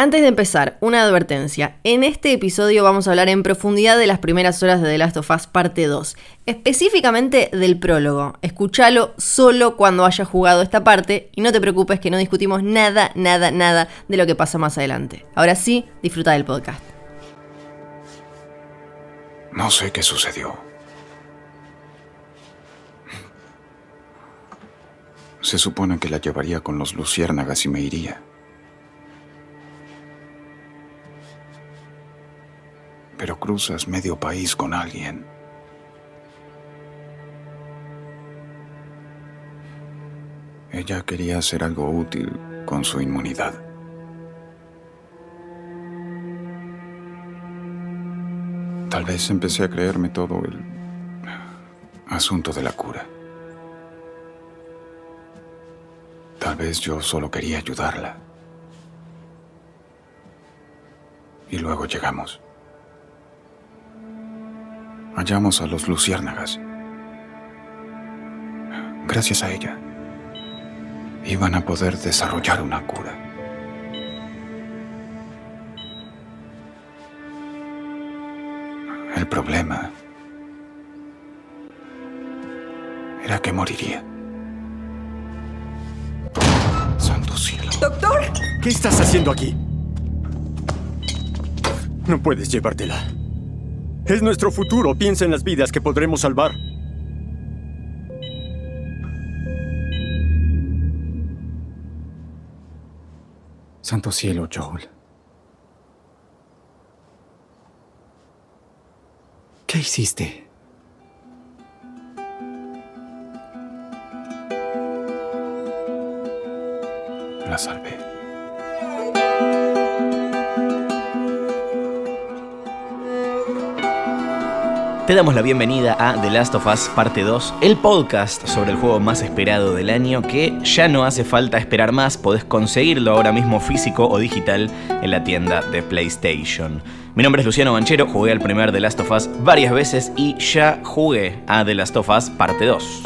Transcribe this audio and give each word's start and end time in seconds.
Antes 0.00 0.20
de 0.20 0.28
empezar, 0.28 0.78
una 0.80 1.02
advertencia. 1.02 1.80
En 1.82 2.04
este 2.04 2.32
episodio 2.32 2.84
vamos 2.84 3.08
a 3.08 3.10
hablar 3.10 3.28
en 3.28 3.42
profundidad 3.42 3.98
de 3.98 4.06
las 4.06 4.20
primeras 4.20 4.62
horas 4.62 4.80
de 4.80 4.86
The 4.86 4.96
Last 4.96 5.16
of 5.16 5.28
Us 5.28 5.48
parte 5.48 5.88
2, 5.88 6.16
específicamente 6.46 7.50
del 7.50 7.80
prólogo. 7.80 8.34
Escúchalo 8.40 9.12
solo 9.18 9.76
cuando 9.76 10.04
hayas 10.04 10.28
jugado 10.28 10.62
esta 10.62 10.84
parte 10.84 11.30
y 11.34 11.40
no 11.40 11.50
te 11.50 11.60
preocupes 11.60 11.98
que 11.98 12.12
no 12.12 12.16
discutimos 12.16 12.62
nada, 12.62 13.10
nada, 13.16 13.50
nada 13.50 13.88
de 14.06 14.16
lo 14.16 14.24
que 14.24 14.36
pasa 14.36 14.56
más 14.56 14.78
adelante. 14.78 15.26
Ahora 15.34 15.56
sí, 15.56 15.84
disfruta 16.00 16.30
del 16.30 16.44
podcast. 16.44 16.80
No 19.50 19.68
sé 19.68 19.90
qué 19.90 20.04
sucedió. 20.04 20.56
Se 25.40 25.58
supone 25.58 25.98
que 25.98 26.08
la 26.08 26.20
llevaría 26.20 26.60
con 26.60 26.78
los 26.78 26.94
luciérnagas 26.94 27.64
y 27.64 27.68
me 27.68 27.80
iría. 27.80 28.22
Pero 33.18 33.38
cruzas 33.38 33.88
medio 33.88 34.18
país 34.18 34.54
con 34.54 34.72
alguien. 34.72 35.26
Ella 40.70 41.02
quería 41.02 41.38
hacer 41.38 41.64
algo 41.64 41.90
útil 41.90 42.38
con 42.64 42.84
su 42.84 43.00
inmunidad. 43.00 43.54
Tal 48.88 49.04
vez 49.04 49.28
empecé 49.30 49.64
a 49.64 49.68
creerme 49.68 50.10
todo 50.10 50.40
el 50.44 50.64
asunto 52.06 52.52
de 52.52 52.62
la 52.62 52.72
cura. 52.72 53.04
Tal 56.38 56.56
vez 56.56 56.80
yo 56.80 57.00
solo 57.00 57.30
quería 57.30 57.58
ayudarla. 57.58 58.16
Y 61.50 61.58
luego 61.58 61.86
llegamos. 61.86 62.40
Hallamos 65.18 65.60
a 65.60 65.66
los 65.66 65.88
luciérnagas. 65.88 66.60
Gracias 69.08 69.42
a 69.42 69.50
ella, 69.50 69.76
iban 71.24 71.56
a 71.56 71.60
poder 71.64 71.98
desarrollar 71.98 72.62
una 72.62 72.86
cura. 72.86 73.18
El 79.16 79.26
problema 79.26 79.90
era 83.24 83.40
que 83.40 83.52
moriría. 83.52 84.04
Santo 86.96 87.36
cielo. 87.36 87.72
¡Doctor! 87.80 88.20
¿Qué 88.62 88.68
estás 88.68 89.00
haciendo 89.00 89.32
aquí? 89.32 89.56
No 92.06 92.22
puedes 92.22 92.48
llevártela. 92.48 93.17
Es 94.08 94.22
nuestro 94.22 94.50
futuro. 94.50 94.94
Piensa 94.94 95.26
en 95.26 95.30
las 95.30 95.44
vidas 95.44 95.70
que 95.70 95.82
podremos 95.82 96.22
salvar. 96.22 96.52
Santo 103.82 104.10
cielo, 104.10 104.48
Joel. 104.50 104.88
¿Qué 109.66 109.78
hiciste? 109.78 110.46
La 117.46 117.58
salvé. 117.58 118.17
Te 125.08 125.14
damos 125.14 125.34
la 125.34 125.40
bienvenida 125.40 125.96
a 125.98 126.20
The 126.20 126.28
Last 126.28 126.54
of 126.54 126.66
Us 126.66 126.90
Parte 126.94 127.22
2, 127.22 127.54
el 127.62 127.78
podcast 127.78 128.46
sobre 128.46 128.72
el 128.72 128.76
juego 128.76 129.00
más 129.00 129.22
esperado 129.22 129.74
del 129.74 129.88
año 129.88 130.20
que 130.20 130.52
ya 130.62 130.86
no 130.86 131.06
hace 131.06 131.24
falta 131.24 131.56
esperar 131.56 131.92
más, 131.92 132.18
podés 132.18 132.44
conseguirlo 132.44 133.12
ahora 133.12 133.32
mismo 133.32 133.58
físico 133.58 134.06
o 134.06 134.18
digital 134.18 134.70
en 135.00 135.10
la 135.10 135.24
tienda 135.24 135.62
de 135.62 135.82
PlayStation. 135.82 136.82
Mi 137.14 137.22
nombre 137.22 137.40
es 137.40 137.46
Luciano 137.46 137.72
Banchero, 137.72 138.06
jugué 138.06 138.32
al 138.32 138.40
primer 138.40 138.70
The 138.70 138.80
Last 138.80 139.00
of 139.00 139.10
Us 139.10 139.30
varias 139.40 139.72
veces 139.72 140.12
y 140.14 140.36
ya 140.36 140.80
jugué 140.84 141.38
a 141.46 141.64
The 141.64 141.74
Last 141.74 141.96
of 141.96 142.10
Us 142.10 142.28
Parte 142.28 142.66
2. 142.66 143.02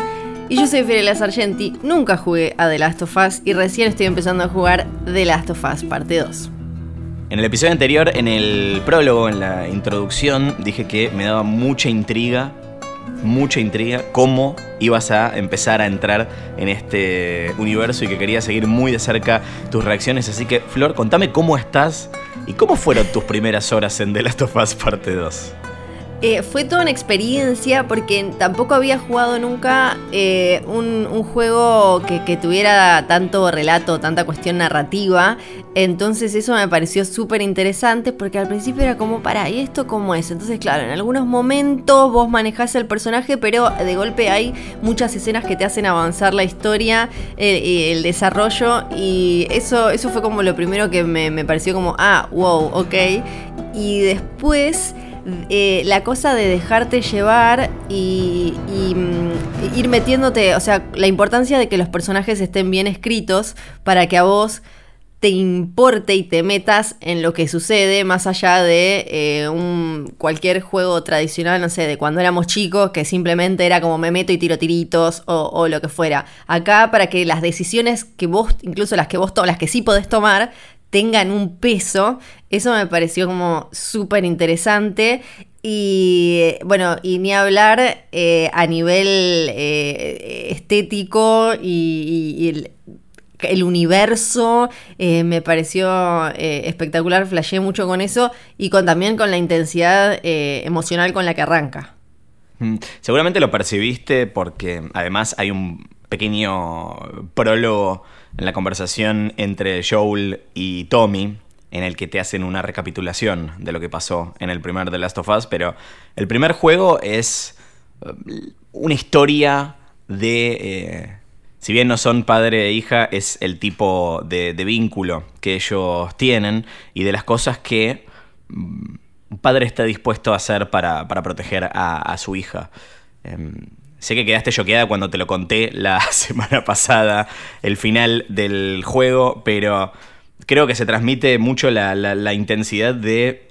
Y 0.49 0.57
yo 0.57 0.67
soy 0.67 0.83
Fiorella 0.83 1.15
Sargenti, 1.15 1.75
nunca 1.85 2.17
jugué 2.17 2.57
a 2.59 2.69
The 2.69 2.81
Last 2.81 3.03
of 3.03 3.17
Us 3.17 3.43
y 3.45 3.53
recién 3.53 3.87
estoy 3.87 4.07
empezando 4.07 4.43
a 4.43 4.49
jugar 4.49 4.89
The 5.05 5.25
Last 5.25 5.51
of 5.51 5.63
Us 5.63 5.85
Parte 5.85 6.19
2. 6.19 6.52
En 7.33 7.39
el 7.39 7.47
episodio 7.47 7.73
anterior, 7.73 8.11
en 8.15 8.29
el 8.29 8.83
prólogo, 8.85 9.27
en 9.27 9.41
la 9.41 9.67
introducción, 9.67 10.55
dije 10.59 10.85
que 10.87 11.09
me 11.09 11.25
daba 11.25 11.43
mucha 11.43 11.89
intriga, 11.89 12.53
mucha 13.23 13.59
intriga, 13.59 14.03
cómo 14.13 14.55
ibas 14.81 15.11
a 15.11 15.35
empezar 15.39 15.81
a 15.81 15.87
entrar 15.87 16.29
en 16.59 16.69
este 16.69 17.55
universo 17.57 18.05
y 18.05 18.09
que 18.09 18.19
quería 18.19 18.43
seguir 18.43 18.67
muy 18.67 18.93
de 18.93 18.99
cerca 18.99 19.41
tus 19.71 19.83
reacciones. 19.83 20.29
Así 20.29 20.45
que, 20.45 20.61
Flor, 20.61 20.95
contame 20.95 21.33
cómo 21.33 21.57
estás 21.57 22.11
y 22.47 22.53
cómo 22.53 22.77
fueron 22.77 23.07
tus 23.07 23.25
primeras 23.25 23.73
horas 23.73 23.99
en 24.01 24.13
The 24.13 24.21
Last 24.21 24.43
of 24.43 24.55
Us 24.55 24.75
Parte 24.75 25.15
2. 25.15 25.55
Eh, 26.25 26.45
fue 26.45 26.63
toda 26.63 26.83
una 26.83 26.91
experiencia 26.93 27.89
porque 27.89 28.31
tampoco 28.39 28.77
había 28.77 28.97
jugado 28.97 29.41
nunca 29.41 29.97
eh, 30.13 30.63
un, 30.69 31.03
juego 31.25 32.01
que, 32.03 32.37
tuviera 32.37 33.07
tanto 33.09 33.51
relato, 33.51 33.99
tanta 33.99 34.25
cuestión 34.25 34.59
narrativa. 34.59 35.37
Entonces 35.75 36.37
eso 36.37 36.55
me 36.55 36.69
pareció 36.69 37.05
súper 37.05 37.43
interesante 37.43 38.13
porque 38.13 38.39
al 38.39 38.47
principio 38.47 38.85
era 38.85 38.97
como, 38.97 39.21
para, 39.21 39.49
¿y 39.51 39.59
esto 39.59 39.89
cómo 39.89 40.15
es? 40.15 40.31
Entonces 40.31 40.61
claro, 40.61 40.85
en 40.85 40.91
algunos 40.91 41.27
momentos 41.27 42.13
vos 42.13 42.29
manejás 42.29 42.77
el 42.77 42.87
personaje, 42.87 43.37
pero 43.37 43.71
de 43.71 43.97
golpe 43.97 44.31
hay 44.31 44.55
muchas 44.81 45.17
escenas 45.17 45.45
que 45.45 45.57
te 45.57 45.65
hacen 45.65 45.87
avanzar 45.87 46.35
la 46.35 46.45
historia, 46.45 47.09
eh, 47.37 47.91
el 47.91 48.05
desarrollo 48.05 48.85
y 48.95 49.49
eso, 49.51 49.91
eso 49.91 50.09
fue 50.11 50.23
como 50.23 50.45
lo 50.45 50.55
primero 50.55 50.89
que 50.89 51.03
me, 51.03 51.33
me 51.33 51.45
pareció 51.45 51.75
como, 51.75 51.97
ah, 51.99 52.29
wow, 52.31 52.71
ok. 52.75 52.95
Y 53.75 54.03
después... 54.03 54.95
Eh, 55.49 55.83
la 55.85 56.03
cosa 56.03 56.35
de 56.35 56.49
dejarte 56.49 57.01
llevar 57.01 57.71
y, 57.89 58.55
mm, 58.67 59.79
ir 59.79 59.89
metiéndote, 59.89 60.57
o 60.57 60.61
sea, 60.61 60.85
la 60.95 61.07
importancia 61.07 61.59
de 61.59 61.69
que 61.69 61.77
los 61.77 61.89
personajes 61.89 62.41
estén 62.41 62.71
bien 62.71 62.87
escritos 62.87 63.55
para 63.85 64.09
que 64.09 64.19
a 64.19 64.25
vos 64.25 64.63
te 65.21 65.29
importe 65.29 66.17
y 66.17 66.25
te 66.25 66.43
metas 66.43 66.97
en 67.01 67.23
lo 67.23 67.33
que 67.33 67.47
sucede 67.47 68.03
más 68.03 68.27
allá 68.27 68.61
de 68.61 69.07
eh, 69.09 69.49
un, 69.49 70.13
cualquier 70.19 70.61
juego 70.61 71.05
tradicional, 71.05 71.61
no 71.61 71.69
sé, 71.69 71.87
de 71.87 71.97
cuando 71.97 72.19
éramos 72.19 72.49
chicos, 72.49 72.91
que 72.91 73.05
simplemente 73.05 73.65
era 73.65 73.81
como 73.81 73.99
me 73.99 74.11
meto 74.11 74.33
y 74.33 74.39
tiro 74.39 74.59
tiritos 74.59 75.23
o, 75.27 75.51
o, 75.53 75.69
lo 75.69 75.81
que 75.81 75.89
fuera. 75.89 76.27
Acá 76.49 76.91
para 76.91 77.07
que 77.07 77.25
las 77.25 77.41
decisiones 77.41 78.05
que 78.05 78.27
vos, 78.27 78.57
incluso 78.63 78.97
las 78.97 79.07
que 79.07 79.17
vos 79.17 79.33
las 79.47 79.59
que 79.59 79.69
sí 79.69 79.83
podés 79.83 80.09
tomar, 80.09 80.51
tengan 80.93 81.31
un 81.31 81.57
peso, 81.57 82.21
eso 82.51 82.75
me 82.75 82.87
pareció 82.87 83.27
como 83.27 83.71
súper 83.73 84.27
interesante. 84.27 85.23
Y 85.63 86.57
bueno, 86.65 86.97
y 87.03 87.19
ni 87.19 87.33
hablar 87.33 88.05
eh, 88.13 88.51
a 88.53 88.67
nivel 88.67 89.07
eh, 89.07 90.49
estético 90.51 91.55
y, 91.61 92.67
el, 93.39 93.63
universo 93.65 94.69
eh, 94.99 95.25
me 95.25 95.41
pareció 95.41 96.29
espectacular, 96.37 97.27
flasheé 97.27 97.59
mucho 97.59 97.87
con 97.87 98.01
eso 98.01 98.31
y 98.59 98.71
con 98.71 98.87
también 98.87 99.17
con 99.17 99.31
la 99.33 99.37
intensidad 99.37 100.21
emocional 100.23 101.13
con 101.13 101.25
la 101.25 101.35
que 101.35 101.43
arranca. 101.43 101.95
Mm, 102.59 102.77
seguramente 103.01 103.41
lo 103.41 103.51
percibiste 103.51 104.27
porque 104.27 104.83
además 104.93 105.35
hay 105.39 105.51
un 105.51 105.89
pequeño 106.09 107.31
prólogo 107.35 108.05
en 108.37 108.45
la 108.45 108.53
conversación 108.53 109.35
entre 109.37 109.83
Joel 109.83 110.43
y 110.55 110.85
Tommy, 110.85 111.39
en 111.71 111.85
el 111.85 111.97
que 111.97 112.07
te 112.07 112.21
hacen 112.21 112.45
una 112.45 112.63
recapitulación 112.63 113.53
de 113.59 113.73
lo 113.73 113.81
que 113.81 113.89
pasó 113.89 114.35
en 114.39 114.51
el 114.51 114.61
primer 114.61 114.91
The 114.91 114.99
Last 114.99 115.19
of 115.19 115.29
Us, 115.29 115.47
pero 115.47 115.75
el 116.17 116.29
primer 116.29 116.53
juego 116.53 117.01
es 117.01 117.59
eh, 118.05 118.13
una 118.73 118.95
historia 118.95 119.77
de... 120.09 120.53
Eh, 120.61 121.17
si 121.59 121.73
bien 121.73 121.87
no 121.87 121.97
son 121.97 122.25
padre 122.25 122.67
e 122.67 122.73
hija, 122.73 123.05
es 123.05 123.39
el 123.41 123.61
tipo 123.61 124.21
de, 124.25 124.53
vínculo 124.53 125.23
que 125.41 125.55
ellos 125.55 126.15
tienen 126.17 126.67
y 126.93 127.05
de 127.05 127.13
las 127.13 127.23
cosas 127.23 127.59
que 127.59 128.05
mm, 128.49 128.95
un 129.31 129.39
padre 129.39 129.67
está 129.67 129.85
dispuesto 129.85 130.33
a 130.33 130.37
hacer 130.37 130.71
para, 130.71 131.07
proteger 131.07 131.71
a, 131.73 132.17
su 132.19 132.35
hija. 132.35 132.71
Em, 133.23 133.69
Sé 134.03 134.17
que 134.17 134.27
quedaste 134.27 134.51
choqueada 134.51 134.87
cuando 134.87 135.11
te 135.11 135.17
lo 135.17 135.29
conté 135.29 135.71
la 135.73 136.01
semana 136.11 136.65
pasada, 136.65 137.29
el 137.63 137.77
final 137.77 138.27
del 138.29 138.83
juego, 138.85 139.43
pero 139.45 139.93
creo 140.47 140.67
que 140.67 140.75
se 140.75 140.87
transmite 140.87 141.39
mucho 141.39 141.71
la, 141.71 142.35
intensidad 142.35 142.97
de 142.97 143.49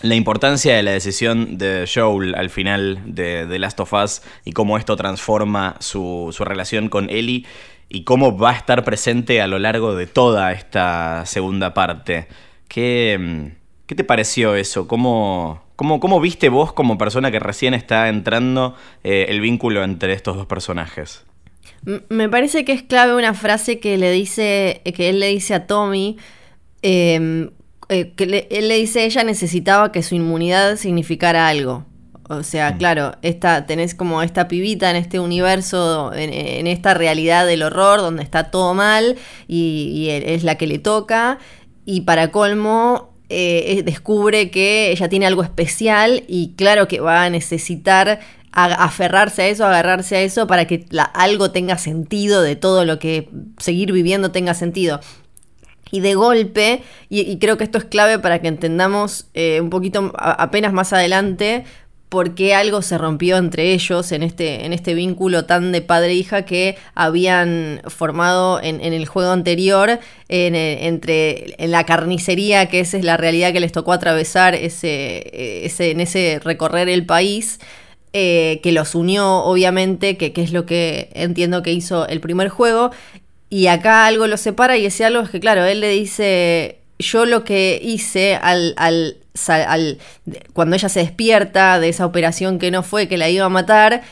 la 0.00 0.14
importancia 0.14 0.74
de 0.74 0.82
la 0.82 0.92
decisión 0.92 1.58
de 1.58 1.86
Joel 1.86 2.34
al 2.36 2.48
final 2.48 3.02
de, 3.04 3.46
The 3.46 3.58
Last 3.58 3.80
of 3.80 3.92
Us 3.92 4.22
y 4.46 4.52
cómo 4.52 4.78
esto 4.78 4.96
transforma 4.96 5.76
su, 5.80 6.30
su, 6.32 6.42
relación 6.46 6.88
con 6.88 7.10
Ellie 7.10 7.44
y 7.90 8.04
cómo 8.04 8.38
va 8.38 8.52
a 8.52 8.56
estar 8.56 8.84
presente 8.84 9.42
a 9.42 9.46
lo 9.46 9.58
largo 9.58 9.94
de 9.94 10.06
toda 10.06 10.52
esta 10.52 11.26
segunda 11.26 11.74
parte 11.74 12.28
¿Qué, 12.66 13.52
qué 13.84 13.94
te 13.94 14.04
pareció 14.04 14.54
eso? 14.54 14.88
¿Cómo, 14.88 15.62
cómo, 15.82 15.98
cómo 15.98 16.20
viste 16.20 16.48
vos 16.48 16.72
como 16.72 16.96
persona 16.96 17.32
que 17.32 17.40
recién 17.40 17.74
está 17.74 18.08
entrando 18.08 18.76
eh, 19.02 19.26
el 19.30 19.40
vínculo 19.40 19.82
entre 19.82 20.12
estos 20.12 20.36
dos 20.36 20.46
personajes? 20.46 21.24
Me 22.08 22.28
parece 22.28 22.64
que 22.64 22.70
es 22.70 22.84
clave 22.84 23.16
una 23.16 23.34
frase 23.34 23.80
que 23.80 23.98
le 23.98 24.12
dice, 24.12 24.80
que 24.84 25.08
él 25.08 25.18
le 25.18 25.26
dice 25.26 25.54
a 25.54 25.66
Tommy, 25.66 26.18
em, 26.82 27.50
eh, 27.88 28.12
que 28.14 28.46
él 28.48 28.68
le 28.68 28.76
dice 28.76 29.04
ella 29.04 29.24
necesitaba 29.24 29.90
que 29.90 30.04
su 30.04 30.14
inmunidad 30.14 30.76
significara 30.76 31.48
algo. 31.48 31.84
O 32.28 32.44
sea, 32.44 32.70
mm. 32.70 32.78
claro, 32.78 33.16
esta, 33.22 33.66
tenés 33.66 33.96
como 33.96 34.22
esta 34.22 34.46
pibita 34.46 34.88
en 34.88 34.94
este 34.94 35.18
universo, 35.18 36.12
en, 36.14 36.68
esta 36.68 36.94
realidad 36.94 37.44
del 37.44 37.64
horror, 37.64 37.98
donde 37.98 38.22
está 38.22 38.52
todo 38.52 38.72
mal 38.72 39.16
y, 39.48 40.06
es 40.10 40.44
la 40.44 40.54
que 40.54 40.68
le 40.68 40.78
toca. 40.78 41.40
Y 41.84 42.02
para 42.02 42.30
colmo, 42.30 43.11
eh, 43.32 43.82
descubre 43.82 44.50
que 44.50 44.90
ella 44.90 45.08
tiene 45.08 45.26
algo 45.26 45.42
especial 45.42 46.24
y 46.28 46.54
claro 46.56 46.88
que 46.88 47.00
va 47.00 47.24
a 47.24 47.30
necesitar 47.30 48.20
aferrarse 48.52 49.42
a 49.42 49.48
eso, 49.48 49.64
agarrarse 49.64 50.16
a 50.16 50.20
eso 50.20 50.46
para 50.46 50.66
que 50.66 50.84
algo 51.14 51.52
tenga 51.52 51.78
sentido 51.78 52.42
de 52.42 52.54
todo 52.54 52.84
lo 52.84 52.98
que 52.98 53.30
seguir 53.58 53.92
viviendo 53.92 54.30
tenga 54.30 54.52
sentido. 54.52 55.00
Y 55.90 56.00
de 56.00 56.14
golpe, 56.14 56.82
y, 57.08 57.38
creo 57.38 57.58
que 57.58 57.64
esto 57.64 57.78
es 57.78 57.84
clave 57.84 58.18
para 58.18 58.40
que 58.40 58.48
entendamos 58.48 59.26
eh, 59.34 59.60
un 59.60 59.68
poquito 59.68 60.12
apenas 60.16 60.72
más 60.72 60.92
adelante 60.92 61.64
por 62.12 62.34
qué 62.34 62.54
algo 62.54 62.82
se 62.82 62.98
rompió 62.98 63.38
entre 63.38 63.72
ellos 63.72 64.12
en 64.12 64.22
este, 64.22 64.66
en 64.66 64.74
este 64.74 64.92
vínculo 64.92 65.46
tan 65.46 65.72
de 65.72 65.80
padre 65.80 66.10
e 66.10 66.16
hija 66.16 66.42
que 66.42 66.76
habían 66.94 67.80
formado 67.86 68.60
en, 68.62 68.82
el 68.82 69.06
juego 69.06 69.30
anterior, 69.30 69.98
en, 70.28 70.54
entre, 70.54 71.54
en 71.56 71.70
la 71.70 71.86
carnicería, 71.86 72.66
que 72.66 72.80
esa 72.80 72.98
es 72.98 73.04
la 73.06 73.16
realidad 73.16 73.54
que 73.54 73.60
les 73.60 73.72
tocó 73.72 73.94
atravesar 73.94 74.54
ese, 74.54 75.64
ese, 75.64 75.92
en 75.92 76.00
ese 76.00 76.38
recorrer 76.44 76.90
el 76.90 77.06
país. 77.06 77.58
Eh, 78.12 78.60
que 78.62 78.72
los 78.72 78.94
unió, 78.94 79.38
obviamente, 79.38 80.18
que, 80.18 80.34
es 80.36 80.52
lo 80.52 80.66
que 80.66 81.08
entiendo 81.14 81.62
que 81.62 81.72
hizo 81.72 82.06
el 82.08 82.20
primer 82.20 82.50
juego. 82.50 82.90
Y 83.48 83.68
acá 83.68 84.04
algo 84.04 84.26
los 84.26 84.42
separa 84.42 84.76
y 84.76 84.84
ese 84.84 85.06
algo 85.06 85.22
es 85.22 85.30
que, 85.30 85.40
claro, 85.40 85.64
él 85.64 85.80
le 85.80 85.88
dice, 85.88 86.76
yo 86.98 87.24
lo 87.24 87.42
que 87.42 87.80
hice 87.82 88.34
al, 88.34 89.16
cuando 90.52 90.76
ella 90.76 90.88
se 90.88 91.00
despierta 91.00 91.80
de 91.80 91.88
esa 91.88 92.06
operación 92.06 92.58
que 92.58 92.70
no 92.70 92.82
fue, 92.82 93.08
que 93.08 93.16
la 93.16 93.30
iba 93.30 93.46
a 93.46 93.48
matar, 93.48 94.02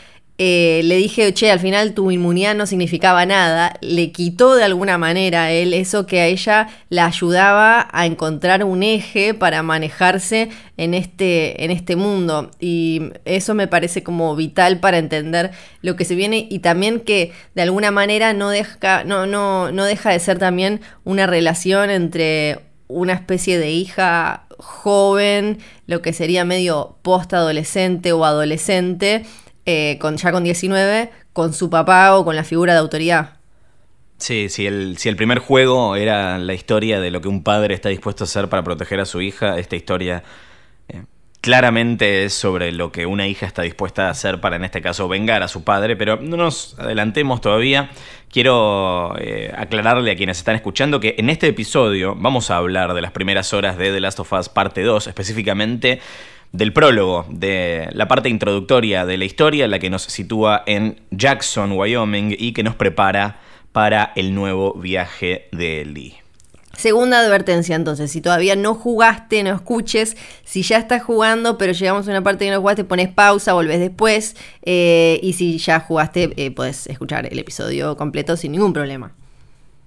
eh, 0.42 0.80
le 0.84 0.96
dije, 0.96 1.34
che, 1.34 1.50
al 1.50 1.60
final 1.60 1.92
tu 1.92 2.10
inmunidad 2.10 2.54
no 2.54 2.64
significaba 2.64 3.26
nada, 3.26 3.74
le 3.82 4.10
quitó 4.10 4.54
de 4.54 4.64
alguna 4.64 4.96
manera 4.96 5.42
a 5.42 5.50
él 5.50 5.74
eso 5.74 6.06
que 6.06 6.22
a 6.22 6.26
ella 6.28 6.68
la 6.88 7.04
ayudaba 7.04 7.86
a 7.92 8.06
encontrar 8.06 8.64
un 8.64 8.82
eje 8.82 9.34
para 9.34 9.62
manejarse 9.62 10.48
en 10.78 10.94
este, 10.94 11.62
en 11.62 11.70
este 11.70 11.94
mundo. 11.94 12.50
Y 12.58 13.10
eso 13.26 13.52
me 13.52 13.68
parece 13.68 14.02
como 14.02 14.34
vital 14.34 14.80
para 14.80 14.96
entender 14.96 15.50
lo 15.82 15.94
que 15.94 16.06
se 16.06 16.14
viene 16.14 16.46
y 16.48 16.60
también 16.60 17.00
que 17.00 17.32
de 17.54 17.60
alguna 17.60 17.90
manera 17.90 18.32
no 18.32 18.48
deja, 18.48 19.04
no, 19.04 19.26
no, 19.26 19.70
no 19.72 19.84
deja 19.84 20.08
de 20.10 20.20
ser 20.20 20.38
también 20.38 20.80
una 21.04 21.26
relación 21.26 21.90
entre 21.90 22.60
una 22.88 23.12
especie 23.12 23.58
de 23.58 23.72
hija 23.72 24.46
joven, 24.60 25.58
lo 25.86 26.02
que 26.02 26.12
sería 26.12 26.44
medio 26.44 26.96
post-adolescente 27.02 28.12
o 28.12 28.24
adolescente, 28.24 29.24
eh, 29.66 29.98
con, 30.00 30.16
ya 30.16 30.32
con 30.32 30.44
19, 30.44 31.10
con 31.32 31.52
su 31.52 31.70
papá 31.70 32.16
o 32.16 32.24
con 32.24 32.36
la 32.36 32.44
figura 32.44 32.72
de 32.72 32.80
autoridad. 32.80 33.40
Sí, 34.18 34.50
si 34.50 34.66
el, 34.66 34.98
si 34.98 35.08
el 35.08 35.16
primer 35.16 35.38
juego 35.38 35.96
era 35.96 36.38
la 36.38 36.52
historia 36.52 37.00
de 37.00 37.10
lo 37.10 37.22
que 37.22 37.28
un 37.28 37.42
padre 37.42 37.74
está 37.74 37.88
dispuesto 37.88 38.24
a 38.24 38.26
hacer 38.26 38.48
para 38.48 38.62
proteger 38.62 39.00
a 39.00 39.06
su 39.06 39.22
hija, 39.22 39.58
esta 39.58 39.76
historia 39.76 40.22
claramente 41.40 42.24
es 42.24 42.34
sobre 42.34 42.72
lo 42.72 42.92
que 42.92 43.06
una 43.06 43.26
hija 43.26 43.46
está 43.46 43.62
dispuesta 43.62 44.08
a 44.08 44.10
hacer 44.10 44.40
para, 44.40 44.56
en 44.56 44.64
este 44.64 44.82
caso, 44.82 45.08
vengar 45.08 45.42
a 45.42 45.48
su 45.48 45.64
padre, 45.64 45.96
pero 45.96 46.18
no 46.20 46.36
nos 46.36 46.78
adelantemos 46.78 47.40
todavía. 47.40 47.90
Quiero 48.30 49.16
eh, 49.18 49.52
aclararle 49.56 50.10
a 50.10 50.16
quienes 50.16 50.38
están 50.38 50.54
escuchando 50.54 51.00
que 51.00 51.16
en 51.18 51.30
este 51.30 51.48
episodio 51.48 52.14
vamos 52.16 52.50
a 52.50 52.56
hablar 52.56 52.94
de 52.94 53.00
las 53.00 53.10
primeras 53.10 53.52
horas 53.52 53.76
de 53.76 53.90
The 53.90 54.00
Last 54.00 54.20
of 54.20 54.32
Us 54.32 54.48
parte 54.48 54.82
2, 54.82 55.06
específicamente 55.06 56.00
del 56.52 56.72
prólogo, 56.72 57.26
de 57.28 57.88
la 57.92 58.08
parte 58.08 58.28
introductoria 58.28 59.06
de 59.06 59.16
la 59.16 59.24
historia, 59.24 59.68
la 59.68 59.78
que 59.78 59.90
nos 59.90 60.02
sitúa 60.02 60.62
en 60.66 61.00
Jackson, 61.10 61.72
Wyoming, 61.72 62.34
y 62.38 62.52
que 62.52 62.62
nos 62.62 62.74
prepara 62.74 63.40
para 63.72 64.12
el 64.16 64.34
nuevo 64.34 64.74
viaje 64.74 65.48
de 65.52 65.82
Ellie. 65.82 66.19
Segunda 66.76 67.20
advertencia, 67.20 67.76
entonces, 67.76 68.10
si 68.10 68.20
todavía 68.20 68.56
no 68.56 68.74
jugaste, 68.74 69.42
no 69.42 69.54
escuches. 69.54 70.16
Si 70.44 70.62
ya 70.62 70.78
estás 70.78 71.02
jugando, 71.02 71.58
pero 71.58 71.72
llegamos 71.72 72.06
a 72.08 72.10
una 72.10 72.22
parte 72.22 72.44
que 72.46 72.50
no 72.50 72.60
jugaste, 72.60 72.84
pones 72.84 73.08
pausa, 73.08 73.52
volvés 73.52 73.80
después. 73.80 74.36
Eh, 74.62 75.20
y 75.22 75.34
si 75.34 75.58
ya 75.58 75.80
jugaste, 75.80 76.32
eh, 76.36 76.50
puedes 76.50 76.86
escuchar 76.86 77.26
el 77.30 77.38
episodio 77.38 77.96
completo 77.96 78.36
sin 78.36 78.52
ningún 78.52 78.72
problema. 78.72 79.12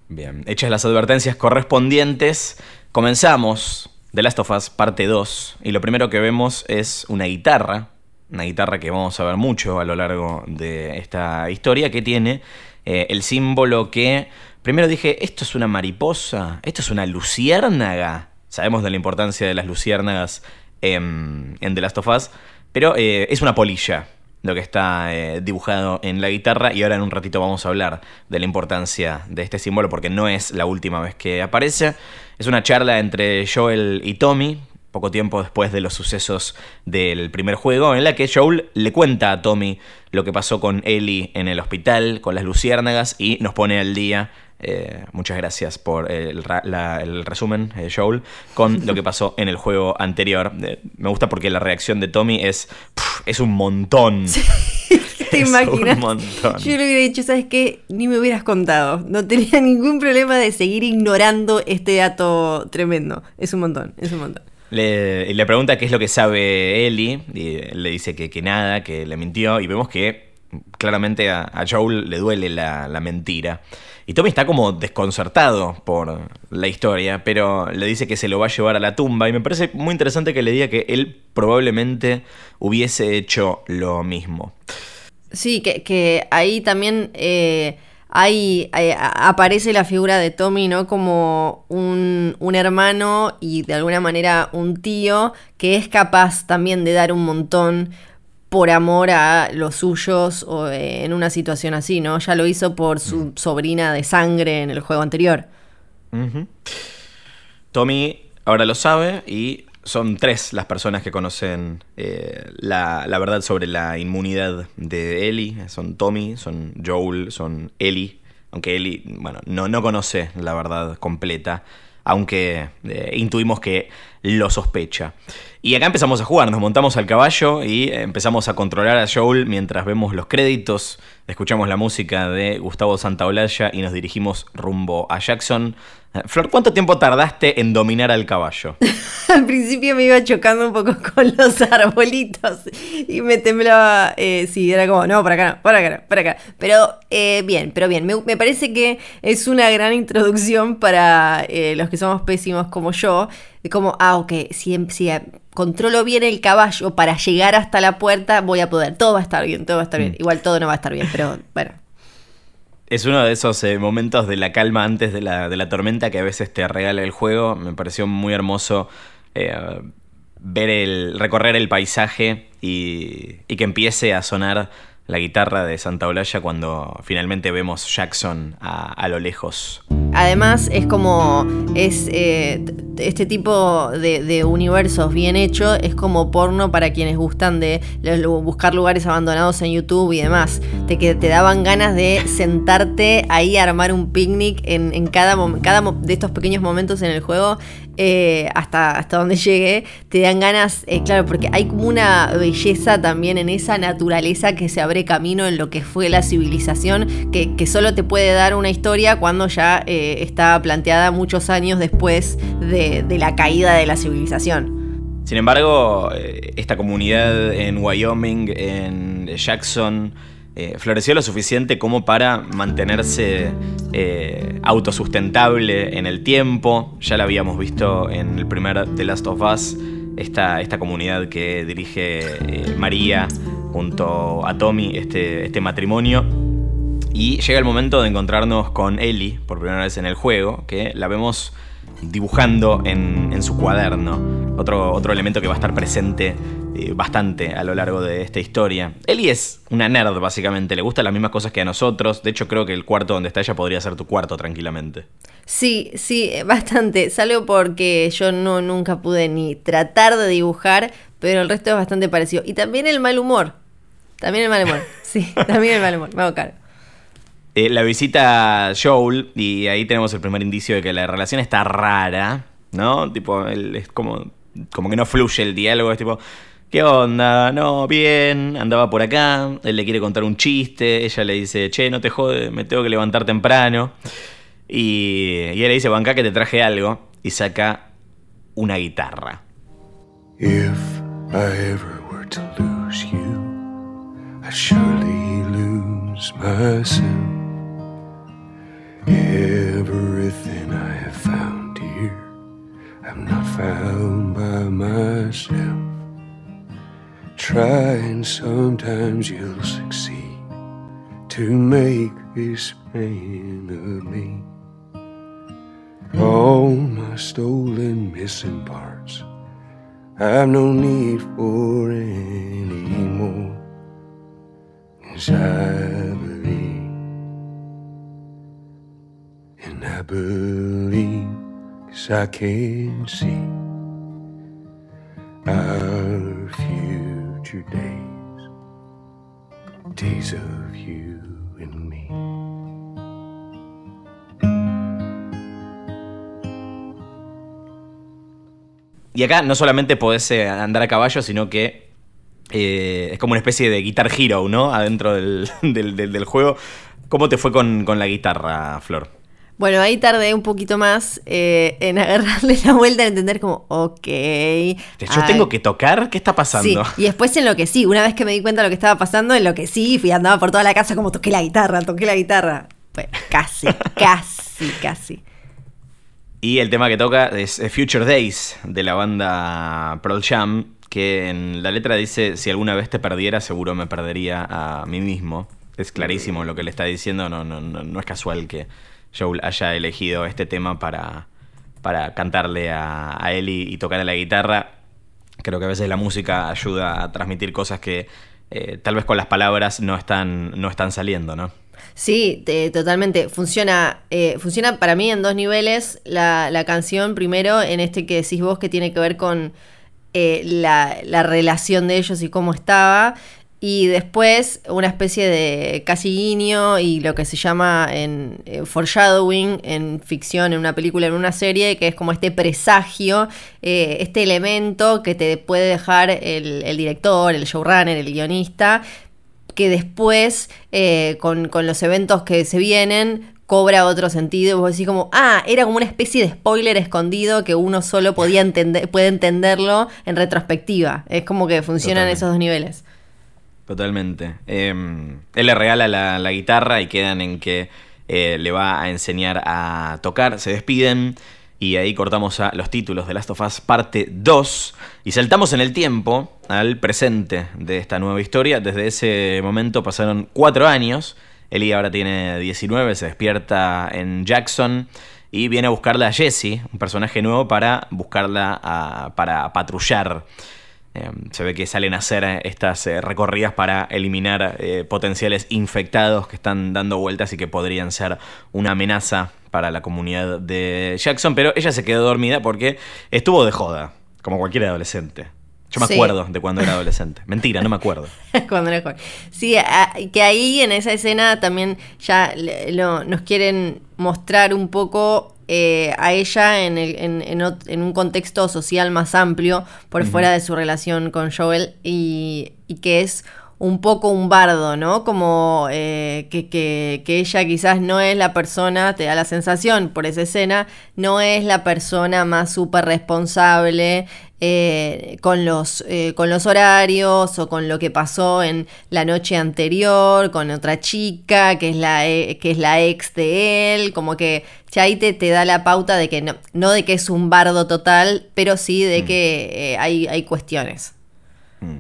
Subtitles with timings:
[0.10, 2.58] Bien, hechas las advertencias correspondientes,
[2.92, 5.58] comenzamos The Last of Us parte 2.
[5.64, 7.90] Y lo primero que vemos es una guitarra.
[8.32, 12.42] Una guitarra que vamos a ver mucho a lo largo de esta historia, que tiene
[12.86, 14.28] eh, el símbolo que
[14.64, 18.30] Primero dije, esto es una mariposa, esto es una luciérnaga.
[18.48, 20.42] Sabemos de la importancia de las luciérnagas
[20.82, 22.32] en, The Last of Us,
[22.72, 24.08] pero eh, es una polilla
[24.42, 27.70] lo que está eh, dibujado en la guitarra y ahora en un ratito vamos a
[27.70, 31.96] hablar de la importancia de este símbolo porque no es la última vez que aparece.
[32.40, 34.62] Es una charla entre Joel y Tommy,
[34.92, 36.56] poco tiempo después de los sucesos
[36.86, 39.80] del primer juego, en la que Joel le cuenta a Tommy
[40.12, 43.94] lo que pasó con Ellie en el hospital, con las luciérnagas, y nos pone al
[43.94, 44.32] día
[44.64, 46.44] eh, muchas gracias por el,
[47.26, 48.22] resumen, eh, Joel,
[48.54, 50.52] con lo que pasó en el juego anterior.
[50.54, 52.70] me gusta porque la reacción de Tommy es,
[53.26, 54.26] es un montón.
[55.32, 55.96] ¿Te imaginas?
[55.96, 56.58] Un montón.
[56.60, 57.82] Yo le hubiera dicho, ¿sabes qué?
[57.90, 59.04] Ni me hubieras contado.
[59.08, 63.24] No tenía ningún problema de seguir ignorando este dato tremendo.
[63.38, 64.44] Es un montón, es un montón.
[64.70, 69.06] Le, le pregunta qué es lo que sabe Ellie, y le dice que, nada, que
[69.06, 70.34] le mintió, y vemos que
[70.78, 73.62] claramente a, Joel le duele la, la mentira.
[74.06, 78.48] Y Tommy está como desconcertado por la historia, pero le dice que se lo va
[78.48, 79.30] a llevar a la tumba.
[79.30, 82.24] Y me parece muy interesante que le diga que él probablemente
[82.60, 84.54] hubiese hecho lo mismo.
[85.32, 87.78] Sí, que, ahí también eh,
[88.10, 90.86] hay, eh, aparece la figura de Tommy, ¿no?
[90.86, 96.94] Como un, un, hermano y de alguna manera un tío que es capaz también de
[96.94, 97.90] dar un montón
[98.54, 102.20] por amor a los suyos o en una situación así, ¿no?
[102.20, 103.32] Ya lo hizo por su mm.
[103.36, 105.46] sobrina de sangre en el juego anterior.
[107.72, 113.66] Tommy ahora lo sabe y son tres las personas que conocen eh, la, verdad sobre
[113.66, 115.68] la inmunidad de Ellie.
[115.68, 118.20] Son Tommy, son Joel, son Ellie.
[118.52, 121.64] Aunque Ellie, bueno, no, no conoce la verdad completa.
[122.04, 123.90] aunque eh, intuimos que
[124.22, 125.16] lo sospecha.
[125.66, 129.46] Y acá empezamos a jugar, nos montamos al caballo y empezamos a controlar a Joel
[129.46, 135.20] mientras vemos los créditos, escuchamos la música de Gustavo Santaolalla y nos dirigimos rumbo a
[135.20, 135.74] Jackson.
[136.14, 138.76] Eh, Flor, ¿cuánto tiempo tardaste en dominar al caballo?
[139.34, 142.60] Al principio me iba chocando un poco con los arbolitos
[143.08, 144.14] y me temblaba.
[144.18, 146.38] Eh, sí, era como, no, para acá, no, para acá, para acá.
[146.60, 148.06] Pero eh, bien, pero bien.
[148.06, 152.92] Me, me parece que es una gran introducción para eh, los que somos pésimos como
[152.92, 153.30] yo.
[153.64, 155.10] De como, ah, ok, si, si
[155.54, 158.98] controlo bien el caballo para llegar hasta la puerta, voy a poder.
[158.98, 160.16] Todo va a estar bien, todo va a estar bien.
[160.20, 161.72] Igual todo no va a estar bien, pero bueno.
[162.88, 166.12] Es uno de esos eh, momentos de la calma antes de la, de la tormenta
[166.12, 167.56] que a veces te regala el juego.
[167.56, 168.90] Me pareció muy hermoso
[169.34, 169.82] eh,
[170.40, 171.18] ver el.
[171.18, 174.70] recorrer el paisaje y, y que empiece a sonar
[175.08, 179.84] la guitarra de Santa Olalla cuando finalmente vemos Jackson a, a lo lejos.
[180.14, 181.46] Además, es como.
[181.76, 182.08] Es.
[182.12, 182.64] eh,
[183.00, 187.82] este tipo de, universos bien hechos es como porno para quienes gustan de
[188.44, 190.62] buscar lugares abandonados en YouTube y demás.
[190.88, 195.36] Te, que te daban ganas de sentarte ahí a armar un picnic en, en cada,
[195.62, 197.58] cada de estos pequeños momentos en el juego.
[197.98, 203.02] Eh, hasta, hasta donde llegue, te dan ganas, eh, claro, porque hay como una belleza
[203.02, 207.56] también en esa naturaleza que se abre camino en lo que fue la civilización, que,
[207.56, 212.38] que solo te puede dar una historia cuando ya eh, está planteada muchos años después
[212.60, 215.22] de, la caída de la civilización.
[215.24, 220.14] Sin embargo, eh, esta comunidad en Wyoming, en Jackson,
[220.56, 223.52] eh, floreció lo suficiente como para mantenerse
[223.92, 226.96] eh, autosustentable en el tiempo.
[227.02, 229.76] Ya la habíamos visto en el primer The Last of Us,
[230.16, 233.28] esta, esta comunidad que dirige eh, María
[233.72, 236.24] junto a Tommy, este, este matrimonio.
[237.12, 240.92] Y llega el momento de encontrarnos con Ellie por primera vez en el juego, que
[240.94, 241.54] la vemos
[242.04, 244.20] dibujando en, en su cuaderno.
[244.58, 246.36] Otro, otro elemento que va a estar presente
[246.76, 248.94] eh, bastante a lo largo de esta historia.
[249.06, 250.76] Ellie es una nerd, básicamente.
[250.76, 252.24] Le gustan las mismas cosas que a nosotros.
[252.24, 255.06] De hecho, creo que el cuarto donde está ella podría ser tu cuarto tranquilamente.
[255.46, 257.10] Sí, sí, eh, bastante.
[257.10, 262.10] Salvo porque yo no nunca pude ni tratar de dibujar, pero el resto es bastante
[262.10, 262.44] parecido.
[262.46, 263.54] Y también el mal humor.
[264.20, 264.82] También el mal humor.
[265.04, 266.16] Sí, también el mal humor.
[266.16, 266.56] Me hago cargo.
[267.56, 271.40] Eh, la visita a Joel y ahí tenemos el primer indicio de que la relación
[271.40, 273.12] está rara, ¿no?
[273.12, 274.32] Tipo, él es como,
[274.72, 276.18] como que no fluye el diálogo, es tipo,
[276.74, 277.52] ¿qué onda?
[277.52, 281.92] No, bien, andaba por acá, él le quiere contar un chiste, ella le dice, che,
[281.92, 283.92] no te jode, me tengo que levantar temprano.
[284.68, 287.92] Y, y él le dice, banca que te traje algo, y saca
[288.56, 289.44] una guitarra.
[290.40, 290.80] If
[291.32, 297.04] I ever were to lose you, I'd surely lose myself.
[299.06, 302.18] Everything I have found here,
[303.08, 305.83] I'm not found by myself.
[307.44, 310.40] Try and sometimes you'll succeed
[311.28, 314.42] to make this man of me.
[316.18, 319.24] All my stolen missing parts.
[320.22, 323.62] I've no need for any more.
[325.04, 326.92] Cause I believe,
[329.66, 331.28] and I believe,
[331.90, 333.44] cause I can see
[335.46, 337.23] our future
[337.62, 338.50] days,
[339.96, 341.20] days of you
[341.60, 342.08] and me.
[349.14, 351.92] Y acá no solamente podés eh, andar a caballo, sino que
[352.50, 354.74] eh, es como una especie de Guitar Hero, ¿no?
[354.74, 355.48] Adentro del,
[356.26, 356.58] juego.
[357.10, 359.23] ¿Cómo te fue con la guitarra, Flor?
[359.64, 364.06] Bueno, ahí tardé un poquito más eh, en agarrarle la vuelta, en entender como, ok.
[364.06, 364.76] ¿Yo
[365.08, 366.10] ay, tengo que tocar?
[366.10, 366.84] ¿Qué está Sí, pasando?
[366.98, 368.74] y después en lo que sí, una vez que me di cuenta de lo que
[368.74, 371.42] estaba pasando, en lo que sí, fui andaba por toda la casa como toqué la
[371.42, 372.68] guitarra, toqué la guitarra.
[372.94, 375.24] Bueno, casi, casi, casi.
[376.42, 381.30] Y el tema que toca es eh, Future Days de la banda Pearl Jam, que
[381.30, 385.48] en la letra dice, si alguna vez te perdiera, seguro me perdería a mí mismo.
[385.78, 388.68] Es clarísimo lo que le está diciendo, no, no, no, no es casual que
[389.18, 391.28] Joel haya elegido este tema para,
[391.82, 394.72] para cantarle a, a Ellie y tocar la guitarra.
[395.42, 398.08] Creo que a veces la música ayuda a transmitir cosas que
[398.52, 401.52] eh, tal vez con las palabras no están, no están saliendo, ¿no?
[401.96, 403.30] Sí, te- totalmente.
[403.30, 406.02] Funciona, eh, funciona para mí en dos niveles.
[406.06, 409.54] La, la canción, primero, en este que decís vos, que tiene que ver con
[410.14, 413.16] eh, la, la relación de ellos y cómo estaba.
[413.66, 419.62] Y después una especie de casi guiño y lo que se llama en eh, foreshadowing
[419.64, 423.30] en ficción, en una película, en una serie, que es como este presagio,
[423.62, 428.82] eh, este elemento que te puede dejar el, el director, el showrunner, el guionista,
[429.56, 434.72] que después, eh, con, con los eventos que se vienen, cobra otro sentido y vos
[434.72, 438.92] decís como, ah, era como una especie de spoiler escondido que uno solo podía entender,
[438.92, 441.06] puede entenderlo en retrospectiva.
[441.08, 442.18] Es como que funcionan Totalmente.
[442.18, 442.84] esos dos niveles.
[443.66, 444.36] Totalmente.
[444.48, 444.70] Eh,
[445.36, 447.70] él le regala la, guitarra y quedan en que
[448.08, 450.40] eh, le va a enseñar a tocar.
[450.40, 451.16] Se despiden
[451.60, 455.62] y ahí cortamos a los títulos de Last of Us parte 2 y saltamos en
[455.62, 458.60] el tiempo al presente de esta nueva historia.
[458.60, 461.16] Desde ese momento pasaron cuatro años.
[461.50, 464.90] Ellie ahora tiene 19, se despierta en Jackson
[465.32, 470.26] y viene a buscarla a Jessie, un personaje nuevo, para buscarla a- para patrullar.
[470.96, 475.48] Eh, se ve que salen a hacer eh, estas eh, recorridas para eliminar eh, potenciales
[475.50, 478.20] infectados que están dando vueltas y que podrían ser
[478.52, 482.78] una amenaza para la comunidad de Jackson, pero ella se quedó dormida porque
[483.12, 485.28] estuvo de joda, como cualquier adolescente.
[485.72, 485.96] Yo me Sí.
[485.96, 487.24] acuerdo de cuando era adolescente.
[487.26, 488.08] Mentira, no me acuerdo.
[488.48, 488.98] Cuando era joven.
[489.32, 494.68] Sí, a- que ahí en esa escena también ya le- lo- nos quieren mostrar un
[494.68, 499.66] poco eh, a ella en, el- en- en ot- en un contexto social más amplio,
[499.90, 503.26] por fuera de su relación con Joel, y, y que es
[503.60, 505.06] un poco un bardo, ¿no?
[505.06, 509.90] Como eh, que, que- que ella quizás no es la persona, te da la sensación
[509.90, 514.08] por esa escena, no es la persona más súper responsable
[514.46, 519.38] eh, con, los, eh, con los horarios o con lo que pasó en la noche
[519.38, 524.18] anterior, con otra chica que es la, e- que es la ex de él, como
[524.18, 527.10] que ya ahí te, te da la pauta de que no, no de que es
[527.10, 530.94] un bardo total, pero sí de que eh, hay, hay cuestiones.
[531.62, 531.78] Mm.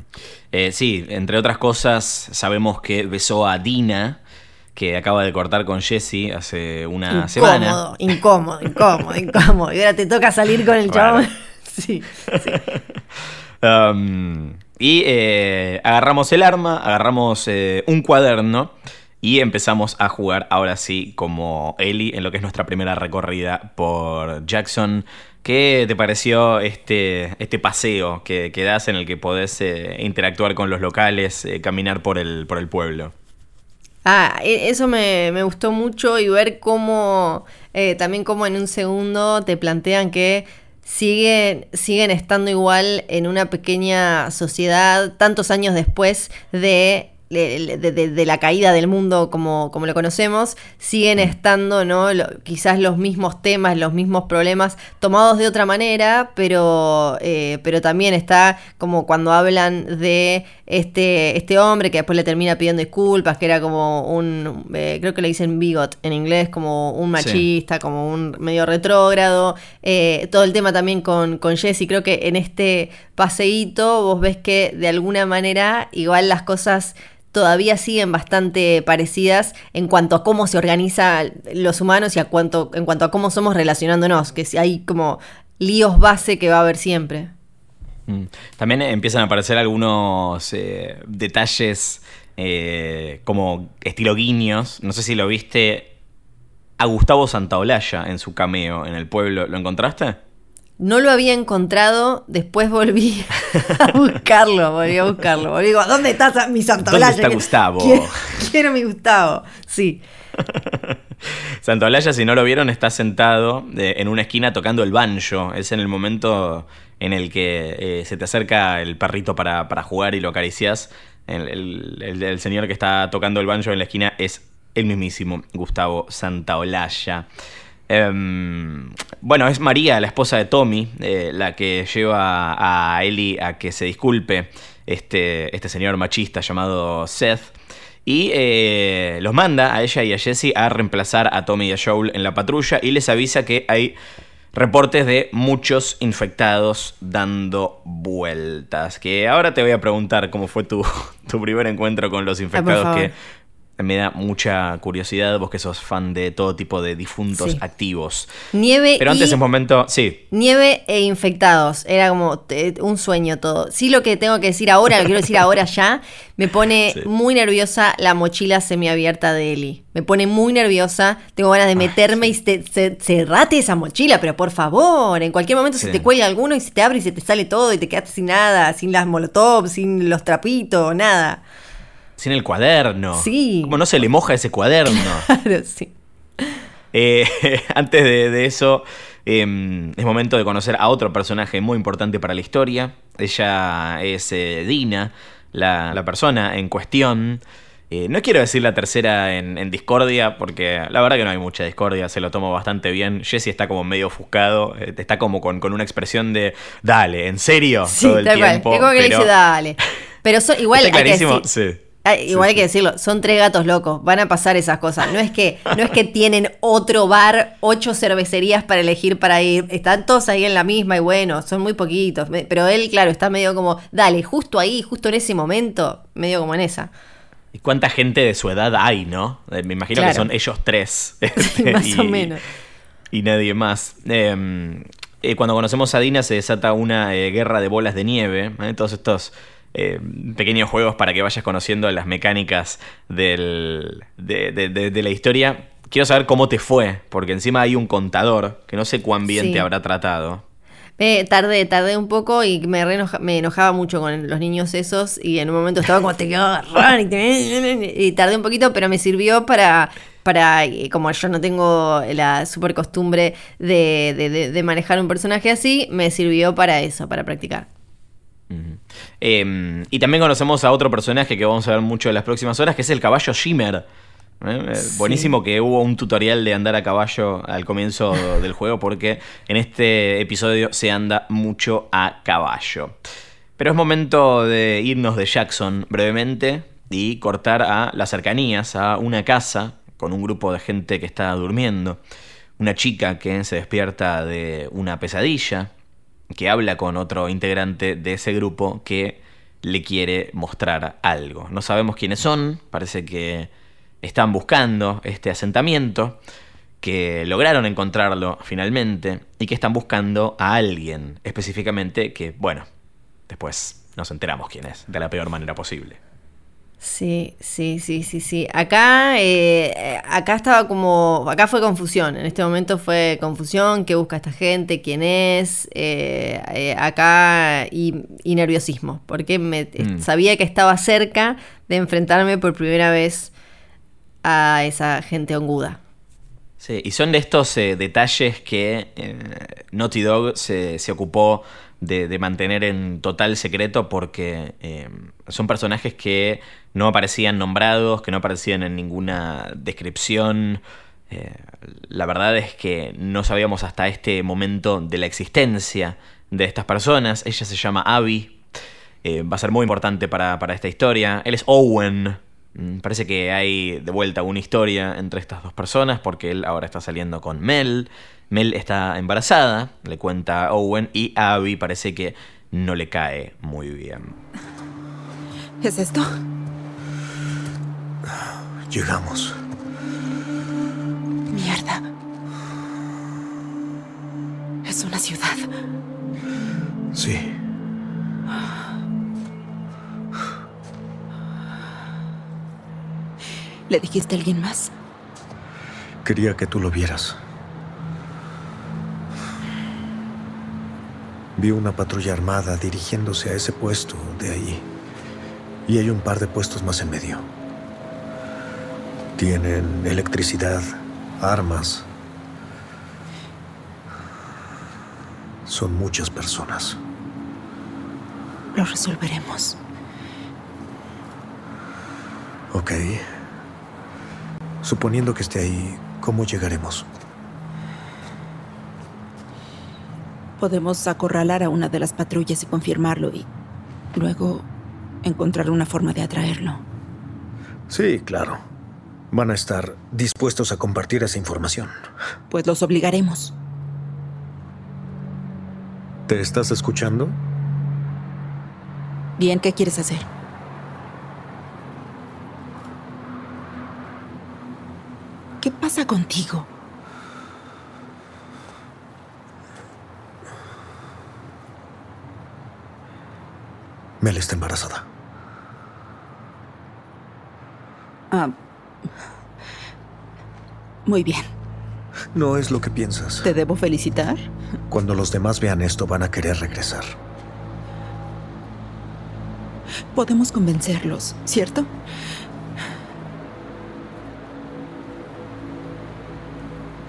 [0.53, 4.21] Eh, sí, entre otras cosas, sabemos que besó a Dina,
[4.73, 7.93] que acaba de cortar con Jesse hace una semana.
[7.97, 9.73] Incómodo, incómodo, incómodo, incómodo.
[9.73, 11.27] Y ahora te toca salir con el chabón.
[11.81, 12.03] Sí,
[12.33, 12.61] sí.
[13.61, 18.71] Um, y eh, agarramos el arma, agarramos eh, un cuaderno
[19.21, 23.71] y empezamos a jugar ahora sí como Ellie en lo que es nuestra primera recorrida
[23.75, 25.05] por Jackson.
[25.43, 30.55] ¿Qué te pareció este, este paseo que, que das en el que podés eh, interactuar
[30.55, 33.13] con los locales, caminar por el, por el pueblo?
[34.05, 38.67] Ah, e- eso me, me gustó mucho y ver cómo, eh, también como en un
[38.67, 40.45] segundo te plantean que
[40.83, 48.25] siguen, siguen estando igual en una pequeña sociedad tantos años después de, de, de- de
[48.25, 52.13] la caída del mundo como, como lo conocemos, siguen estando, ¿no?
[52.13, 57.81] Lo- quizás los mismos temas, los mismos problemas, tomados de otra manera, pero, eh, pero
[57.81, 63.37] también está como cuando hablan de este, este hombre que después le termina pidiendo disculpas,
[63.37, 67.79] que era como un, eh, creo que le dicen bigot en inglés, como un machista,
[67.79, 69.55] como un medio retrógrado.
[69.81, 74.37] Eh, todo el tema también con, con Jesse, creo que en este paseíto vos ves
[74.37, 76.95] que de alguna manera igual las cosas
[77.33, 82.71] todavía siguen bastante parecidas en cuanto a cómo se organizan los humanos y a cuanto,
[82.75, 85.19] en cuanto a cómo somos relacionándonos, que si hay como
[85.59, 87.29] líos base que va a haber siempre.
[88.07, 88.23] Mm.
[88.57, 92.01] También empiezan a aparecer algunos eh, detalles
[92.37, 94.81] eh, como estilo guiños.
[94.81, 95.97] No sé si lo viste
[96.77, 99.47] a Gustavo Santaolalla en su cameo en el pueblo.
[99.47, 100.15] ¿Lo encontraste?
[100.79, 103.23] No lo había encontrado, después volví
[103.79, 105.51] a buscarlo, volví a buscarlo.
[105.51, 107.79] Volví, digo, ¿dónde está mi Santa ¿Dónde está Gustavo?
[107.83, 108.03] Quiero,
[108.51, 110.01] quiero mi Gustavo, sí.
[111.63, 115.53] Santaolalla, si no lo vieron, está sentado eh, en una esquina tocando el banjo.
[115.53, 116.67] Es en el momento
[116.99, 120.89] en el que eh, se te acerca el perrito para, para jugar y lo acaricias.
[121.25, 124.45] El, el- señor que está tocando el banjo en la esquina es
[124.75, 127.27] el mismísimo Gustavo Santaolalla.
[127.87, 132.57] Em, bueno, es María, la esposa de Tommy, eh, la que lleva
[132.97, 134.49] a Ellie a que se disculpe
[134.85, 137.53] este, este señor machista llamado Seth.
[138.05, 141.77] Y eh, los manda a ella y a Jesse a reemplazar a Tommy y a
[141.83, 143.95] Joel en la patrulla y les avisa que hay
[144.53, 148.99] reportes de muchos infectados dando vueltas.
[148.99, 150.85] Que ahora te voy a preguntar cómo fue tu,
[151.29, 153.11] tu primer encuentro con los infectados, que
[153.77, 157.57] me da mucha curiosidad, vos que sos fan de todo tipo de difuntos Sí.
[157.59, 158.29] activos.
[158.53, 162.45] Nieve Pero antes y- en momento, sí, Nieve e infectados, era como
[162.81, 163.71] un sueño todo.
[163.71, 166.01] Sí, lo que tengo que decir ahora, lo quiero decir ahora ya,
[166.37, 167.01] me pone Sí.
[167.05, 169.83] muy nerviosa la mochila semiabierta de Eli.
[169.93, 174.35] Me pone muy nerviosa, tengo ganas de meterme y te- se- cerrate esa mochila, pero
[174.37, 177.11] por favor, en cualquier momento se te cuelga alguno y se te abre y se
[177.11, 181.43] te sale todo y te quedaste sin nada, sin las molotov, sin los trapitos, nada.
[182.23, 183.21] Sin el cuaderno.
[183.21, 183.61] Sí.
[183.63, 184.99] ¿Cómo no se le moja ese cuaderno?
[185.43, 185.91] Claro, sí.
[186.93, 187.25] Eh,
[187.75, 188.83] antes de, de eso,
[189.25, 192.93] eh, es momento de conocer a otro personaje muy importante para la historia.
[193.17, 195.11] Ella es eh, Dina,
[195.51, 197.41] la, la persona en cuestión.
[197.89, 201.37] Eh, no quiero decir la tercera en, en discordia, porque la verdad que no hay
[201.37, 203.21] mucha discordia, se lo tomo bastante bien.
[203.23, 207.85] Jesse está como medio ofuscado, está como con, con una expresión de, dale, ¿en serio?
[207.87, 208.49] Sí, Todo el tal cual.
[208.51, 208.73] tiempo.
[208.73, 209.75] Es como que le pero- dice, dale.
[210.23, 211.77] Pero igual Está hay que decir- sí.
[212.05, 215.11] Ah, igual hay que decirlo, son tres gatos locos, van a pasar esas cosas.
[215.13, 219.67] No es que, no es que tienen otro bar, ocho cervecerías para elegir para ir.
[219.69, 222.27] Están todos ahí en la misma y bueno, son muy poquitos.
[222.49, 226.53] Pero él, claro, está medio como, dale, justo ahí, justo en ese momento, medio como
[226.55, 226.91] en esa.
[227.53, 229.39] ¿Y cuánta gente de su edad hay, no?
[229.51, 231.15] Eh, Me imagino que son ellos tres.
[231.55, 232.41] Sí, más Y- o menos.
[233.11, 233.95] Y nadie más.
[234.09, 234.83] Eh,
[235.21, 238.51] eh, cuando conocemos a Dina se desata una eh, guerra de bolas de nieve.
[238.75, 239.31] Todos estos
[239.73, 239.99] eh,
[240.35, 245.69] pequeños juegos para que vayas conociendo las mecánicas del- de, de- de- de la historia.
[245.89, 249.45] Quiero saber cómo te fue, porque encima hay un contador que no sé cuán bien
[249.47, 249.51] Sí.
[249.53, 250.43] te habrá tratado.
[250.99, 254.73] Eh, tardé, tardé un poco y me, re enoja- me enojaba mucho con los niños
[254.75, 258.43] esos y en un momento estaba como te quiero agarrar y, te- y tardé un
[258.43, 259.89] poquito, pero me sirvió para,
[260.21, 265.07] para eh, como yo no tengo la super costumbre de, de- de- de manejar un
[265.07, 267.67] personaje así, me sirvió para eso, para practicar.
[269.21, 272.59] Eh, y también conocemos a otro personaje que vamos a ver mucho en las próximas
[272.59, 273.75] horas, que es el caballo Shimmer.
[273.75, 274.65] ¿eh?
[274.71, 274.97] Eh, Sí.
[274.97, 279.57] Buenísimo que hubo un tutorial de andar a caballo al comienzo del juego, porque en
[279.57, 282.97] este episodio se anda mucho a caballo.
[283.57, 289.23] Pero es momento de irnos de Jackson brevemente y cortar a las cercanías, a una
[289.23, 291.99] casa con un grupo de gente que está durmiendo.
[292.59, 295.71] Una chica que se despierta de una pesadilla,
[296.35, 299.21] que habla con otro integrante de ese grupo que
[299.61, 301.47] le quiere mostrar algo.
[301.49, 303.49] No sabemos quiénes son, parece que
[304.01, 306.19] están buscando este asentamiento,
[306.81, 312.65] que lograron encontrarlo finalmente y que están buscando a alguien específicamente que, bueno,
[313.29, 315.97] después nos enteramos quién es, de la peor manera posible.
[316.85, 318.45] Sí, sí, sí, sí, sí.
[318.53, 322.17] Acá, eh, eh, acá estaba como, acá fue confusión.
[322.17, 323.85] En este momento fue confusión.
[323.85, 324.81] ¿Qué busca esta gente?
[324.81, 325.69] ¿Quién es?
[325.73, 329.99] Eh, eh, acá y, y nerviosismo, porque me Mm.
[330.01, 331.37] sabía que estaba cerca
[331.69, 333.31] de enfrentarme por primera vez
[334.23, 335.79] a esa gente onguda.
[336.57, 338.87] Sí, y son de estos detalles que
[339.71, 341.43] Naughty Dog se, se ocupó
[341.79, 344.53] de, de mantener en total secreto porque
[345.27, 346.39] son personajes que
[346.73, 350.61] no aparecían nombrados, que no aparecían en ninguna descripción.
[351.09, 351.35] Eh,
[351.87, 355.97] la verdad es que no sabíamos hasta este momento de la existencia
[356.31, 357.25] de estas personas.
[357.25, 358.39] Ella se llama Abby.
[359.03, 361.21] Eh, va a ser muy importante para, para esta historia.
[361.25, 362.17] Él es Owen.
[362.55, 366.65] Mm, Parece que hay de vuelta una historia entre estas dos personas porque él ahora
[366.65, 367.89] está saliendo con Mel.
[368.29, 372.15] Mel está embarazada, le cuenta a Owen, y a Abby parece que
[372.49, 374.15] no le cae muy bien.
[375.61, 376.01] ¿Es esto?
[378.69, 379.35] Llegamos.
[381.31, 381.81] Mierda.
[384.65, 385.37] Es una ciudad.
[386.93, 387.33] Sí.
[393.69, 394.71] ¿Le dijiste a alguien más?
[396.03, 397.15] Quería que tú lo vieras.
[401.37, 404.61] Vi una patrulla armada dirigiéndose a ese puesto de ahí.
[405.67, 407.42] Y hay un par de puestos más en medio.
[409.23, 410.61] Tienen electricidad,
[411.21, 411.85] armas.
[415.45, 416.75] Son muchas personas.
[418.53, 419.57] Lo resolveremos.
[422.51, 422.73] Ok.
[424.61, 426.85] Suponiendo que esté ahí, ¿cómo llegaremos?
[430.41, 433.25] Podemos acorralar a una de las patrullas y confirmarlo y
[433.95, 434.41] luego
[435.03, 436.59] encontrar una forma de atraerlo.
[437.69, 438.52] Sí, claro.
[439.13, 441.69] Van a estar dispuestos a compartir esa información.
[442.31, 443.31] Pues los obligaremos.
[446.07, 447.07] ¿Te estás escuchando?
[449.19, 449.99] Bien, ¿qué quieres hacer?
[455.41, 456.47] ¿Qué pasa contigo?
[464.01, 464.83] Mel está embarazada.
[468.11, 468.31] Ah.
[470.85, 471.21] Muy bien.
[472.15, 473.21] No es lo que piensas.
[473.23, 474.17] ¿Te debo felicitar?
[474.69, 476.83] Cuando los demás vean esto van a querer regresar.
[479.95, 481.65] Podemos convencerlos, ¿cierto?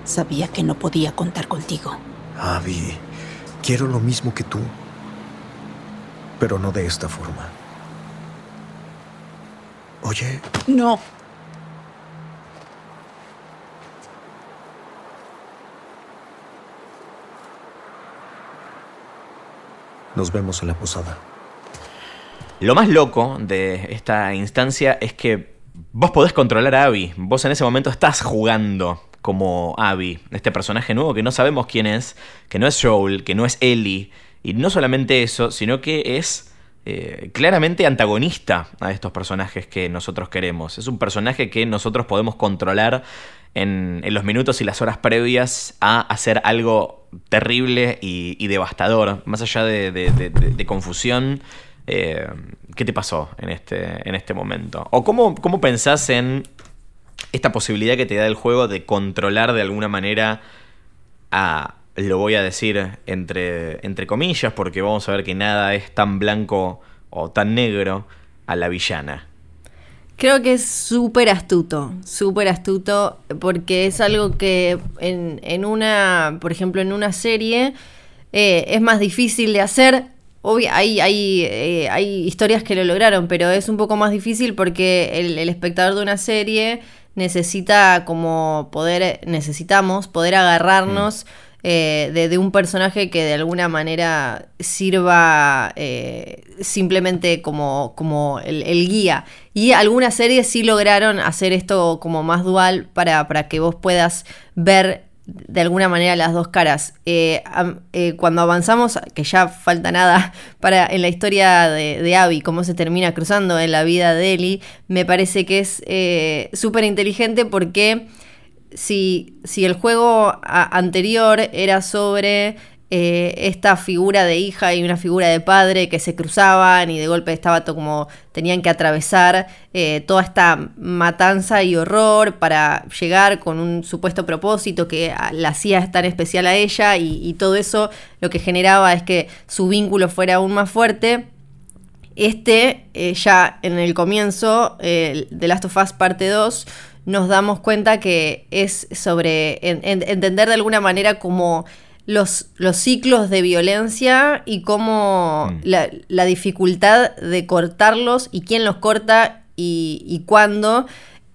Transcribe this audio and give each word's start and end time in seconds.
Sabía 0.04 0.48
que 0.48 0.62
no 0.62 0.74
podía 0.74 1.12
contar 1.12 1.48
contigo. 1.48 1.96
Abby, 2.38 2.96
quiero 3.62 3.86
lo 3.86 4.00
mismo 4.00 4.34
que 4.34 4.44
tú, 4.44 4.58
pero 6.38 6.58
no 6.58 6.72
de 6.72 6.86
esta 6.86 7.08
forma. 7.08 7.48
Oye, 10.02 10.40
No. 10.66 10.98
Nos 20.14 20.32
vemos 20.32 20.62
en 20.62 20.68
la 20.68 20.74
posada. 20.74 21.18
Lo 22.60 22.74
más 22.74 22.88
loco 22.88 23.36
de 23.40 23.88
esta 23.90 24.34
instancia 24.34 24.96
es 25.00 25.12
que 25.12 25.54
vos 25.92 26.12
podés 26.12 26.32
controlar 26.32 26.74
a 26.74 26.84
Abby. 26.84 27.12
Vos 27.16 27.44
en 27.44 27.52
ese 27.52 27.64
momento 27.64 27.90
estás 27.90 28.22
jugando 28.22 29.02
como 29.20 29.74
Abby, 29.78 30.20
este 30.30 30.52
personaje 30.52 30.94
nuevo 30.94 31.14
que 31.14 31.22
no 31.22 31.32
sabemos 31.32 31.66
quién 31.66 31.86
es, 31.86 32.16
que 32.48 32.58
no 32.58 32.66
es 32.66 32.80
Joel, 32.80 33.24
que 33.24 33.34
no 33.34 33.44
es 33.44 33.58
Ellie. 33.60 34.10
Y 34.42 34.54
no 34.54 34.70
solamente 34.70 35.22
eso, 35.22 35.50
sino 35.50 35.80
que 35.80 36.18
es 36.18 36.53
eh, 36.86 37.30
claramente 37.32 37.86
antagonista 37.86 38.68
a 38.80 38.90
estos 38.90 39.10
personajes 39.12 39.66
que 39.66 39.88
nosotros 39.88 40.28
queremos. 40.28 40.76
Es 40.76 40.86
un 40.86 40.98
personaje 40.98 41.48
que 41.48 41.64
nosotros 41.64 42.04
podemos 42.06 42.34
controlar 42.34 43.04
en, 43.54 44.02
los 44.04 44.24
minutos 44.24 44.60
y 44.60 44.64
las 44.64 44.82
horas 44.82 44.98
previas 44.98 45.76
a 45.80 46.00
hacer 46.00 46.42
algo 46.44 47.08
terrible 47.30 47.98
y, 48.02 48.46
devastador. 48.48 49.22
Más 49.24 49.40
allá 49.40 49.64
de, 49.64 50.64
confusión, 50.66 51.40
eh, 51.86 52.28
¿qué 52.76 52.84
te 52.84 52.92
pasó 52.92 53.30
en 53.38 53.48
este, 53.48 54.06
en 54.06 54.14
este 54.14 54.34
momento? 54.34 54.86
¿O 54.90 55.04
cómo, 55.04 55.34
cómo 55.36 55.60
pensás 55.60 56.10
en 56.10 56.42
esta 57.32 57.50
posibilidad 57.50 57.96
que 57.96 58.06
te 58.06 58.16
da 58.16 58.26
el 58.26 58.34
juego 58.34 58.68
de 58.68 58.84
controlar 58.84 59.54
de 59.54 59.62
alguna 59.62 59.88
manera 59.88 60.42
a, 61.30 61.76
lo 61.96 62.18
voy 62.18 62.34
a 62.34 62.42
decir 62.42 62.98
entre, 63.06 63.84
entre 63.86 64.06
comillas, 64.06 64.52
porque 64.52 64.82
vamos 64.82 65.08
a 65.08 65.12
ver 65.12 65.24
que 65.24 65.34
nada 65.34 65.74
es 65.74 65.94
tan 65.94 66.18
blanco 66.18 66.80
o 67.10 67.30
tan 67.30 67.54
negro, 67.54 68.06
a 68.46 68.56
la 68.56 68.68
villana? 68.68 69.26
Creo 70.16 70.42
que 70.42 70.52
es 70.54 70.64
súper 70.64 71.28
astuto, 71.28 71.92
súper 72.04 72.48
astuto, 72.48 73.18
porque 73.40 73.86
es 73.86 74.00
algo 74.00 74.36
que 74.38 74.78
en, 75.00 75.40
en 75.42 75.64
una, 75.64 76.38
por 76.40 76.52
ejemplo, 76.52 76.80
en 76.80 76.92
una 76.92 77.12
serie 77.12 77.74
eh, 78.32 78.64
es 78.68 78.80
más 78.80 79.00
difícil 79.00 79.52
de 79.52 79.60
hacer. 79.60 80.04
Obvio, 80.42 80.68
hay, 80.72 81.00
hay, 81.00 81.42
eh, 81.50 81.88
hay 81.90 82.26
historias 82.26 82.62
que 82.62 82.76
lo 82.76 82.84
lograron, 82.84 83.26
pero 83.26 83.50
es 83.50 83.68
un 83.68 83.76
poco 83.76 83.96
más 83.96 84.12
difícil 84.12 84.54
porque 84.54 85.10
el, 85.14 85.38
el 85.38 85.48
espectador 85.48 85.96
de 85.96 86.02
una 86.02 86.16
serie 86.16 86.82
necesita 87.16 88.04
como 88.04 88.68
poder, 88.70 89.20
necesitamos 89.26 90.06
poder 90.06 90.36
agarrarnos 90.36 91.26
eh, 91.66 92.10
de, 92.12 92.36
un 92.36 92.52
personaje 92.52 93.08
que 93.08 93.24
de 93.24 93.32
alguna 93.32 93.68
manera 93.68 94.48
sirva 94.60 95.72
eh, 95.76 96.44
simplemente 96.60 97.40
como, 97.40 97.94
como 97.96 98.38
el, 98.40 98.86
guía. 98.86 99.24
Y 99.54 99.72
algunas 99.72 100.14
series 100.14 100.46
sí 100.46 100.62
lograron 100.62 101.18
hacer 101.18 101.54
esto 101.54 102.00
como 102.00 102.22
más 102.22 102.44
dual 102.44 102.86
para, 102.92 103.26
para 103.28 103.48
que 103.48 103.60
vos 103.60 103.74
puedas 103.76 104.26
ver 104.54 105.04
de 105.24 105.62
alguna 105.62 105.88
manera 105.88 106.16
las 106.16 106.34
dos 106.34 106.48
caras. 106.48 106.92
Eh, 107.06 107.42
cuando 108.18 108.42
avanzamos, 108.42 108.98
que 109.14 109.24
ya 109.24 109.48
falta 109.48 109.90
nada 109.90 110.34
para 110.60 110.84
en 110.84 111.00
la 111.00 111.08
historia 111.08 111.70
de, 111.70 112.02
de 112.02 112.14
Abby, 112.14 112.42
cómo 112.42 112.62
se 112.64 112.74
termina 112.74 113.14
cruzando 113.14 113.58
en 113.58 113.72
la 113.72 113.84
vida 113.84 114.12
de 114.12 114.34
Ellie, 114.34 114.60
me 114.88 115.06
parece 115.06 115.46
que 115.46 115.60
es 115.60 115.82
eh, 115.86 116.50
súper 116.52 116.84
inteligente 116.84 117.46
porque 117.46 118.06
si, 118.74 119.38
si 119.44 119.64
el 119.64 119.74
juego 119.74 120.38
anterior 120.42 121.40
era 121.52 121.82
sobre 121.82 122.56
eh, 122.96 123.48
esta 123.48 123.76
figura 123.76 124.24
de 124.24 124.36
hija 124.36 124.72
y 124.72 124.84
una 124.84 124.96
figura 124.96 125.26
de 125.26 125.40
padre 125.40 125.88
que 125.88 125.98
se 125.98 126.14
cruzaban 126.14 126.90
y 126.90 126.98
de 127.00 127.08
golpe 127.08 127.32
estaba 127.32 127.64
todo 127.64 127.74
como 127.74 128.08
tenían 128.30 128.62
que 128.62 128.68
atravesar 128.68 129.48
eh, 129.72 130.04
toda 130.06 130.22
esta 130.22 130.70
matanza 130.76 131.64
y 131.64 131.74
horror 131.74 132.34
para 132.38 132.84
llegar 133.00 133.40
con 133.40 133.58
un 133.58 133.82
supuesto 133.82 134.26
propósito 134.26 134.86
que 134.86 135.12
la 135.32 135.48
hacía 135.48 135.90
tan 135.90 136.04
especial 136.04 136.46
a 136.46 136.54
ella 136.54 136.96
y, 136.96 137.32
todo 137.32 137.56
eso 137.56 137.90
lo 138.20 138.30
que 138.30 138.38
generaba 138.38 138.92
es 138.92 139.02
que 139.02 139.28
su 139.48 139.66
vínculo 139.66 140.08
fuera 140.08 140.36
aún 140.36 140.52
más 140.52 140.70
fuerte. 140.70 141.26
Este, 142.14 142.86
eh, 142.94 143.14
ya 143.14 143.58
en 143.62 143.76
el 143.76 143.92
comienzo 143.92 144.76
de 144.78 145.26
Last 145.48 145.64
of 145.64 145.76
Us 145.76 145.92
parte 145.92 146.28
2, 146.28 146.66
nos 147.06 147.28
damos 147.28 147.60
cuenta 147.60 148.00
que 148.00 148.46
es 148.50 148.86
sobre 148.92 149.58
en- 149.68 149.80
en- 149.84 150.02
entender 150.08 150.48
de 150.48 150.54
alguna 150.54 150.80
manera 150.80 151.18
como 151.18 151.64
los, 152.06 152.46
los 152.56 152.76
ciclos 152.76 153.30
de 153.30 153.40
violencia 153.42 154.42
y 154.46 154.62
cómo 154.62 155.48
Mm. 155.50 155.60
la, 155.64 155.88
la 156.08 156.24
dificultad 156.26 157.16
de 157.16 157.46
cortarlos 157.46 158.28
y 158.32 158.42
quién 158.42 158.64
los 158.64 158.76
corta 158.76 159.44
y, 159.56 160.02
y 160.06 160.20
cuándo, 160.26 160.86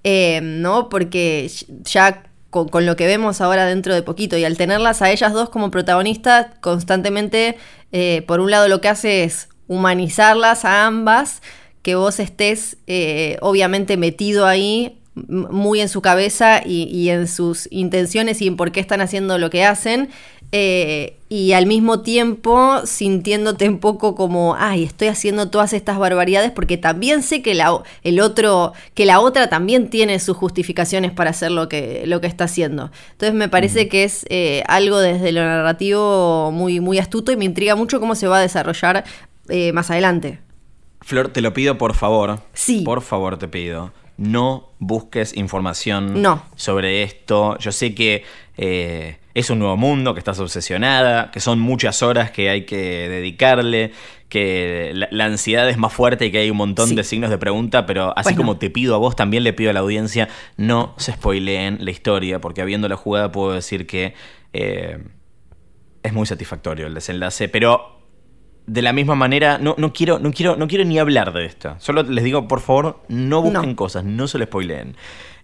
eh, 0.03 0.41
¿no? 0.43 0.89
Porque 0.89 1.49
ya 1.85 2.23
con, 2.51 2.67
con 2.69 2.85
lo 2.85 2.95
que 2.95 3.05
vemos 3.07 3.41
ahora 3.41 3.65
dentro 3.65 3.93
de 3.95 4.01
poquito 4.03 4.37
y 4.37 4.43
al 4.45 4.57
tenerlas 4.57 5.01
a 5.01 5.11
ellas 5.11 5.33
dos 5.33 5.49
como 5.49 5.71
protagonistas, 5.71 6.47
constantemente, 6.61 7.57
eh, 7.91 8.23
por 8.27 8.39
un 8.39 8.51
lado 8.51 8.67
lo 8.67 8.81
que 8.81 8.89
hace 8.89 9.23
es 9.23 9.49
humanizarlas 9.67 10.65
a 10.65 10.85
ambas, 10.85 11.41
que 11.81 11.95
vos 11.95 12.19
estés 12.19 12.77
eh, 12.87 13.37
obviamente 13.41 13.97
metido 13.97 14.45
ahí 14.45 14.98
muy 15.27 15.81
en 15.81 15.89
su 15.89 16.01
cabeza 16.01 16.61
y, 16.65 16.83
y 16.83 17.09
en 17.09 17.27
sus 17.27 17.67
intenciones 17.71 18.41
y 18.41 18.47
en 18.47 18.55
por 18.55 18.71
qué 18.71 18.79
están 18.79 19.01
haciendo 19.01 19.37
lo 19.37 19.49
que 19.49 19.63
hacen. 19.65 20.09
eh, 20.51 21.15
y 21.31 21.53
al 21.53 21.67
mismo 21.67 21.99
tiempo 22.01 22.81
sintiéndote 22.85 23.69
un 23.69 23.77
poco 23.77 24.15
como, 24.15 24.55
ay, 24.57 24.83
estoy 24.83 25.09
haciendo 25.09 25.51
todas 25.51 25.73
estas 25.73 25.99
barbaridades 25.99 26.49
porque 26.49 26.75
también 26.75 27.21
sé 27.21 27.43
que 27.43 27.53
la, 27.53 27.83
el 28.03 28.19
otro, 28.19 28.73
que 28.95 29.05
la 29.05 29.19
otra 29.19 29.47
también 29.47 29.91
tiene 29.91 30.17
sus 30.19 30.35
justificaciones 30.35 31.11
para 31.11 31.29
hacer 31.29 31.51
lo 31.51 31.69
que, 31.69 32.01
lo 32.07 32.19
que 32.19 32.25
está 32.25 32.45
haciendo. 32.45 32.89
Entonces 33.11 33.35
me 33.35 33.47
parece 33.47 33.87
que 33.89 34.03
es 34.05 34.25
eh, 34.29 34.63
algo 34.67 34.97
desde 34.99 35.31
lo 35.31 35.41
narrativo 35.41 36.51
muy, 36.51 36.79
muy 36.79 36.97
astuto 36.97 37.31
y 37.31 37.37
me 37.37 37.45
intriga 37.45 37.75
mucho 37.75 37.99
cómo 37.99 38.15
se 38.15 38.27
va 38.27 38.39
a 38.39 38.41
desarrollar 38.41 39.03
eh, 39.49 39.71
más 39.73 39.91
adelante. 39.91 40.39
Flor, 41.01 41.27
te 41.29 41.41
lo 41.41 41.53
pido 41.53 41.77
por 41.77 41.93
favor. 41.93 42.39
Sí. 42.53 42.81
Por 42.81 43.01
favor, 43.01 43.37
te 43.37 43.47
pido. 43.47 43.93
No 44.19 44.73
busques 44.79 45.35
información 45.37 46.21
No. 46.21 46.43
sobre 46.55 47.03
esto. 47.03 47.57
Yo 47.59 47.71
sé 47.71 47.95
que 47.95 48.23
eh, 48.57 49.17
es 49.33 49.49
un 49.49 49.59
nuevo 49.59 49.77
mundo, 49.77 50.13
que 50.13 50.19
estás 50.19 50.39
obsesionada, 50.39 51.31
que 51.31 51.39
son 51.39 51.59
muchas 51.59 52.03
horas 52.03 52.29
que 52.31 52.49
hay 52.49 52.65
que 52.65 52.75
dedicarle, 53.07 53.93
que 54.27 54.91
la, 54.93 55.07
la 55.11 55.25
ansiedad 55.25 55.69
es 55.69 55.77
más 55.77 55.93
fuerte 55.93 56.25
y 56.25 56.31
que 56.31 56.39
hay 56.39 56.49
un 56.51 56.57
montón 56.57 56.89
Sí. 56.89 56.95
de 56.95 57.03
signos 57.05 57.29
de 57.29 57.37
pregunta, 57.37 57.85
pero 57.85 58.11
así 58.17 58.23
Pues 58.25 58.35
no. 58.35 58.41
como 58.41 58.57
te 58.57 58.69
pido 58.69 58.93
a 58.95 58.97
vos, 58.97 59.15
también 59.15 59.43
le 59.45 59.53
pido 59.53 59.69
a 59.69 59.73
la 59.73 59.79
audiencia, 59.79 60.27
no 60.57 60.93
se 60.97 61.13
spoileen 61.13 61.77
la 61.85 61.91
historia, 61.91 62.41
porque 62.41 62.61
habiendo 62.61 62.89
la 62.89 62.97
jugada 62.97 63.31
puedo 63.31 63.53
decir 63.53 63.87
que 63.87 64.13
eh, 64.51 64.99
es 66.03 66.11
muy 66.13 66.25
satisfactorio 66.25 66.87
el 66.87 66.93
desenlace, 66.93 67.47
pero 67.47 67.98
de 68.71 68.81
la 68.81 68.93
misma 68.93 69.15
manera, 69.15 69.57
no, 69.57 69.75
no, 69.77 69.91
quiero, 69.93 70.19
no, 70.19 70.31
quiero, 70.31 70.55
no 70.55 70.67
quiero 70.67 70.83
ni 70.85 70.99
hablar 70.99 71.33
de 71.33 71.45
esto. 71.45 71.75
Solo 71.79 72.03
les 72.03 72.23
digo, 72.23 72.47
por 72.47 72.59
favor, 72.61 73.01
no 73.07 73.41
busquen 73.41 73.69
No. 73.71 73.75
cosas, 73.75 74.03
no 74.03 74.27
se 74.27 74.37
lo 74.37 74.45
spoileen. 74.45 74.95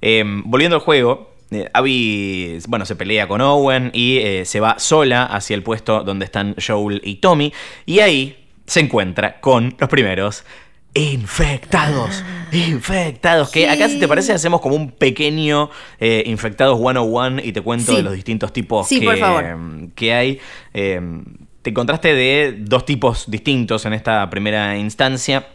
Eh, 0.01 0.23
volviendo 0.45 0.75
al 0.75 0.81
juego, 0.81 1.33
eh, 1.51 1.69
Abby 1.73 2.59
bueno, 2.67 2.85
se 2.85 2.95
pelea 2.95 3.27
con 3.27 3.41
Owen 3.41 3.89
y 3.93 4.17
eh, 4.17 4.45
se 4.45 4.59
va 4.59 4.77
sola 4.79 5.23
hacia 5.25 5.55
el 5.55 5.63
puesto 5.63 6.03
donde 6.03 6.25
están 6.25 6.55
Joel 6.65 7.01
y 7.03 7.15
Tommy. 7.15 7.51
Y 7.85 7.99
ahí 7.99 8.47
se 8.67 8.79
encuentra 8.81 9.39
con 9.41 9.75
los 9.79 9.89
primeros 9.89 10.43
infectados. 10.93 12.23
Infectados. 12.51 13.51
Que 13.51 13.69
acá, 13.69 13.89
si 13.89 13.99
te 13.99 14.07
parece, 14.07 14.33
hacemos 14.33 14.61
como 14.61 14.75
un 14.75 14.91
pequeño 14.91 15.69
eh, 15.99 16.23
infectados 16.25 16.77
101 16.79 17.41
y 17.43 17.51
te 17.51 17.61
cuento 17.61 17.91
Sí. 17.91 17.97
de 17.97 18.03
los 18.03 18.13
distintos 18.13 18.53
tipos 18.53 18.87
Sí, 18.87 18.99
que, 18.99 19.17
favor. 19.17 19.57
que 19.95 20.13
hay. 20.13 20.39
Eh, 20.73 21.01
te 21.65 21.71
encontraste 21.71 22.13
de 22.13 22.57
dos 22.59 22.85
tipos 22.85 23.23
distintos 23.25 23.87
en 23.87 23.93
esta 23.93 24.29
primera 24.29 24.77
instancia. 24.77 25.47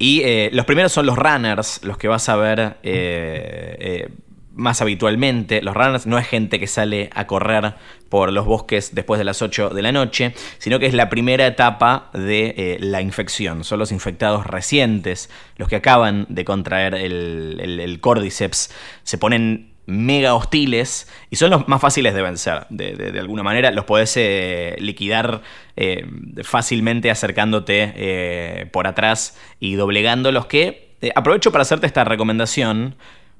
Y 0.00 0.22
eh, 0.22 0.50
los 0.52 0.66
primeros 0.66 0.90
son 0.90 1.06
los 1.06 1.16
runners, 1.16 1.78
los 1.84 1.96
que 1.96 2.08
vas 2.08 2.28
a 2.28 2.34
ver 2.34 2.58
eh, 2.82 3.76
eh, 3.78 4.08
más 4.56 4.82
habitualmente. 4.82 5.62
Los 5.62 5.76
runners 5.76 6.06
no 6.08 6.18
es 6.18 6.26
gente 6.26 6.58
que 6.58 6.66
sale 6.66 7.08
a 7.14 7.28
correr 7.28 7.74
por 8.08 8.32
los 8.32 8.46
bosques 8.46 8.96
después 8.96 9.18
de 9.18 9.24
las 9.24 9.42
8 9.42 9.68
de 9.68 9.82
la 9.82 9.92
noche, 9.92 10.34
sino 10.58 10.80
que 10.80 10.86
es 10.86 10.94
la 10.94 11.08
primera 11.08 11.46
etapa 11.46 12.10
de 12.12 12.76
la 12.80 13.00
infección. 13.00 13.62
Son 13.62 13.78
los 13.78 13.92
infectados 13.92 14.44
recientes, 14.44 15.30
los 15.56 15.68
que 15.68 15.76
acaban 15.76 16.26
de 16.30 16.44
contraer 16.44 16.96
el, 16.96 17.60
el- 17.60 17.78
el. 17.78 18.00
Se 19.04 19.18
ponen 19.18 19.75
mega 19.86 20.34
hostiles 20.34 21.08
y 21.30 21.36
son 21.36 21.50
los 21.50 21.68
más 21.68 21.80
fáciles 21.80 22.14
de 22.14 22.22
vencer. 22.22 22.66
De, 22.70 23.18
alguna 23.18 23.42
manera 23.42 23.70
los 23.70 23.84
podés 23.84 24.16
eh, 24.16 24.76
liquidar 24.78 25.42
eh, 25.76 26.06
fácilmente 26.42 27.10
acercándote 27.10 27.92
eh, 27.96 28.66
por 28.72 28.86
atrás 28.86 29.38
y 29.60 29.76
doblegando 29.76 30.32
los 30.32 30.46
que... 30.46 30.96
aprovecho 31.14 31.52
para 31.52 31.62
hacerte 31.62 31.86
esta 31.86 32.04
recomendación. 32.04 32.96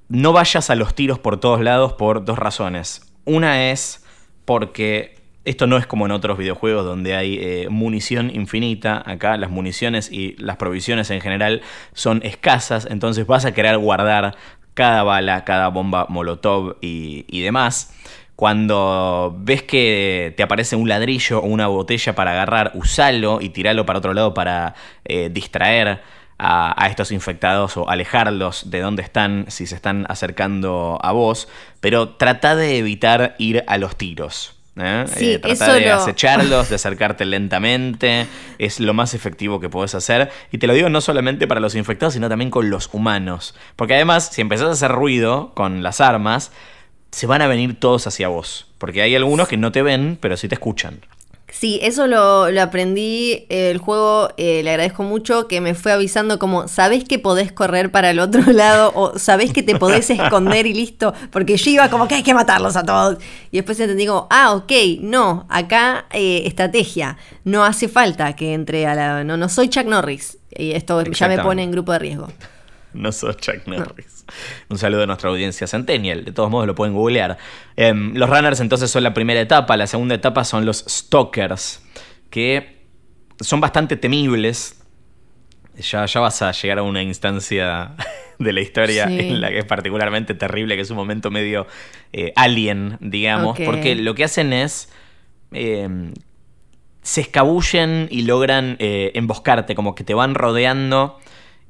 No 0.09 0.33
vayas 0.33 0.71
a 0.71 0.77
los 0.77 0.95
tiros 0.95 1.19
por 1.19 1.41
todos 1.41 1.61
lados 1.61 1.95
por 1.95 2.25
dos 2.25 2.39
razones. 2.39 3.13
Una 3.25 3.71
es 3.71 4.05
porque 4.45 5.17
esto 5.45 5.67
no 5.67 5.77
es 5.77 5.87
como 5.87 6.07
en 6.07 6.13
otros 6.13 6.39
videojuegos 6.39 6.85
donde 6.85 7.17
hay 7.17 7.67
munición 7.69 8.31
infinita. 8.33 9.03
Acá 9.05 9.37
las 9.37 9.51
municiones 9.51 10.13
y 10.13 10.37
las 10.39 10.59
provisiones 10.59 11.11
en 11.11 11.21
general 11.21 11.63
son 11.93 12.21
escasas. 12.25 12.87
Entonces 12.89 13.27
vas 13.27 13.45
a 13.45 13.53
querer 13.53 13.79
guardar 13.79 14.37
cada 14.77 15.03
bala, 15.03 15.45
cada 15.45 15.69
bomba 15.69 16.07
molotov 16.09 16.77
y, 16.83 17.41
demás. 17.41 17.93
Cuando 18.37 19.35
ves 19.39 19.63
que 19.63 20.35
te 20.37 20.43
aparece 20.43 20.77
un 20.77 20.89
ladrillo 20.89 21.41
o 21.41 21.47
una 21.47 21.67
botella 21.67 22.15
para 22.15 22.33
agarrar, 22.33 22.73
usalo 22.75 23.41
y 23.41 23.49
tiralo 23.49 23.87
para 23.87 23.99
otro 23.99 24.13
lado 24.13 24.35
para 24.35 24.75
eh, 25.07 25.31
distraer 25.33 26.03
a, 26.39 26.87
estos 26.91 27.11
infectados 27.13 27.79
o 27.79 27.89
alejarlos 27.89 28.71
de 28.71 28.81
donde 28.81 29.03
están 29.03 29.47
si 29.49 29.67
se 29.67 29.75
están 29.75 30.05
acercando 30.11 30.99
a 31.03 31.13
vos. 31.13 31.49
Pero 31.81 32.11
trata 32.11 32.55
de 32.55 32.77
evitar 32.77 33.35
ir 33.39 33.65
a 33.67 33.79
los 33.79 33.97
tiros. 33.97 34.56
¿Eh? 34.79 35.05
Sí, 35.15 35.33
eh, 35.33 35.39
trata 35.39 35.75
de 35.75 35.91
acecharlos, 35.91 36.69
de 36.69 36.75
acercarte 36.77 37.25
lentamente. 37.25 38.27
Es 38.59 38.81
lo 38.81 38.95
más 38.95 39.15
efectivo 39.15 39.61
que 39.61 39.69
puedes 39.69 39.95
hacer. 39.95 40.31
Y 40.53 40.59
te 40.59 40.67
lo 40.67 40.75
digo 40.75 40.89
no 40.89 41.01
solamente 41.01 41.47
para 41.47 41.61
los 41.61 41.75
infectados, 41.75 42.15
sino 42.15 42.29
también 42.29 42.51
con 42.51 42.71
los 42.71 42.89
humanos. 42.93 43.55
Porque 43.77 43.95
además, 43.95 44.31
si 44.33 44.41
empezás 44.41 44.69
a 44.69 44.73
hacer 44.73 44.93
ruido 44.93 45.53
con 45.55 45.83
las 45.83 46.01
armas, 46.01 46.53
se 47.11 47.27
van 47.27 47.43
a 47.43 47.47
venir 47.47 47.79
todos 47.79 48.07
hacia 48.07 48.29
vos. 48.29 48.67
Porque 48.79 49.03
hay 49.03 49.15
algunos 49.15 49.49
que 49.49 49.57
no 49.57 49.73
te 49.73 49.83
ven, 49.83 50.19
pero 50.21 50.37
sí 50.37 50.49
te 50.49 50.55
escuchan. 50.55 51.01
Sí, 51.49 51.79
eso 51.83 52.07
lo, 52.07 52.47
aprendí. 52.61 53.47
El 53.49 53.79
juego 53.79 54.31
eh, 54.37 54.63
le 54.63 54.71
agradezco 54.71 55.05
mucho 55.05 55.47
que 55.47 55.61
me 55.61 55.75
fue 55.75 55.93
avisando 55.93 56.39
como, 56.39 56.67
¿sabés 56.67 57.05
que 57.05 57.19
podés 57.19 57.53
correr 57.53 57.91
para 57.91 58.11
el 58.11 58.19
otro 58.19 58.43
lado? 58.53 58.93
O 58.95 59.19
¿sabés 59.19 59.53
que 59.53 59.63
te 59.63 59.77
podés 59.77 60.11
esconder 60.11 60.67
y 60.67 60.75
listo? 60.75 61.15
Porque 61.31 61.57
yo 61.57 61.71
iba 61.71 61.89
como 61.89 62.09
que 62.09 62.17
hay 62.17 62.23
que 62.23 62.35
matarlos 62.35 62.77
a 62.77 62.85
todos. 62.85 63.19
Y 63.53 63.59
después 63.59 63.79
entendí 63.79 64.07
como, 64.07 64.27
ah, 64.31 64.55
ok, 64.55 64.73
no, 65.01 65.47
acá 65.49 66.07
eh, 66.13 66.43
estrategia. 66.47 67.17
No 67.45 67.65
hace 67.65 67.89
falta 67.89 68.35
que 68.35 68.53
entre 68.53 68.87
a 68.87 68.95
la... 68.95 69.25
No, 69.25 69.37
no 69.37 69.49
soy 69.49 69.69
Chuck 69.69 69.87
Norris. 69.87 70.39
Y 70.51 70.73
esto 70.73 71.03
ya 71.05 71.29
me 71.29 71.39
pone 71.39 71.63
en 71.63 71.71
grupo 71.71 71.93
de 71.93 71.99
riesgo. 72.01 72.29
no 73.01 73.13
sos 73.13 73.37
Chuck 73.37 73.67
Norris. 73.67 74.25
Un 74.69 74.79
saludo 74.79 75.03
a 75.03 75.07
nuestra 75.07 75.31
audiencia 75.31 75.67
Centennial. 75.67 76.25
De 76.25 76.33
todos 76.33 76.51
modos 76.51 76.67
lo 76.67 76.75
pueden 76.75 76.95
googlear. 76.95 77.39
Em, 77.77 78.15
los 78.15 78.29
runners 78.29 78.61
entonces 78.61 78.91
son 78.91 79.03
la 79.03 79.15
primera 79.15 79.41
etapa. 79.41 79.77
La 79.77 79.87
segunda 79.87 80.15
etapa 80.15 80.45
son 80.45 80.65
los 80.67 80.85
stalkers. 80.89 81.83
Que 82.31 82.85
son 83.41 83.61
bastante 83.61 83.97
temibles. 83.97 84.83
Ya, 85.79 86.07
ya 86.07 86.21
vas 86.21 86.41
a 86.41 86.53
llegar 86.53 86.79
a 86.79 86.83
una 86.83 87.03
instancia 87.03 87.95
de 88.39 88.53
la 88.53 88.61
historia 88.61 89.05
en 89.05 89.41
la 89.41 89.51
que 89.51 89.59
es 89.59 89.65
particularmente 89.67 90.35
terrible, 90.35 90.75
que 90.75 90.83
es 90.83 90.91
un 90.91 90.97
momento 90.97 91.31
medio 91.31 91.67
eh, 92.13 92.33
alien, 92.35 92.97
digamos. 93.01 93.59
Porque 93.65 93.95
lo 93.95 94.15
que 94.15 94.25
hacen 94.25 94.53
es. 94.53 94.91
Em, 95.53 96.13
se 97.03 97.21
escabullen 97.21 98.09
y 98.11 98.23
logran 98.23 98.75
eh, 98.81 99.13
emboscarte, 99.15 99.77
como 99.77 99.95
que 99.95 100.03
te 100.03 100.13
van 100.13 100.35
rodeando 100.35 101.21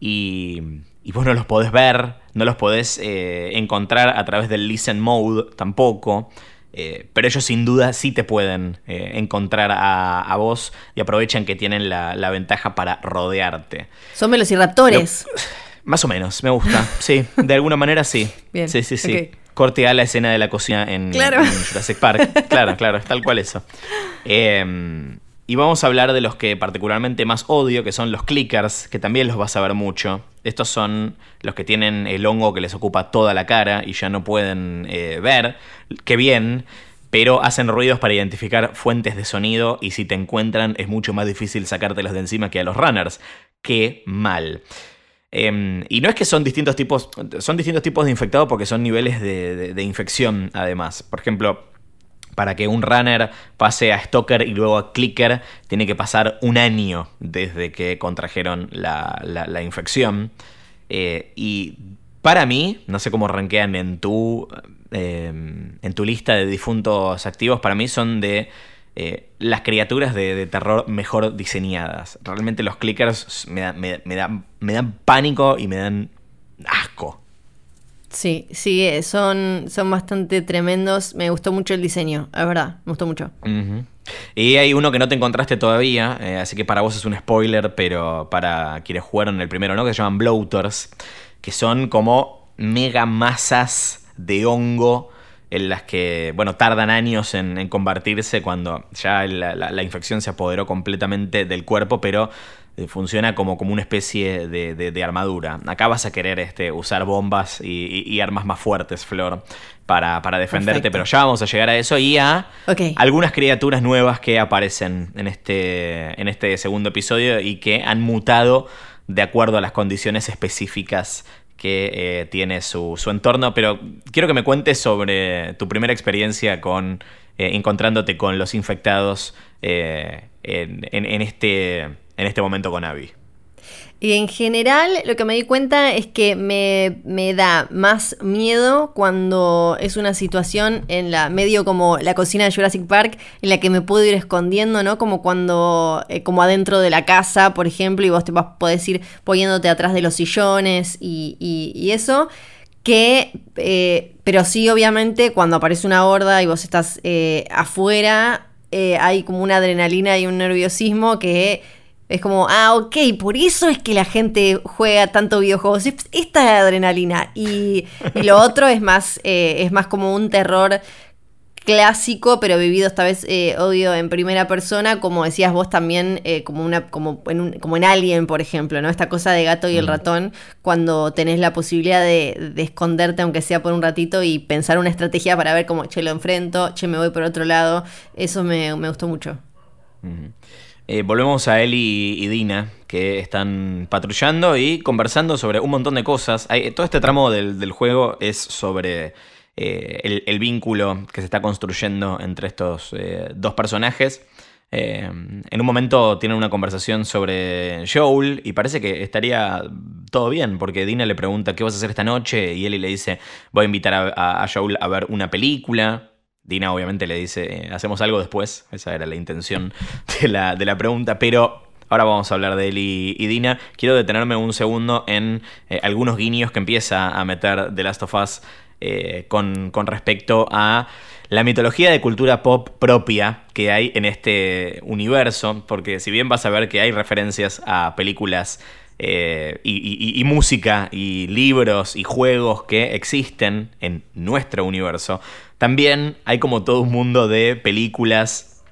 y 0.01 0.62
y 1.07 1.12
vos 1.12 1.25
no 1.25 1.35
los 1.35 1.47
podés 1.47 1.71
ver, 1.71 2.14
no 2.35 2.45
los 2.45 2.57
podés 2.57 2.99
eh, 3.01 3.51
encontrar 3.53 4.19
a 4.19 4.25
través 4.25 4.49
del 4.49 4.66
listen 4.66 4.99
mode 4.99 5.45
tampoco. 5.55 6.31
Eh, 6.73 7.09
pero 7.12 7.29
ellos 7.29 7.45
sin 7.45 7.64
duda 7.64 7.92
sí 7.92 8.11
te 8.11 8.25
pueden 8.25 8.79
eh, 8.88 9.12
encontrar 9.14 9.71
a, 9.73 10.35
vos 10.37 10.73
y 10.97 11.01
aprovechan 11.01 11.45
que 11.45 11.55
tienen 11.55 11.88
la, 11.88 12.31
ventaja 12.31 12.75
para 12.75 12.99
rodearte. 13.03 13.87
Son 14.14 14.33
velociraptores. 14.33 15.27
más 15.85 16.05
o 16.05 16.09
menos, 16.09 16.42
me 16.42 16.51
gusta. 16.51 16.85
Sí, 16.99 17.25
de 17.37 17.55
alguna 17.55 17.77
manera 17.77 18.03
sí. 18.03 18.29
Bien. 18.53 18.69
Sí, 18.69 18.83
sí, 18.83 18.97
sí. 18.97 19.31
Corte 19.55 19.87
a 19.87 19.95
la 19.95 20.03
escena 20.03 20.33
de 20.33 20.38
la 20.38 20.51
cocina 20.51 20.83
en, 20.83 21.14
en 21.14 21.53
Jurassic 21.69 22.01
Park. 22.01 22.49
claro, 22.49 22.77
claro, 22.77 22.99
es 22.99 23.05
tal 23.05 23.23
cual 23.23 23.38
eso. 23.38 23.62
Eh, 24.29 25.19
y 25.47 25.55
vamos 25.55 25.85
a 25.85 25.87
hablar 25.87 26.13
de 26.13 26.21
los 26.21 26.35
que 26.35 26.57
particularmente 26.57 27.25
más 27.25 27.45
odio, 27.47 27.85
que 27.85 27.93
son 27.93 28.11
los 28.11 28.25
clickers, 28.25 28.89
que 28.89 28.99
también 28.99 29.29
los 29.29 29.37
vas 29.37 29.55
a 29.57 29.61
ver 29.61 29.75
mucho. 29.75 30.23
Estos 30.43 30.69
son 30.69 31.17
los 31.41 31.55
que 31.55 31.65
tienen 31.65 32.09
el 32.09 32.27
hongo 32.27 32.53
que 32.53 32.61
les 32.61 32.75
ocupa 32.75 33.13
toda 33.13 33.33
la 33.33 33.47
cara 33.47 33.83
y 33.87 33.93
ya 33.93 34.09
no 34.09 34.25
pueden 34.25 34.87
eh, 34.91 35.21
ver. 35.23 35.57
Qué 36.05 36.17
bien, 36.17 36.65
pero 37.11 37.43
hacen 37.43 37.69
ruidos 37.69 38.01
para 38.01 38.15
identificar 38.15 38.75
fuentes 38.75 39.15
de 39.15 39.25
sonido 39.25 39.79
y 39.81 39.93
si 39.93 40.05
te 40.05 40.17
encuentran 40.17 40.75
es 40.79 40.89
mucho 40.89 41.13
más 41.13 41.27
difícil 41.27 41.67
sacártelos 41.67 42.13
de 42.13 42.21
encima 42.21 42.51
que 42.51 42.59
a 42.59 42.65
los 42.65 42.77
runners. 42.77 43.21
Qué 43.63 44.03
mal. 44.05 44.63
Em, 45.31 45.85
y 45.89 46.01
no 46.01 46.09
es 46.09 46.17
que 46.17 46.25
son 46.25 46.43
distintos 46.43 46.75
tipos, 46.75 47.09
son 47.39 47.57
distintos 47.57 47.83
tipos 47.83 48.05
de 48.05 48.11
infectados 48.11 48.49
porque 48.49 48.67
son 48.67 48.83
niveles 48.83 49.21
de 49.21 49.83
infección 49.83 50.51
además. 50.55 51.05
Por 51.05 51.21
ejemplo, 51.21 51.76
para 52.37 52.55
que 52.55 52.68
un 52.68 52.83
runner 52.83 53.31
pase 53.57 53.92
a 53.92 53.99
Stalker 53.99 54.42
y 54.42 54.55
luego 54.55 54.77
a 54.77 54.92
Clicker, 54.92 55.42
tiene 55.66 55.87
que 55.87 55.96
pasar 55.96 56.38
un 56.42 56.59
año 56.59 57.09
desde 57.18 57.72
que 57.72 57.99
contrajeron 57.99 58.68
la, 58.70 59.62
infección. 59.64 60.31
Eh, 60.88 61.33
y 61.35 61.75
para 62.22 62.46
mí, 62.46 62.85
no 62.87 63.01
sé 63.01 63.11
cómo 63.11 63.27
rankean 63.27 63.75
en 63.75 63.99
tu, 63.99 64.46
em, 64.92 65.79
en 65.83 65.92
tu 65.94 66.05
lista 66.05 66.35
de 66.35 66.46
difuntos 66.46 67.27
activos, 67.27 67.61
para 67.61 67.75
mí 67.75 67.88
son 67.88 68.20
de 68.20 68.51
eh, 68.94 69.31
las 69.38 69.62
criaturas 69.62 70.14
de, 70.14 70.46
terror 70.46 70.88
mejor 70.88 71.37
diseñadas. 71.37 72.18
Realmente 72.22 72.62
los 72.62 72.77
clickers 72.77 73.49
me, 73.49 73.72
me 73.72 74.14
dan 74.14 74.92
pánico 75.05 75.57
y 75.59 75.68
me 75.68 75.77
dan 75.77 76.11
asco. 76.66 77.26
Sí, 78.17 78.47
sí, 78.51 78.83
eh, 78.83 79.03
son, 79.03 79.67
son 79.69 79.91
bastante 79.91 80.41
tremendos. 80.41 81.15
Me 81.15 81.29
gustó 81.29 81.53
mucho 81.53 81.75
el 81.75 81.83
diseño, 81.83 82.31
es 82.35 82.47
verdad, 82.47 82.79
me 82.87 82.93
gustó 82.93 83.05
mucho. 83.05 83.31
Y 84.35 84.57
hay 84.57 84.73
uno 84.73 84.91
que 84.91 84.99
no 84.99 85.07
te 85.07 85.15
encontraste 85.15 85.59
todavía, 85.59 86.17
eh, 86.23 86.39
así 86.39 86.57
que 86.57 86.65
para 86.65 86.81
vos 86.81 86.97
es 86.97 87.05
un 87.05 87.15
spoiler, 87.15 87.75
pero 87.75 88.29
para 88.31 88.81
quienes 88.85 89.05
jugaron 89.05 89.39
el 89.43 89.51
primero, 89.51 89.77
¿no? 89.77 89.85
Que 89.85 89.93
se 89.93 89.99
llaman 89.99 90.17
bloaters, 90.17 90.89
que 91.43 91.53
son 91.53 91.89
como 91.89 92.49
mega 92.57 93.05
masas 93.05 94.07
de 94.17 94.47
hongo 94.47 95.11
en 95.51 95.69
las 95.69 95.83
que, 95.83 96.33
bueno, 96.35 96.57
tardan 96.57 96.89
años 96.89 97.35
en, 97.35 97.69
convertirse 97.69 98.41
cuando 98.41 98.87
ya 98.93 99.27
la, 99.27 99.83
infección 99.83 100.23
se 100.23 100.31
apoderó 100.31 100.65
completamente 100.65 101.45
del 101.45 101.67
cuerpo, 101.67 102.01
pero 102.01 102.31
funciona 102.89 103.35
como, 103.35 103.57
como 103.57 103.73
una 103.73 103.81
especie 103.81 104.49
de, 104.49 105.05
armadura. 105.05 105.61
Acá 105.67 105.89
vas 105.89 106.05
a 106.05 106.12
querer 106.12 106.39
este, 106.39 106.71
usar 106.71 107.05
bombas 107.05 107.61
y, 107.62 108.21
armas 108.21 108.45
más 108.45 108.61
fuertes, 108.61 109.07
Flor, 109.07 109.43
para, 109.87 110.21
defenderte, 110.39 110.91
pero 110.91 111.05
ya 111.05 111.25
vamos 111.25 111.41
a 111.41 111.47
llegar 111.47 111.71
a 111.71 111.77
eso 111.77 111.97
y 111.97 112.19
a 112.19 112.49
algunas 112.97 113.33
criaturas 113.33 113.81
nuevas 113.81 114.21
que 114.21 114.39
aparecen 114.39 115.11
en 115.17 115.27
este, 115.27 116.21
en 116.21 116.29
este 116.29 116.59
segundo 116.59 116.91
episodio 116.91 117.41
y 117.41 117.57
que 117.57 117.83
han 117.83 118.03
mutado 118.03 118.67
de 119.07 119.23
acuerdo 119.23 119.57
a 119.57 119.61
las 119.61 119.73
condiciones 119.73 120.29
específicas 120.29 121.25
que 121.57 121.91
eh, 121.95 122.27
tiene 122.27 122.61
su, 122.61 122.99
entorno, 123.07 123.55
pero 123.55 123.81
quiero 124.12 124.29
que 124.29 124.35
me 124.35 124.45
cuentes 124.45 124.79
sobre 124.79 125.55
tu 125.55 125.67
primera 125.69 125.95
experiencia 125.95 126.61
con 126.61 127.03
eh, 127.39 127.51
encontrándote 127.55 128.19
con 128.19 128.37
los 128.39 128.55
infectados 128.55 129.35
en, 129.62 131.23
este 131.23 131.89
en 132.17 132.27
este 132.27 132.43
momento 132.43 132.71
con 132.71 132.85
Abby. 132.85 133.13
Y 133.99 134.13
en 134.13 134.29
general 134.29 134.91
lo 135.07 135.17
que 135.17 135.25
me 135.25 135.35
di 135.35 135.43
cuenta 135.43 135.95
es 135.95 136.07
que 136.07 136.37
me, 136.37 137.35
da 137.35 137.67
más 137.71 138.17
miedo 138.21 138.93
cuando 138.95 139.79
es 139.81 139.97
una 139.97 140.13
situación 140.13 140.85
en 140.89 141.11
la 141.11 141.31
medio 141.31 141.65
como 141.65 141.97
la 141.97 142.13
cocina 142.13 142.45
de 142.45 142.53
Jurassic 142.53 142.87
Park 142.87 143.17
en 143.41 143.49
la 143.49 143.59
que 143.59 143.71
me 143.71 143.81
puedo 143.81 144.05
ir 144.05 144.13
escondiendo, 144.13 144.83
¿no? 144.83 144.99
Como 144.99 145.23
cuando, 145.23 146.05
eh, 146.11 146.23
como 146.23 146.43
adentro 146.43 146.79
de 146.79 146.91
la 146.91 147.07
casa, 147.07 147.55
por 147.55 147.67
ejemplo, 147.67 148.05
y 148.05 148.11
vos 148.11 148.23
te 148.23 148.33
vas, 148.33 148.47
podés 148.59 148.87
ir 148.87 149.01
poniéndote 149.25 149.71
atrás 149.71 149.95
de 149.95 150.03
los 150.03 150.15
sillones 150.15 150.99
y, 151.01 151.89
eso. 151.91 152.29
Que, 152.83 153.33
eh, 153.57 154.15
pero 154.25 154.45
sí, 154.45 154.69
obviamente, 154.69 155.33
cuando 155.33 155.57
aparece 155.57 155.87
una 155.87 156.05
horda 156.07 156.43
y 156.43 156.47
vos 156.47 156.65
estás 156.65 157.01
eh, 157.03 157.47
afuera, 157.51 158.49
hay 159.01 159.23
como 159.23 159.43
una 159.43 159.57
adrenalina 159.57 160.19
y 160.19 160.27
un 160.27 160.37
nerviosismo 160.37 161.19
que 161.19 161.63
es 162.09 162.21
como, 162.21 162.47
ah, 162.49 162.75
ok, 162.75 162.97
por 163.19 163.37
eso 163.37 163.69
es 163.69 163.79
que 163.79 163.95
la 163.95 164.05
gente 164.05 164.61
juega 164.64 165.09
tanto 165.09 165.40
videojuegos. 165.40 165.87
Esta 166.12 166.59
adrenalina. 166.59 167.31
Y, 167.35 167.87
lo 168.14 168.38
otro 168.38 168.69
es 168.69 168.81
más, 168.81 169.21
eh, 169.25 169.57
es 169.61 169.72
más 169.72 169.87
como 169.87 170.14
un 170.14 170.31
terror 170.31 170.81
clásico, 171.66 172.39
pero 172.39 172.57
vivido 172.59 172.87
esta 172.87 173.03
vez, 173.03 173.26
eh, 173.28 173.57
odio, 173.59 173.93
en 173.93 174.09
primera 174.09 174.47
persona, 174.47 175.01
como 175.01 175.24
decías 175.24 175.53
vos 175.53 175.68
también, 175.68 176.20
eh, 176.22 176.45
como, 176.45 176.64
una, 176.64 176.89
como, 176.89 177.22
en 177.26 177.41
un, 177.41 177.53
como 177.55 177.76
en 177.76 177.85
Alien, 177.85 178.28
por 178.28 178.41
ejemplo, 178.41 178.81
¿no? 178.81 178.89
Esta 178.89 179.09
cosa 179.09 179.33
de 179.33 179.43
gato 179.43 179.68
y 179.68 179.76
el 179.76 179.89
ratón, 179.89 180.33
cuando 180.62 181.12
tenés 181.12 181.41
la 181.41 181.53
posibilidad 181.53 182.01
de, 182.01 182.53
esconderte, 182.57 183.22
aunque 183.22 183.43
sea 183.43 183.62
por 183.62 183.72
un 183.72 183.83
ratito, 183.83 184.22
y 184.22 184.39
pensar 184.39 184.78
una 184.78 184.91
estrategia 184.91 185.37
para 185.37 185.53
ver 185.55 185.66
cómo, 185.66 185.87
che, 185.87 186.03
lo 186.03 186.12
enfrento, 186.12 186.72
che, 186.74 186.87
me 186.87 186.99
voy 186.99 187.11
por 187.11 187.24
otro 187.24 187.45
lado, 187.45 187.85
eso 188.14 188.45
me, 188.45 188.72
gustó 188.72 189.09
mucho. 189.09 189.39
Eh, 190.89 191.03
volvemos 191.03 191.49
a 191.49 191.62
Eli 191.62 192.14
y 192.16 192.28
Dina, 192.28 192.70
que 192.87 193.18
están 193.18 193.89
patrullando 193.91 194.57
y 194.57 194.78
conversando 194.78 195.37
sobre 195.37 195.59
un 195.59 195.70
montón 195.70 195.97
de 195.97 196.05
cosas. 196.05 196.47
todo 196.76 196.84
este 196.84 197.01
tramo 197.01 197.30
del 197.30 197.72
juego 197.72 198.16
es 198.20 198.39
sobre 198.39 199.14
eh, 199.57 200.22
el, 200.26 200.39
vínculo 200.39 201.07
que 201.12 201.22
se 201.22 201.24
está 201.24 201.43
construyendo 201.43 202.18
entre 202.20 202.47
estos 202.47 202.93
eh, 202.93 203.30
dos 203.34 203.55
personajes. 203.55 204.24
En 204.70 205.61
un 205.61 205.64
momento 205.66 206.18
tienen 206.18 206.37
una 206.37 206.51
conversación 206.51 207.05
sobre 207.05 207.84
Joel 207.91 208.43
y 208.45 208.53
parece 208.53 208.80
que 208.80 209.03
estaría 209.03 209.62
todo 210.11 210.28
bien, 210.28 210.59
porque 210.59 210.84
Dina 210.84 211.07
le 211.07 211.14
pregunta 211.14 211.57
qué 211.57 211.64
vas 211.64 211.72
a 211.74 211.76
hacer 211.78 211.91
esta 211.91 212.05
noche 212.05 212.55
y 212.55 212.66
Ellie 212.66 212.78
le 212.78 212.89
dice 212.89 213.18
voy 213.53 213.62
a 213.62 213.64
invitar 213.66 214.12
a, 214.14 214.47
Joel 214.53 214.76
a 214.80 214.89
ver 214.89 215.07
una 215.09 215.30
película. 215.30 216.11
Dina 216.47 216.72
obviamente 216.72 217.07
le 217.07 217.16
dice 217.16 217.68
hacemos 217.72 218.01
algo 218.01 218.18
después, 218.18 218.66
esa 218.72 218.94
era 218.94 219.07
la 219.07 219.14
intención 219.14 219.72
de 220.20 220.28
la, 220.28 220.57
de 220.57 220.64
la 220.64 220.78
pregunta, 220.78 221.18
pero 221.18 221.66
Ahora 221.88 222.03
vamos 222.03 222.32
a 222.32 222.34
hablar 222.34 222.57
de 222.57 222.66
Ellie 222.66 223.14
y 223.16 223.28
Dina. 223.28 223.61
Quiero 223.76 223.94
detenerme 223.94 224.34
un 224.34 224.53
segundo 224.53 225.05
en 225.07 225.42
algunos 225.82 226.16
guiños 226.16 226.51
que 226.51 226.59
empieza 226.59 227.11
a 227.11 227.24
meter 227.24 227.76
The 227.76 227.82
Last 227.84 228.03
of 228.03 228.12
Us 228.14 228.42
eh, 228.82 229.24
con, 229.28 229.72
respecto 229.86 230.47
a 230.51 230.88
la 231.30 231.44
mitología 231.44 231.90
de 231.90 232.03
cultura 232.03 232.42
pop 232.42 232.68
propia 232.78 233.44
que 233.55 233.72
hay 233.72 233.90
en 233.94 234.05
este 234.05 234.80
universo, 234.82 235.64
porque 235.66 235.99
si 235.99 236.11
bien 236.11 236.28
vas 236.28 236.44
a 236.44 236.51
ver 236.51 236.68
que 236.68 236.82
hay 236.82 236.92
referencias 236.92 237.62
a 237.66 237.94
películas 237.97 238.61
eh, 238.99 239.61
y, 239.62 240.22
música 240.24 240.88
y 240.90 241.26
libros 241.26 241.97
y 241.97 242.03
juegos 242.03 242.64
que 242.64 242.94
existen 242.94 243.70
en 243.80 244.05
nuestro 244.14 244.64
universo, 244.64 245.20
también 245.59 246.16
hay 246.24 246.38
como 246.38 246.64
todo 246.64 246.80
un 246.80 246.92
mundo 246.92 247.28
de 247.28 247.57
películas 247.57 248.62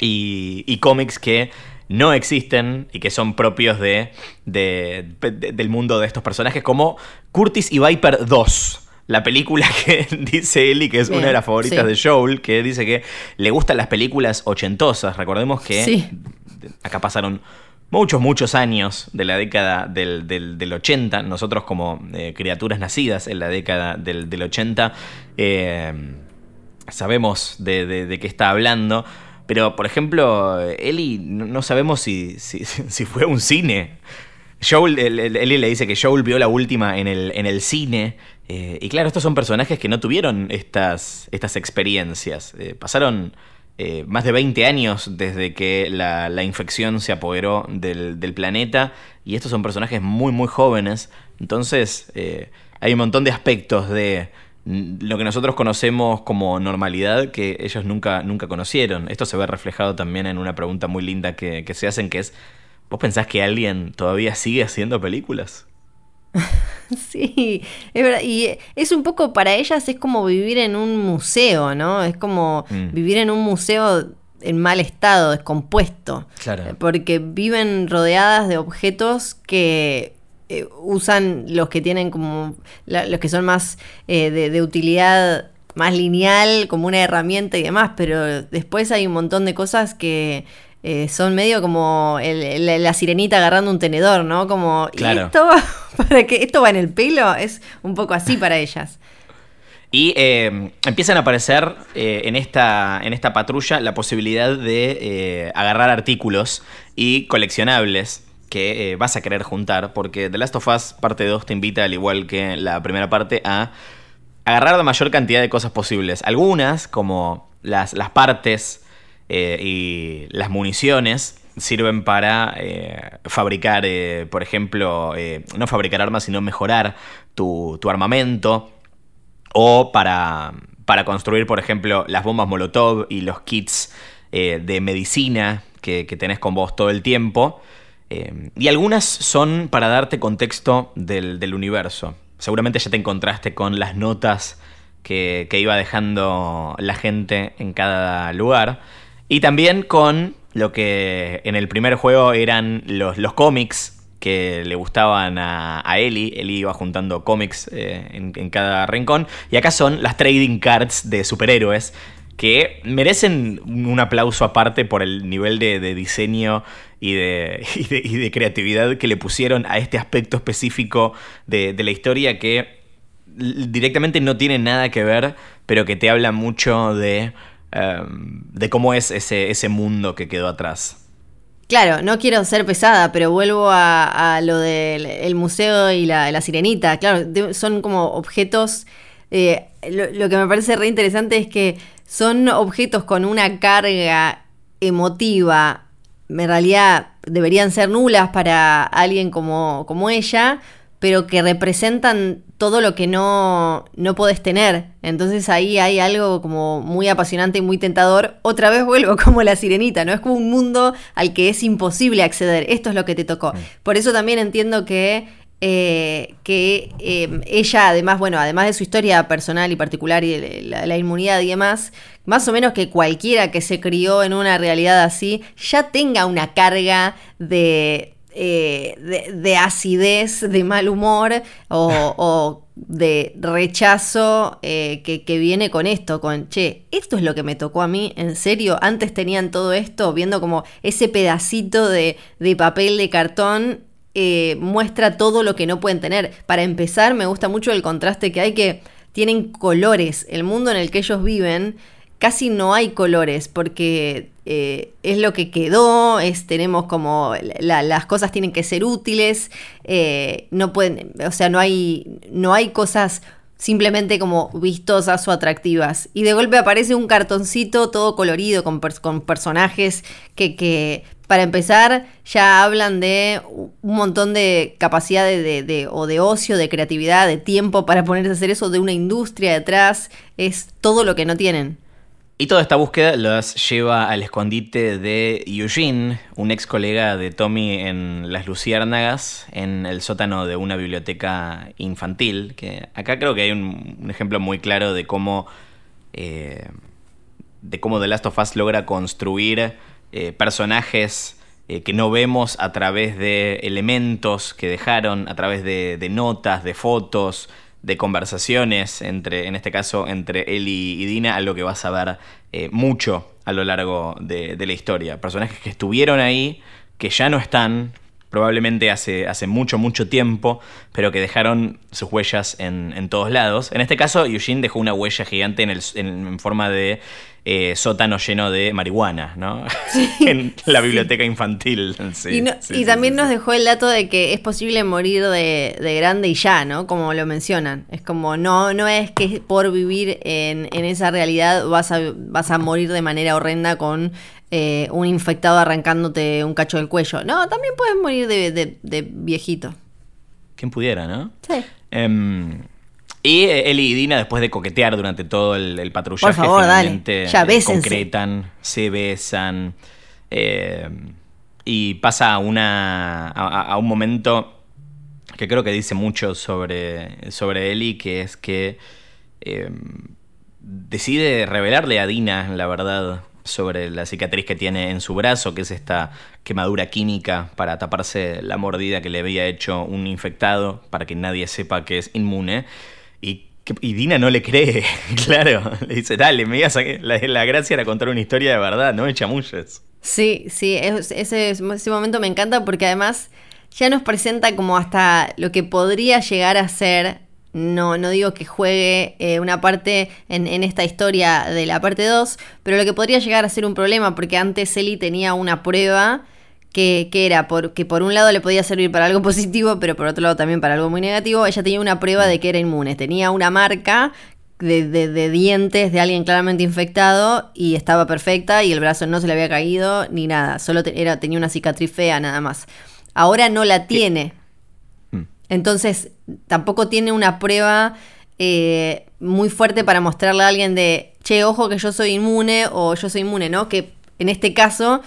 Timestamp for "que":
1.18-1.50, 3.00-3.10, 9.84-10.06, 10.88-11.00, 12.40-12.62, 12.86-13.02, 15.62-16.08, 35.86-35.94, 39.78-39.88, 45.54-45.88, 55.18-55.24, 57.30-57.56, 61.34-61.64, 61.64-61.74, 62.10-62.18, 63.26-63.42, 79.34-80.14, 81.70-81.80, 83.20-83.28, 89.94-90.44, 96.26-96.42, 108.48-108.96, 112.26-112.56, 135.80-136.04, 145.02-145.46, 145.48-145.58, 150.72-151.40, 154.22-154.62, 162.36-162.80, 168.96-169.08, 172.38-172.80, 174.90-175.02, 175.84-175.96, 180.14-180.28, 190.28-190.36, 191.46-191.78, 201.26-201.42, 202.94-203.08, 211.32-211.48, 213.04-213.16, 214.84-215.26, 216.44-216.92, 222.74-222.90, 223.50-223.60, 235.04-235.24, 235.24-235.38, 237.34-237.42, 245.56-245.66, 248.30-248.40, 248.52-248.82, 250.90-250.98, 255.32-255.50, 258.52-258.64, 270.34-270.56, 270.56-271.04, 281.14-281.24, 292.56-292.88, 293.34-293.42, 301.82-301.92, 304.52-304.68, 311.54-311.62, 315.58-315.70, 316.98-317.10, 321.12-321.20, 334.08-334.32, 339.10-339.42, 365.38-365.48, 365.64-365.70, 367.96-368.20, 368.36-368.76, 374.44-374.54, 375.54-375.62, 379.00-379.10, 381.06-381.14, 381.84-381.98, 395.52-395.62, 398.32-398.46, 402.84-402.94, 406.72-407.08, 407.12-407.26, 407.74-407.84, 412.40-412.48, 431.68-431.76, 433.68-433.92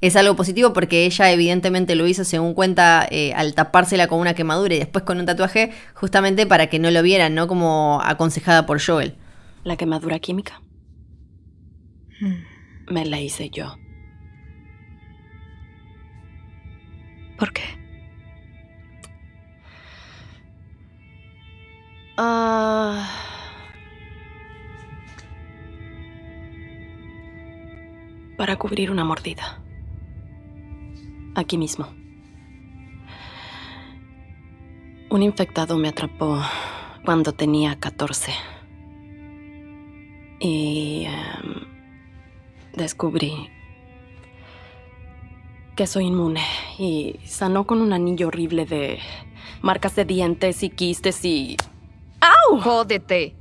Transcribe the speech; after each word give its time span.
es 0.00 0.14
algo 0.14 0.36
positivo 0.36 0.72
porque 0.72 1.04
ella 1.04 1.32
evidentemente 1.32 1.96
lo 1.96 2.06
hizo 2.06 2.22
según 2.22 2.54
cuenta 2.54 3.08
eh, 3.10 3.32
al 3.34 3.54
tapársela 3.54 4.06
con 4.06 4.20
una 4.20 4.34
quemadura 4.34 4.72
y 4.72 4.78
después 4.78 5.02
con 5.02 5.18
un 5.18 5.26
tatuaje 5.26 5.72
justamente 5.94 6.46
para 6.46 6.68
que 6.68 6.78
no 6.78 6.92
lo 6.92 7.02
vieran, 7.02 7.34
¿no? 7.34 7.48
Como 7.48 8.00
aconsejada 8.04 8.66
por 8.66 8.80
Joel. 8.80 9.16
La 9.64 9.76
quemadura 9.76 10.20
química. 10.20 10.62
Hmm. 12.20 12.44
Me 12.86 13.04
la 13.04 13.20
hice 13.20 13.50
yo. 13.50 13.74
¿Por 17.36 17.52
qué? 17.52 17.77
Uh... 22.18 22.98
Para 28.36 28.56
cubrir 28.56 28.90
una 28.90 29.04
mordida 29.04 29.62
aquí 31.36 31.56
mismo. 31.56 31.86
Un 35.10 35.22
infectado 35.22 35.78
me 35.78 35.88
atrapó 35.88 36.42
cuando 37.04 37.32
tenía 37.32 37.78
14. 37.78 38.32
Y 40.40 41.06
um, 41.06 41.66
descubrí 42.76 43.48
que 45.76 45.86
soy 45.86 46.06
inmune 46.06 46.42
y 46.78 47.20
sanó 47.24 47.64
con 47.64 47.80
un 47.80 47.92
anillo 47.92 48.26
horrible 48.26 48.66
de 48.66 48.98
marcas 49.62 49.94
de 49.94 50.04
dientes 50.04 50.64
y 50.64 50.70
quistes 50.70 51.24
y... 51.24 51.56
¡Jódete! 52.56 53.34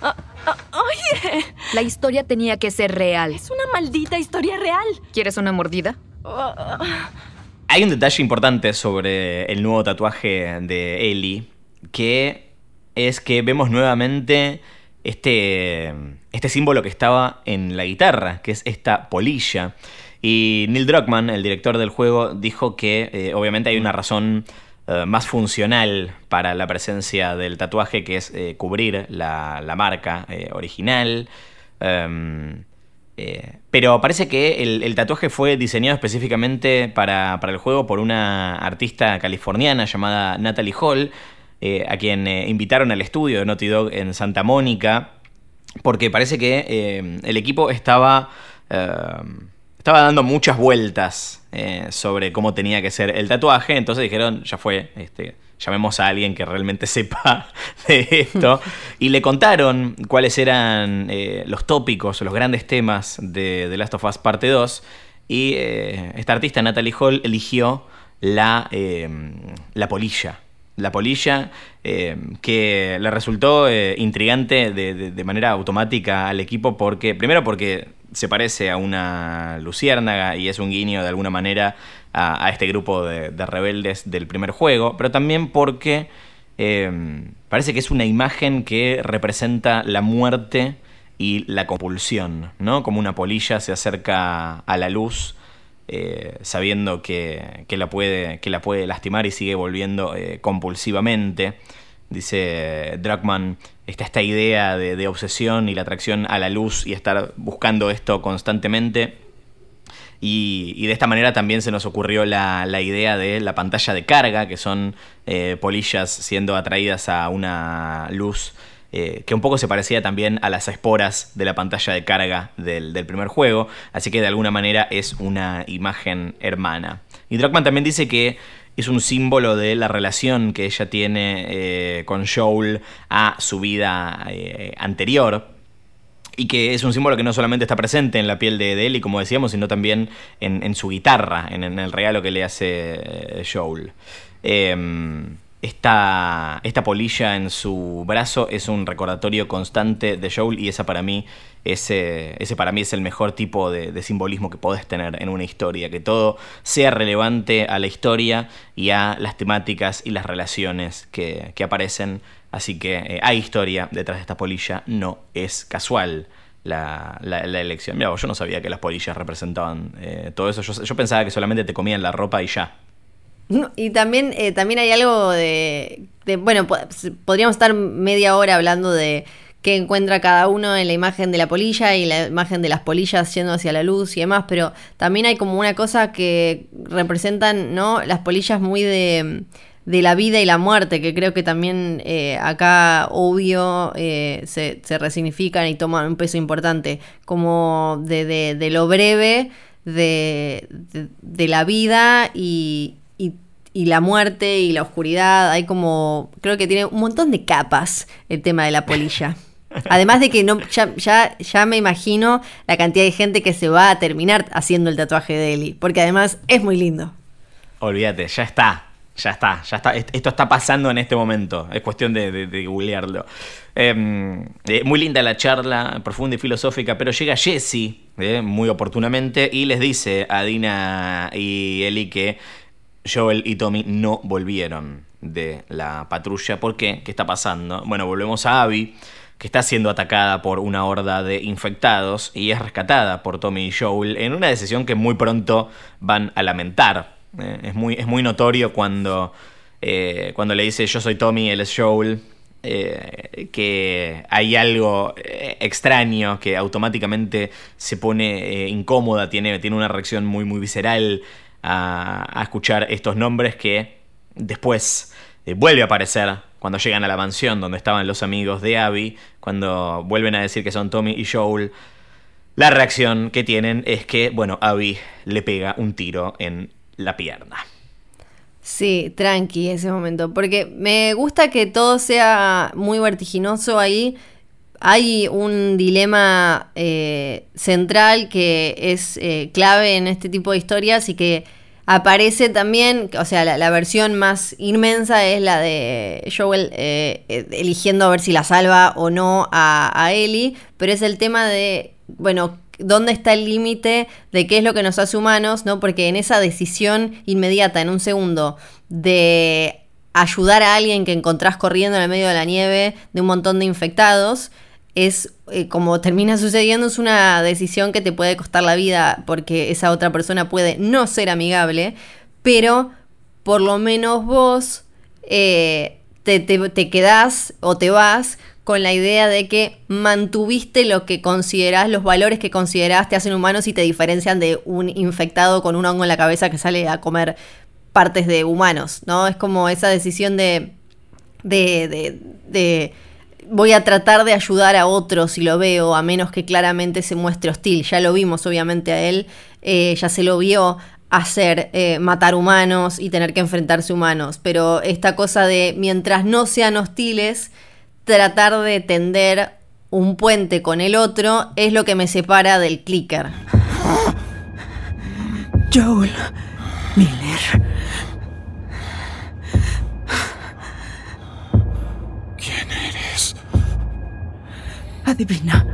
Uh, 0.00 0.06
uh, 0.06 0.78
oye. 0.78 1.44
La 1.74 1.82
historia 1.82 2.24
tenía 2.24 2.58
que 2.58 2.70
ser 2.70 2.94
real. 2.94 3.32
Es 3.32 3.50
una 3.50 3.64
maldita 3.72 4.18
historia 4.18 4.56
real. 4.56 4.86
¿Quieres 5.12 5.36
una 5.36 5.52
mordida? 5.52 5.98
Hay 7.68 7.82
un 7.82 7.90
detalle 7.90 8.22
importante 8.22 8.72
sobre 8.72 9.44
el 9.46 9.62
nuevo 9.62 9.84
tatuaje 9.84 10.58
de 10.62 11.10
Ellie, 11.10 11.50
que 11.92 12.52
es 12.94 13.20
que 13.20 13.42
vemos 13.42 13.70
nuevamente 13.70 14.62
este, 15.04 15.94
este 16.32 16.48
símbolo 16.48 16.82
que 16.82 16.88
estaba 16.88 17.42
en 17.44 17.76
la 17.76 17.84
guitarra, 17.84 18.40
que 18.42 18.52
es 18.52 18.62
esta 18.64 19.08
polilla. 19.08 19.74
Y 20.20 20.66
Neil 20.68 20.86
Druckmann, 20.86 21.30
el 21.30 21.42
director 21.42 21.78
del 21.78 21.90
juego, 21.90 22.34
dijo 22.34 22.76
que 22.76 23.10
eh, 23.12 23.34
obviamente 23.34 23.70
hay 23.70 23.76
una 23.76 23.92
razón 23.92 24.44
eh, 24.90 25.04
más 25.04 25.26
funcional 25.26 26.12
para 26.30 26.54
la 26.54 26.66
presencia 26.66 27.36
del 27.36 27.58
tatuaje, 27.58 28.04
que 28.04 28.16
es 28.16 28.32
eh, 28.34 28.54
cubrir 28.56 29.04
la, 29.10 29.60
la 29.60 29.76
marca 29.76 30.24
eh, 30.30 30.48
original. 30.52 31.28
Em, 31.78 32.64
pero 33.70 34.00
parece 34.00 34.28
que 34.28 34.62
el, 34.62 34.82
el 34.82 34.94
tatuaje 34.94 35.28
fue 35.28 35.58
diseñado 35.58 35.96
específicamente 35.96 36.88
para, 36.88 37.38
para 37.40 37.52
el 37.52 37.58
juego 37.58 37.86
por 37.86 37.98
una 37.98 38.56
artista 38.56 39.18
californiana 39.18 39.84
llamada 39.84 40.38
Natalie 40.38 40.74
Hall, 40.80 41.10
a 41.88 41.96
quien 41.96 42.28
invitaron 42.28 42.92
al 42.92 43.00
estudio 43.00 43.40
de 43.40 43.44
Naughty 43.44 43.66
Dog 43.66 43.92
en 43.92 44.14
Santa 44.14 44.44
Mónica, 44.44 45.14
porque 45.82 46.12
parece 46.12 46.38
que 46.38 47.18
el 47.24 47.36
equipo 47.36 47.70
estaba, 47.70 48.30
estaba 48.70 50.00
dando 50.02 50.22
muchas 50.22 50.56
vueltas 50.56 51.37
eh, 51.52 51.86
sobre 51.90 52.32
cómo 52.32 52.54
tenía 52.54 52.82
que 52.82 52.90
ser 52.90 53.16
el 53.16 53.28
tatuaje, 53.28 53.76
entonces 53.76 54.02
dijeron, 54.02 54.44
ya 54.44 54.58
fue, 54.58 54.90
este, 54.96 55.36
llamemos 55.58 55.98
a 55.98 56.06
alguien 56.08 56.34
que 56.34 56.44
realmente 56.44 56.86
sepa 56.88 57.48
de 57.86 58.06
esto, 58.10 58.60
y 58.98 59.08
le 59.08 59.22
contaron 59.22 59.96
cuáles 60.08 60.36
eran 60.38 61.08
eh, 61.10 61.44
los 61.46 61.66
tópicos, 61.66 62.20
los 62.22 62.34
grandes 62.34 62.66
temas 62.66 63.16
de 63.20 63.66
The 63.70 63.76
Last 63.76 63.94
of 63.94 64.04
Us 64.04 64.18
Parte 64.18 64.48
2, 64.48 64.82
y 65.28 65.54
eh, 65.54 66.12
esta 66.16 66.34
artista, 66.34 66.62
Natalie 66.62 66.94
Hall, 66.98 67.20
eligió 67.24 67.86
la, 68.20 68.68
la 69.74 69.88
polilla 69.88 70.40
la 70.78 70.92
polilla, 70.92 71.50
eh, 71.84 72.16
que 72.40 72.96
le 73.00 73.10
resultó 73.10 73.68
eh, 73.68 73.94
intrigante 73.98 74.72
de, 74.72 74.94
de- 74.94 75.24
manera 75.24 75.50
automática 75.50 76.28
al 76.28 76.40
equipo 76.40 76.76
porque, 76.76 77.14
primero 77.14 77.44
porque 77.44 77.88
se 78.12 78.28
parece 78.28 78.70
a 78.70 78.78
una 78.78 79.58
luciérnaga 79.60 80.36
y 80.36 80.48
es 80.48 80.58
un 80.58 80.70
guiño 80.70 81.02
de 81.02 81.08
alguna 81.08 81.28
manera 81.28 81.76
a, 82.14 82.48
este 82.48 82.66
grupo 82.66 83.04
de, 83.04 83.30
de 83.30 83.46
rebeldes 83.46 84.10
del 84.10 84.26
primer 84.26 84.50
juego, 84.52 84.96
pero 84.96 85.10
también 85.10 85.48
porque 85.48 86.08
eh, 86.56 86.90
parece 87.48 87.72
que 87.72 87.78
es 87.80 87.90
una 87.90 88.06
imagen 88.06 88.64
que 88.64 89.00
representa 89.02 89.82
la 89.84 90.00
muerte 90.00 90.76
y 91.18 91.44
la 91.52 91.66
compulsión, 91.66 92.52
¿no? 92.58 92.82
Como 92.82 93.00
una 93.00 93.14
polilla 93.14 93.60
se 93.60 93.72
acerca 93.72 94.60
a 94.60 94.76
la 94.76 94.88
luz 94.88 95.34
eh, 95.88 96.36
sabiendo 96.42 97.00
que, 97.00 97.64
que 97.66 97.78
la 97.78 97.88
puede, 97.88 98.40
que 98.40 98.50
la 98.50 98.60
puede 98.60 98.86
lastimar 98.86 99.24
y 99.24 99.30
sigue 99.30 99.54
volviendo 99.54 100.14
eh, 100.14 100.38
compulsivamente. 100.40 101.54
Dice 102.10 102.98
Druckmann, 102.98 103.56
está 103.86 104.04
esta 104.04 104.20
idea 104.20 104.76
de, 104.76 105.08
obsesión 105.08 105.68
y 105.70 105.74
la 105.74 105.82
atracción 105.82 106.26
a 106.28 106.38
la 106.38 106.50
luz 106.50 106.86
y 106.86 106.92
estar 106.92 107.32
buscando 107.36 107.90
esto 107.90 108.20
constantemente. 108.20 109.16
Y, 110.20 110.74
y 110.76 110.86
de 110.86 110.92
esta 110.92 111.06
manera 111.06 111.32
también 111.32 111.62
se 111.62 111.70
nos 111.70 111.86
ocurrió 111.86 112.26
la, 112.26 112.66
la 112.66 112.82
idea 112.82 113.16
de 113.16 113.40
la 113.40 113.54
pantalla 113.54 113.94
de 113.94 114.04
carga, 114.04 114.46
que 114.46 114.56
son 114.56 114.94
eh, 115.26 115.56
polillas 115.60 116.10
siendo 116.10 116.54
atraídas 116.56 117.08
a 117.08 117.28
una 117.30 118.08
luz 118.10 118.52
eh, 118.90 119.22
que 119.26 119.34
un 119.34 119.42
poco 119.42 119.58
se 119.58 119.68
parecía 119.68 120.00
también 120.00 120.38
a 120.40 120.48
las 120.48 120.66
esporas 120.66 121.32
de 121.34 121.44
la 121.44 121.54
pantalla 121.54 121.92
de 121.92 122.04
carga 122.04 122.52
del, 122.56 122.94
del 122.94 123.04
primer 123.04 123.28
juego, 123.28 123.68
así 123.92 124.10
que 124.10 124.22
de 124.22 124.26
alguna 124.26 124.50
manera 124.50 124.88
es 124.90 125.14
una 125.14 125.64
imagen 125.66 126.34
hermana. 126.40 127.02
Y 127.28 127.36
Druckmann 127.36 127.64
también 127.64 127.84
dice 127.84 128.08
que 128.08 128.38
es 128.78 128.88
un 128.88 129.02
símbolo 129.02 129.56
de 129.56 129.74
la 129.74 129.88
relación 129.88 130.54
que 130.54 130.64
ella 130.64 130.88
tiene 130.88 131.46
eh, 131.48 132.04
con 132.06 132.26
Joel 132.26 132.80
a 133.10 133.36
su 133.38 133.60
vida 133.60 134.26
eh, 134.30 134.72
anterior, 134.78 135.48
y 136.36 136.46
que 136.46 136.72
es 136.72 136.84
un 136.84 136.94
símbolo 136.94 137.16
que 137.16 137.24
no 137.24 137.32
solamente 137.32 137.64
está 137.64 137.76
presente 137.76 138.18
en 138.20 138.26
la 138.26 138.38
piel 138.38 138.56
de, 138.56 138.74
de 138.74 138.86
Ellie, 138.86 139.00
como 139.00 139.18
decíamos, 139.18 139.50
sino 139.50 139.68
también 139.68 140.08
en, 140.40 140.74
su 140.76 140.88
guitarra, 140.88 141.48
en, 141.50 141.64
el 141.64 141.92
regalo 141.92 142.22
que 142.22 142.30
le 142.30 142.44
hace 142.44 143.42
Joel. 143.52 143.90
Eh, 144.44 144.76
esta, 145.60 146.60
esta 146.62 146.84
polilla 146.84 147.34
en 147.36 147.50
su 147.50 148.04
brazo 148.06 148.48
es 148.48 148.68
un 148.68 148.86
recordatorio 148.86 149.48
constante 149.48 150.16
de 150.16 150.30
Joel 150.30 150.58
y 150.60 150.68
esa 150.68 150.86
para 150.86 151.02
mí, 151.02 151.26
ese, 151.64 152.36
ese 152.42 152.54
para 152.56 152.70
mí 152.72 152.82
es 152.82 152.92
el 152.92 153.00
mejor 153.00 153.32
tipo 153.32 153.70
de, 153.70 153.90
de 153.92 154.02
simbolismo 154.02 154.50
que 154.50 154.58
podés 154.58 154.86
tener 154.86 155.20
en 155.20 155.28
una 155.28 155.44
historia, 155.44 155.90
que 155.90 156.00
todo 156.00 156.36
sea 156.62 156.90
relevante 156.92 157.64
a 157.66 157.78
la 157.78 157.86
historia 157.88 158.48
y 158.76 158.90
a 158.90 159.16
las 159.18 159.36
temáticas 159.36 160.02
y 160.04 160.10
las 160.10 160.26
relaciones 160.26 161.08
que, 161.10 161.52
que 161.54 161.64
aparecen. 161.64 162.20
Así 162.50 162.78
que 162.78 162.96
eh, 162.98 163.20
hay 163.22 163.38
historia 163.38 163.88
detrás 163.90 164.18
de 164.18 164.22
esta 164.22 164.36
polilla, 164.36 164.82
no 164.86 165.18
es 165.34 165.64
casual 165.64 166.28
la, 166.64 167.18
la- 167.22 167.46
la 167.46 167.60
elección. 167.60 167.98
Mira, 167.98 168.14
yo 168.14 168.26
no 168.28 168.34
sabía 168.34 168.62
que 168.62 168.70
las 168.70 168.78
polillas 168.78 169.16
representaban 169.16 169.92
eh, 170.00 170.32
todo 170.34 170.48
eso. 170.48 170.62
Yo, 170.62 170.72
yo 170.82 170.96
pensaba 170.96 171.24
que 171.24 171.30
solamente 171.30 171.64
te 171.64 171.74
comían 171.74 172.00
la 172.02 172.12
ropa 172.12 172.42
y 172.42 172.46
ya. 172.46 172.76
Y 173.76 173.90
también, 173.90 174.34
eh, 174.36 174.52
también 174.52 174.78
hay 174.80 174.90
algo 174.90 175.30
de, 175.30 176.08
bueno, 176.40 176.66
podríamos 177.24 177.56
estar 177.56 177.72
media 177.74 178.36
hora 178.36 178.56
hablando 178.56 178.90
de 178.92 179.24
qué 179.62 179.76
encuentra 179.76 180.20
cada 180.20 180.48
uno 180.48 180.76
en 180.76 180.86
la 180.86 180.92
imagen 180.92 181.32
de 181.32 181.38
la 181.38 181.48
polilla 181.48 181.96
y 181.96 182.04
la 182.06 182.26
imagen 182.26 182.62
de 182.62 182.68
las 182.68 182.80
polillas 182.80 183.34
yendo 183.34 183.52
hacia 183.54 183.72
la 183.72 183.82
luz 183.82 184.16
y 184.16 184.20
demás, 184.20 184.44
pero 184.48 184.72
también 184.98 185.26
hay 185.26 185.36
como 185.36 185.58
una 185.58 185.74
cosa 185.74 186.12
que 186.12 186.66
representan, 186.84 187.74
¿no? 187.74 188.02
Las 188.04 188.20
polillas 188.20 188.60
muy 188.60 188.82
de, 188.82 189.42
de 189.86 190.02
la 190.02 190.14
vida 190.14 190.40
y 190.40 190.44
la 190.44 190.58
muerte, 190.58 191.00
que 191.00 191.14
creo 191.14 191.32
que 191.34 191.42
también 191.42 192.02
eh, 192.04 192.38
acá, 192.40 193.08
obvio, 193.10 193.92
eh, 193.96 194.42
se, 194.46 194.80
resignifican 194.98 195.66
y 195.66 195.74
toman 195.74 196.06
un 196.06 196.16
peso 196.16 196.36
importante, 196.36 197.00
como 197.24 198.00
de- 198.04 198.54
de 198.54 198.70
lo 198.70 198.86
breve 198.86 199.50
de, 199.86 200.68
de- 200.92 201.08
de 201.22 201.48
la 201.48 201.64
vida 201.64 202.30
y, 202.34 202.94
y- 203.18 203.34
y 203.74 203.84
la 203.86 204.00
muerte 204.00 204.58
y 204.60 204.72
la 204.72 204.82
oscuridad. 204.82 205.50
Hay 205.50 205.64
como, 205.66 206.30
creo 206.40 206.56
que 206.56 206.66
tiene 206.66 206.86
un 206.86 206.98
montón 207.00 207.30
de 207.30 207.44
capas 207.44 208.08
el 208.28 208.40
tema 208.42 208.64
de 208.64 208.70
la 208.70 208.86
polilla. 208.86 209.36
Además 209.90 210.20
de 210.20 210.30
que 210.30 210.42
no, 210.44 210.58
ya, 210.70 210.94
ya, 210.96 211.36
ya 211.38 211.66
me 211.66 211.76
imagino 211.76 212.40
la 212.66 212.76
cantidad 212.78 213.04
de 213.04 213.12
gente 213.12 213.42
que 213.42 213.52
se 213.52 213.68
va 213.68 213.90
a 213.90 213.98
terminar 213.98 214.46
haciendo 214.52 214.88
el 214.88 214.96
tatuaje 214.96 215.34
de 215.34 215.54
Eli, 215.54 215.74
porque 215.74 216.00
además 216.00 216.38
es 216.48 216.62
muy 216.62 216.76
lindo. 216.76 217.12
Olvídate, 217.80 218.26
ya 218.28 218.42
está. 218.44 218.84
Ya 219.16 219.30
está, 219.32 219.62
ya 219.68 219.76
está. 219.78 219.94
Est- 219.96 220.10
Esto 220.14 220.28
está 220.28 220.48
pasando 220.48 220.90
en 220.90 220.98
este 220.98 221.16
momento. 221.16 221.68
Es 221.72 221.82
cuestión 221.82 222.14
de, 222.14 222.30
de, 222.30 222.46
de 222.46 222.66
googlearlo. 222.66 223.26
Eh, 223.74 224.44
eh, 224.66 224.82
muy 224.84 224.98
linda 225.00 225.22
la 225.22 225.36
charla, 225.36 226.00
profunda 226.04 226.36
y 226.36 226.38
filosófica, 226.38 226.96
pero 226.96 227.10
llega 227.10 227.36
Jesse, 227.36 227.96
eh, 228.16 228.42
muy 228.42 228.68
oportunamente, 228.68 229.50
y 229.52 229.64
les 229.66 229.80
dice 229.80 230.24
a 230.30 230.44
Dina 230.44 231.30
y 231.34 231.82
Eli 231.84 232.08
que 232.08 232.38
Joel 233.04 233.42
y 233.46 233.56
Tommy 233.56 233.84
no 233.86 234.20
volvieron 234.22 235.04
de 235.20 235.64
la 235.68 236.06
patrulla. 236.08 236.60
¿Por 236.60 236.76
qué? 236.76 237.02
¿Qué 237.04 237.10
está 237.10 237.26
pasando? 237.26 237.82
Bueno, 237.86 238.06
volvemos 238.06 238.46
a 238.46 238.62
Abby, 238.62 238.94
que 239.38 239.46
está 239.46 239.62
siendo 239.62 239.90
atacada 239.90 240.42
por 240.42 240.58
una 240.58 240.84
horda 240.84 241.22
de 241.22 241.42
infectados 241.42 242.32
y 242.34 242.50
es 242.50 242.58
rescatada 242.58 243.22
por 243.22 243.38
Tommy 243.40 243.66
y 243.68 243.72
Joel 243.72 244.16
en 244.16 244.32
una 244.34 244.48
decisión 244.48 244.84
que 244.84 244.94
muy 244.94 245.14
pronto 245.14 245.70
van 246.00 246.32
a 246.34 246.42
lamentar. 246.42 247.16
Eh, 247.38 247.58
es, 247.62 247.74
muy, 247.74 247.94
es 247.94 248.06
muy 248.06 248.22
notorio 248.22 248.72
cuando, 248.72 249.32
eh, 249.80 250.32
cuando 250.34 250.54
le 250.54 250.64
dice 250.64 250.86
yo 250.86 251.00
soy 251.00 251.14
Tommy, 251.14 251.50
él 251.50 251.60
es 251.60 251.74
Joel. 251.76 252.20
eh, 252.64 253.48
que 253.52 254.24
hay 254.28 254.56
algo 254.56 255.14
extraño 255.16 256.40
que 256.40 256.56
automáticamente 256.56 257.50
se 257.76 257.96
pone 257.96 258.68
incómoda, 258.68 259.30
tiene, 259.30 259.58
tiene 259.60 259.76
una 259.76 259.86
reacción 259.88 260.26
muy, 260.26 260.44
muy 260.44 260.58
visceral 260.58 261.22
a, 261.62 262.40
escuchar 262.42 262.86
estos 262.90 263.16
nombres 263.16 263.56
que 263.56 263.98
después 264.34 265.14
eh, 265.46 265.54
vuelve 265.54 265.82
a 265.82 265.86
aparecer 265.86 266.38
cuando 266.58 266.78
llegan 266.78 267.04
a 267.04 267.08
la 267.08 267.16
mansión 267.16 267.60
donde 267.60 267.76
estaban 267.76 268.06
los 268.06 268.22
amigos 268.22 268.62
de 268.62 268.78
Abby, 268.78 269.16
cuando 269.40 270.02
vuelven 270.04 270.34
a 270.34 270.42
decir 270.42 270.64
que 270.64 270.72
son 270.72 270.90
Tommy 270.90 271.12
y 271.12 271.24
Joel. 271.24 271.72
La 272.56 272.70
reacción 272.70 273.30
que 273.30 273.44
tienen 273.44 273.84
es 273.86 274.04
que, 274.04 274.30
bueno, 274.30 274.58
Abby 274.60 274.98
le 275.24 275.42
pega 275.42 275.74
un 275.78 275.94
tiro 275.94 276.34
en 276.40 276.72
la 276.96 277.16
pierna. 277.16 277.56
Sí, 278.60 279.14
tranqui 279.16 279.70
ese 279.70 279.90
momento, 279.90 280.34
porque 280.34 280.66
me 280.66 281.14
gusta 281.14 281.50
que 281.50 281.66
todo 281.66 281.98
sea 281.98 282.72
muy 282.74 282.98
vertiginoso 282.98 283.78
ahí. 283.78 284.16
Hay 284.80 285.28
un 285.28 285.76
dilema 285.76 286.70
eh, 286.74 287.46
central 287.54 288.28
que 288.28 288.74
es 288.78 289.18
eh, 289.20 289.50
clave 289.52 289.96
en 289.96 290.06
este 290.06 290.28
tipo 290.28 290.52
de 290.52 290.58
historias 290.58 291.08
y 291.08 291.14
que 291.14 291.44
aparece 291.88 292.50
también, 292.50 293.08
o 293.18 293.24
sea, 293.24 293.46
la, 293.56 293.70
versión 293.70 294.14
más 294.14 294.54
inmensa 294.58 295.24
es 295.24 295.40
la 295.40 295.58
de 295.58 296.30
Joel 296.36 296.68
eh, 296.74 297.24
eh, 297.30 297.46
eligiendo 297.52 298.04
a 298.04 298.10
ver 298.10 298.20
si 298.20 298.30
la 298.30 298.44
salva 298.44 298.92
o 298.94 299.08
no 299.08 299.48
a, 299.52 299.90
a 299.94 300.12
Ellie, 300.12 300.54
pero 300.76 300.92
es 300.92 301.00
el 301.00 301.16
tema 301.16 301.46
de, 301.46 301.94
bueno, 302.06 302.58
dónde 302.78 303.12
está 303.12 303.32
el 303.32 303.46
límite 303.46 304.06
de 304.32 304.46
qué 304.46 304.58
es 304.58 304.64
lo 304.64 304.74
que 304.74 304.82
nos 304.82 304.98
hace 304.98 305.16
humanos, 305.16 305.64
¿no? 305.64 305.80
Porque 305.80 306.08
en 306.08 306.16
esa 306.16 306.40
decisión 306.40 307.22
inmediata, 307.24 307.80
en 307.80 307.88
un 307.88 308.00
segundo, 308.00 308.58
de 308.90 309.80
ayudar 310.12 310.62
a 310.62 310.76
alguien 310.76 311.06
que 311.06 311.12
encontrás 311.12 311.56
corriendo 311.56 311.96
en 311.96 312.02
el 312.02 312.10
medio 312.10 312.28
de 312.28 312.34
la 312.34 312.44
nieve 312.44 312.96
de 313.14 313.20
un 313.22 313.26
montón 313.26 313.60
de 313.60 313.64
infectados, 313.64 314.50
es 315.06 315.32
eh, 315.52 315.68
como 315.68 316.00
termina 316.00 316.38
sucediendo, 316.38 316.88
es 316.88 316.98
una 316.98 317.40
decisión 317.42 317.92
que 317.92 318.00
te 318.00 318.10
puede 318.10 318.36
costar 318.36 318.64
la 318.64 318.74
vida 318.74 319.22
porque 319.26 319.70
esa 319.70 319.92
otra 319.92 320.10
persona 320.10 320.48
puede 320.48 320.76
no 320.76 321.06
ser 321.06 321.30
amigable, 321.30 321.94
pero 322.42 322.90
por 323.44 323.60
lo 323.60 323.78
menos 323.78 324.24
vos 324.24 324.82
eh, 325.22 326.00
te, 326.24 326.40
te, 326.40 326.68
te 326.70 326.90
quedás 326.90 327.54
o 327.60 327.78
te 327.78 327.90
vas 327.90 328.38
con 328.64 328.82
la 328.82 328.92
idea 328.92 329.28
de 329.28 329.46
que 329.46 329.80
mantuviste 329.86 330.84
lo 330.84 331.06
que 331.06 331.22
considerás, 331.22 331.88
los 331.88 332.02
valores 332.02 332.40
que 332.40 332.50
considerás 332.50 333.08
te 333.08 333.14
hacen 333.14 333.32
humanos 333.32 333.68
y 333.68 333.72
te 333.72 333.82
diferencian 333.82 334.40
de 334.40 334.60
un 334.64 334.88
infectado 334.88 335.62
con 335.62 335.76
un 335.76 335.86
hongo 335.86 336.04
en 336.04 336.08
la 336.08 336.16
cabeza 336.16 336.50
que 336.50 336.58
sale 336.58 336.88
a 336.88 337.00
comer 337.00 337.36
partes 337.92 338.26
de 338.26 338.42
humanos, 338.42 339.02
¿no? 339.06 339.28
Es 339.28 339.36
como 339.36 339.68
esa 339.68 339.88
decisión 339.88 340.36
de, 340.36 340.72
de, 341.44 341.88
de, 341.88 342.20
de 342.48 342.92
voy 343.46 343.72
a 343.72 343.84
tratar 343.84 344.24
de 344.24 344.32
ayudar 344.32 344.76
a 344.76 344.86
otros 344.86 345.32
si 345.32 345.42
lo 345.42 345.58
veo, 345.58 345.94
a 345.94 346.02
menos 346.02 346.30
que 346.30 346.44
claramente 346.44 347.02
se 347.02 347.14
muestre 347.14 347.50
hostil. 347.50 347.84
Ya 347.84 348.00
lo 348.00 348.12
vimos, 348.12 348.46
obviamente, 348.46 348.92
a 348.92 349.00
él, 349.00 349.26
eh, 349.62 349.94
ya 349.96 350.08
se 350.08 350.22
lo 350.22 350.38
vio 350.38 350.78
hacer 351.10 351.70
eh, 351.72 351.98
matar 351.98 352.34
humanos 352.34 352.98
y 352.98 353.10
tener 353.10 353.32
que 353.32 353.40
enfrentarse 353.40 353.92
humanos, 353.92 354.38
pero 354.42 354.82
esta 354.82 355.16
cosa 355.16 355.46
de 355.46 355.74
mientras 355.76 356.24
no 356.24 356.46
sean 356.46 356.76
hostiles, 356.76 357.50
tratar 358.04 358.58
de 358.60 358.80
tender 358.80 359.52
un 359.90 360.16
puente 360.16 360.60
con 360.60 360.80
el 360.80 360.96
otro 360.96 361.50
es 361.56 361.72
lo 361.72 361.84
que 361.84 361.94
me 361.94 362.06
separa 362.06 362.58
del 362.58 362.80
clicker. 362.84 363.28
Joel 365.72 366.12
Miller. 366.96 367.77
Adivina. 375.08 375.64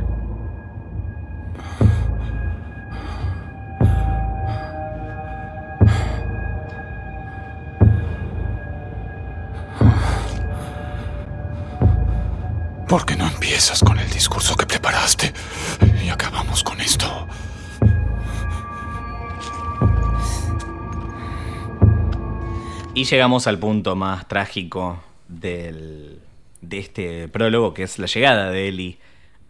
¿Por 12.87 13.05
qué 13.05 13.17
no 13.17 13.27
empiezas 13.27 13.83
con 13.83 13.99
el 13.99 14.09
discurso 14.09 14.55
que 14.55 14.65
preparaste 14.65 15.33
y 16.01 16.07
acabamos 16.07 16.63
con 16.63 16.79
esto? 16.79 17.27
Y 22.93 23.03
llegamos 23.03 23.47
al 23.47 23.59
punto 23.59 23.97
más 23.97 24.29
trágico 24.29 25.03
del, 25.27 26.21
de 26.61 26.79
este 26.79 27.27
prólogo, 27.27 27.73
que 27.73 27.83
es 27.83 27.99
la 27.99 28.05
llegada 28.05 28.49
de 28.49 28.69
Ellie 28.69 28.97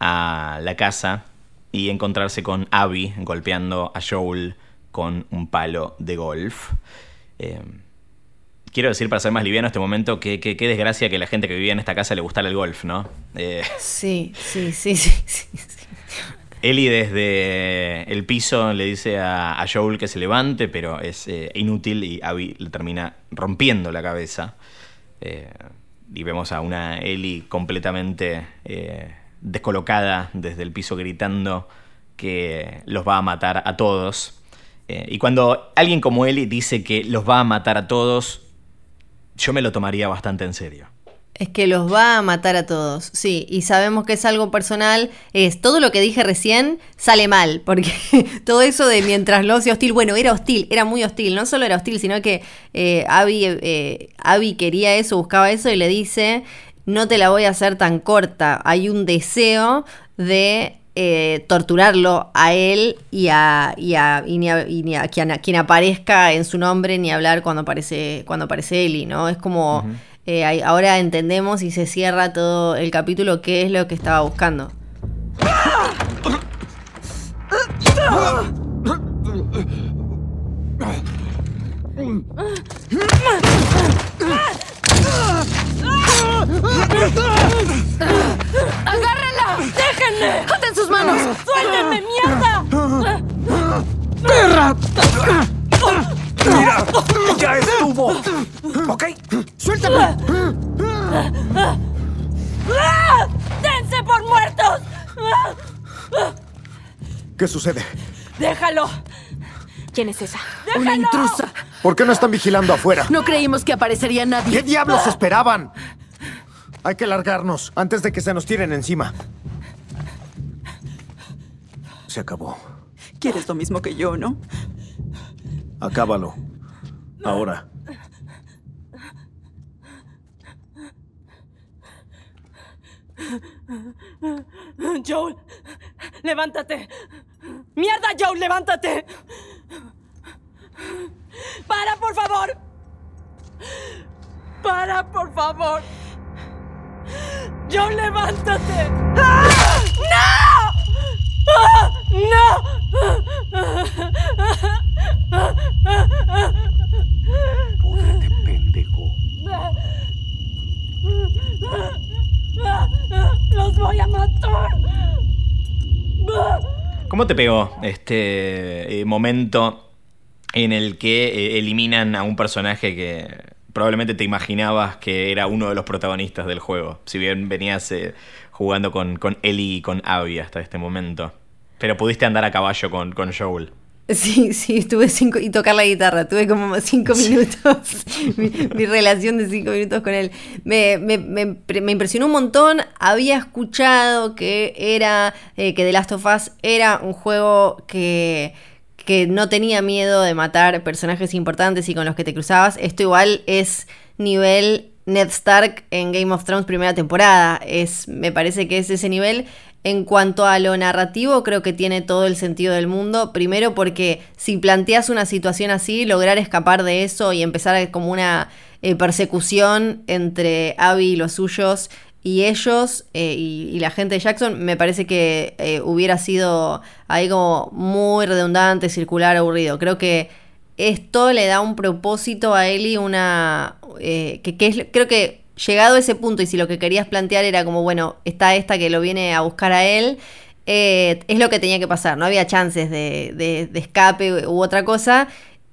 a 0.00 0.60
la 0.62 0.76
casa 0.76 1.24
y 1.72 1.90
encontrarse 1.90 2.42
con 2.42 2.68
Abby 2.70 3.14
golpeando 3.18 3.92
a 3.94 4.00
Joel 4.00 4.54
con 4.92 5.26
un 5.30 5.48
palo 5.48 5.94
de 5.98 6.16
golf. 6.16 6.72
Eh, 7.38 7.60
quiero 8.72 8.88
decir, 8.88 9.08
para 9.08 9.20
ser 9.20 9.32
más 9.32 9.44
liviano 9.44 9.66
este 9.66 9.78
momento, 9.78 10.20
que 10.20 10.40
qué 10.40 10.68
desgracia 10.68 11.10
que 11.10 11.18
la 11.18 11.26
gente 11.26 11.48
que 11.48 11.54
vivía 11.54 11.72
en 11.72 11.78
esta 11.78 11.94
casa 11.94 12.14
le 12.14 12.20
gustara 12.22 12.48
el 12.48 12.54
golf, 12.54 12.84
¿no? 12.84 13.08
Eh, 13.34 13.62
Sí, 13.78 14.32
sí, 14.36 14.72
sí, 14.72 14.96
sí, 14.96 15.10
sí. 15.26 15.56
sí. 15.56 15.86
Ellie 16.62 16.90
desde 16.90 18.10
el 18.10 18.24
piso 18.24 18.72
le 18.72 18.86
dice 18.86 19.18
a, 19.18 19.60
a 19.60 19.66
Joel 19.68 19.98
que 19.98 20.08
se 20.08 20.18
levante, 20.18 20.68
pero 20.68 21.00
es 21.00 21.28
eh, 21.28 21.50
inútil 21.54 22.02
y 22.02 22.20
Abby 22.22 22.56
le 22.58 22.70
termina 22.70 23.16
rompiendo 23.30 23.92
la 23.92 24.02
cabeza. 24.02 24.56
Eh, 25.20 25.50
y 26.14 26.22
vemos 26.22 26.52
a 26.52 26.60
una 26.60 26.98
Ellie 26.98 27.44
completamente 27.48 28.46
eh, 28.64 29.14
descolocada 29.40 30.30
desde 30.32 30.62
el 30.62 30.72
piso 30.72 30.96
gritando 30.96 31.68
que 32.16 32.82
los 32.86 33.06
va 33.06 33.18
a 33.18 33.22
matar 33.22 33.62
a 33.64 33.76
todos. 33.76 34.40
Eh, 34.88 35.06
y 35.08 35.18
cuando 35.18 35.72
alguien 35.76 36.00
como 36.00 36.26
Ellie 36.26 36.46
dice 36.46 36.82
que 36.82 37.04
los 37.04 37.28
va 37.28 37.40
a 37.40 37.44
matar 37.44 37.76
a 37.76 37.88
todos, 37.88 38.42
yo 39.36 39.52
me 39.52 39.62
lo 39.62 39.72
tomaría 39.72 40.08
bastante 40.08 40.44
en 40.44 40.54
serio. 40.54 40.88
Es 41.38 41.50
que 41.50 41.66
los 41.66 41.92
va 41.92 42.16
a 42.16 42.22
matar 42.22 42.56
a 42.56 42.64
todos, 42.64 43.10
sí, 43.12 43.46
y 43.50 43.60
sabemos 43.60 44.06
que 44.06 44.14
es 44.14 44.24
algo 44.24 44.50
personal, 44.50 45.10
es 45.34 45.60
todo 45.60 45.80
lo 45.80 45.92
que 45.92 46.00
dije 46.00 46.22
recién 46.22 46.78
sale 46.96 47.28
mal, 47.28 47.60
porque 47.66 47.92
todo 48.44 48.62
eso 48.62 48.86
de 48.86 49.02
mientras 49.02 49.44
lo 49.44 49.60
sea 49.60 49.74
hostil, 49.74 49.92
bueno, 49.92 50.16
era 50.16 50.32
hostil, 50.32 50.66
era 50.70 50.86
muy 50.86 51.04
hostil, 51.04 51.34
no 51.34 51.44
solo 51.44 51.66
era 51.66 51.76
hostil, 51.76 52.00
sino 52.00 52.22
que 52.22 52.42
eh, 52.72 53.04
Abby, 53.08 53.44
eh, 53.44 54.08
Abby 54.16 54.54
quería 54.54 54.94
eso, 54.94 55.18
buscaba 55.18 55.50
eso 55.50 55.68
y 55.68 55.76
le 55.76 55.88
dice, 55.88 56.44
no 56.86 57.08
te 57.08 57.18
la 57.18 57.30
voy 57.30 57.44
a 57.44 57.50
hacer 57.50 57.76
tan 57.76 57.98
corta, 57.98 58.60
hay 58.64 58.88
un 58.88 59.04
deseo 59.04 59.84
de 60.16 60.78
eh, 60.94 61.44
torturarlo 61.48 62.30
a 62.32 62.54
él 62.54 62.96
y 63.10 63.28
a, 63.28 63.74
y 63.76 63.96
a, 63.96 64.24
y 64.26 64.38
ni 64.38 64.50
a, 64.50 64.66
y 64.66 64.82
ni 64.82 64.96
a 64.96 65.08
quien, 65.08 65.56
aparezca 65.56 66.32
en 66.32 66.44
su 66.44 66.56
nombre 66.56 66.96
ni 66.98 67.10
hablar 67.10 67.42
cuando 67.42 67.62
aparece, 67.62 68.24
cuando 68.26 68.46
aparece 68.46 68.86
Eli, 68.86 69.04
¿no? 69.06 69.28
Es 69.28 69.36
como... 69.36 69.84
Eh, 70.28 70.44
ahora 70.64 70.98
entendemos 70.98 71.62
y 71.62 71.70
se 71.70 71.86
cierra 71.86 72.32
todo 72.32 72.74
el 72.74 72.90
capítulo 72.90 73.42
qué 73.42 73.62
es 73.62 73.70
lo 73.70 73.86
que 73.86 73.94
estaba 73.94 74.22
buscando. 74.22 74.72
¡Agárrenla! 88.84 89.56
¡Déjenme! 89.76 90.46
¡Aten 90.54 90.74
sus 90.74 90.88
manos! 90.90 91.20
¡Suéltenme, 91.44 92.02
mierda! 92.02 92.64
¡Mira! 94.22 94.76
¡Ya 97.38 97.58
estuvo! 97.58 98.06
¿Ok? 98.88 99.04
¡Suéltame! 99.56 100.16
¡Dense 103.62 104.02
por 104.04 104.22
muertos! 104.26 104.80
¿Qué 107.38 107.48
sucede? 107.48 107.84
¡Déjalo! 108.38 108.88
¿Quién 109.92 110.08
es 110.10 110.22
esa? 110.22 110.38
¡Déjalo! 110.66 110.82
Una 110.82 110.94
intrusa. 110.94 111.48
¿Por 111.82 111.96
qué 111.96 112.04
no 112.04 112.12
están 112.12 112.30
vigilando 112.30 112.72
afuera? 112.74 113.06
No 113.10 113.24
creímos 113.24 113.64
que 113.64 113.72
aparecería 113.72 114.22
¿Qué 114.24 114.30
nadie. 114.30 114.62
diablos 114.62 115.06
esperaban? 115.06 115.72
Hay 116.86 116.94
que 116.94 117.08
largarnos 117.08 117.72
antes 117.74 118.00
de 118.04 118.12
que 118.12 118.20
se 118.20 118.32
nos 118.32 118.46
tiren 118.46 118.72
encima. 118.72 119.12
Se 122.06 122.20
acabó. 122.20 122.56
Quieres 123.18 123.48
lo 123.48 123.56
mismo 123.56 123.82
que 123.82 123.96
yo, 123.96 124.16
¿no? 124.16 124.40
Acábalo. 125.80 126.36
Ahora. 127.24 127.68
Joel, 135.04 135.36
levántate. 136.22 136.88
¡Mierda, 137.74 138.08
Joel, 138.16 138.38
levántate! 138.38 139.04
¡Para, 141.66 141.96
por 141.96 142.14
favor! 142.14 142.56
¡Para, 144.62 145.10
por 145.10 145.34
favor! 145.34 145.82
¡Joel, 147.72 147.96
levántate! 147.96 148.90
¡Ah! 149.16 150.72
¡No! 152.12 152.46
¡Ah! 153.52 153.92
Púdrete, 157.80 158.30
pendejo. 158.44 159.14
¡No! 159.42 159.72
¡Los 163.50 163.76
voy 163.76 164.00
a 164.00 164.06
matar! 164.06 164.70
¿Cómo 167.08 167.26
te 167.26 167.34
pegó 167.34 167.76
este 167.82 169.00
eh, 169.00 169.04
momento 169.04 169.90
en 170.52 170.72
el 170.72 170.98
que 170.98 171.26
eh, 171.28 171.58
eliminan 171.58 172.16
a 172.16 172.22
un 172.22 172.36
personaje 172.36 172.96
que 172.96 173.55
probablemente 173.76 174.14
te 174.14 174.24
imaginabas 174.24 174.96
que 174.96 175.30
era 175.32 175.46
uno 175.46 175.68
de 175.68 175.74
los 175.74 175.84
protagonistas 175.84 176.46
del 176.46 176.60
juego? 176.60 176.98
Si 177.04 177.18
bien 177.18 177.50
venías 177.50 177.92
eh, 177.92 178.14
jugando 178.50 178.90
con, 178.90 179.16
con 179.18 179.36
Ellie 179.42 179.76
y 179.76 179.82
con 179.82 180.00
Abby 180.06 180.38
hasta 180.38 180.60
este 180.60 180.78
momento. 180.78 181.34
Pero 181.76 181.94
pudiste 181.98 182.24
andar 182.24 182.42
a 182.46 182.50
caballo 182.50 182.90
con, 182.90 183.12
con 183.12 183.34
Joel. 183.34 183.70
Sí, 184.08 184.54
sí, 184.54 184.78
estuve 184.78 185.10
cinco 185.10 185.38
y 185.40 185.50
tocar 185.50 185.74
la 185.74 185.84
guitarra, 185.84 186.26
tuve 186.26 186.46
como 186.48 186.80
cinco 186.80 187.14
minutos, 187.16 188.04
mi, 188.38 188.48
mi 188.74 188.86
relación 188.86 189.36
de 189.36 189.46
cinco 189.50 189.72
minutos 189.72 190.00
con 190.00 190.14
él. 190.14 190.30
Me, 190.64 190.96
me- 190.96 191.18
me 191.18 191.46
pre- 191.54 191.82
me 191.82 191.92
impresionó 191.92 192.26
un 192.26 192.32
montón, 192.32 192.78
había 192.98 193.36
escuchado 193.36 194.34
que 194.34 194.72
era, 194.78 195.34
eh, 195.58 195.74
que 195.74 195.84
The 195.84 195.92
Last 195.92 196.12
of 196.12 196.24
Us 196.24 196.52
era 196.62 197.00
un 197.02 197.12
juego 197.12 197.84
que, 197.86 198.54
que 199.06 199.26
no 199.26 199.48
tenía 199.48 199.80
miedo 199.80 200.20
de 200.20 200.34
matar 200.34 200.82
personajes 200.82 201.32
importantes 201.32 201.88
y 201.88 201.94
con 201.94 202.04
los 202.04 202.14
que 202.14 202.24
te 202.24 202.34
cruzabas. 202.34 202.76
Esto 202.78 203.04
igual 203.04 203.42
es 203.46 203.86
nivel 204.18 204.90
Ned 205.06 205.28
Stark 205.28 205.84
en 205.92 206.12
Game 206.12 206.34
of 206.34 206.44
Thrones 206.44 206.66
primera 206.66 206.92
temporada, 206.92 207.60
es, 207.64 208.08
me 208.08 208.32
parece 208.32 208.68
que 208.68 208.78
es 208.78 208.90
ese 208.90 209.08
nivel. 209.08 209.46
En 209.84 210.04
cuanto 210.04 210.44
a 210.46 210.58
lo 210.58 210.76
narrativo, 210.76 211.44
creo 211.44 211.62
que 211.62 211.72
tiene 211.72 212.02
todo 212.02 212.26
el 212.26 212.34
sentido 212.34 212.74
del 212.74 212.88
mundo. 212.88 213.32
Primero 213.32 213.72
porque 213.76 214.20
si 214.36 214.56
planteas 214.56 215.08
una 215.10 215.26
situación 215.26 215.70
así, 215.70 216.04
lograr 216.04 216.38
escapar 216.38 216.82
de 216.82 217.04
eso 217.04 217.32
y 217.32 217.44
empezar 217.44 217.92
como 217.92 218.10
una 218.10 218.48
eh, 218.82 218.96
persecución 218.96 220.02
entre 220.08 220.74
Abby 220.76 221.12
y 221.12 221.16
los 221.16 221.32
suyos 221.34 221.88
y 222.26 222.44
ellos 222.44 223.04
eh, 223.14 223.36
y, 223.38 223.78
la 223.78 223.90
gente 223.90 224.16
de 224.16 224.18
Jackson, 224.18 224.58
me 224.58 224.76
parece 224.76 225.06
que 225.06 225.54
eh, 225.58 225.80
hubiera 225.80 226.18
sido 226.18 226.82
ahí 227.06 227.28
como 227.28 227.70
muy 227.70 228.26
redundante, 228.26 228.88
circular, 228.88 229.36
aburrido. 229.36 229.78
Creo 229.78 229.96
que 229.96 230.28
esto 230.76 231.32
le 231.32 231.46
da 231.46 231.60
un 231.60 231.76
propósito 231.76 232.52
a 232.52 232.66
Ellie, 232.66 232.98
una... 232.98 233.76
que, 233.96 234.56
que 234.58 234.90
creo 234.92 235.06
que 235.06 235.42
llegado 235.68 235.94
a 235.94 236.00
ese 236.00 236.16
punto 236.16 236.42
y 236.42 236.46
si 236.46 236.56
lo 236.56 236.66
que 236.66 236.80
querías 236.80 237.06
plantear 237.06 237.44
era 237.44 237.64
como, 237.64 237.84
bueno, 237.84 238.16
está 238.24 238.56
esta 238.56 238.76
que 238.76 238.90
lo 238.90 239.00
viene 239.00 239.32
a 239.32 239.42
buscar 239.42 239.70
a 239.70 239.84
él, 239.84 240.18
eh, 240.66 241.20
es 241.28 241.38
lo 241.38 241.48
que 241.48 241.60
tenía 241.60 241.78
que 241.78 241.86
pasar, 241.86 242.18
no 242.18 242.24
había 242.24 242.44
chances 242.48 242.90
de, 242.90 243.32
de, 243.36 243.78
escape 243.78 244.48
u 244.48 244.60
otra 244.60 244.84
cosa. 244.84 245.28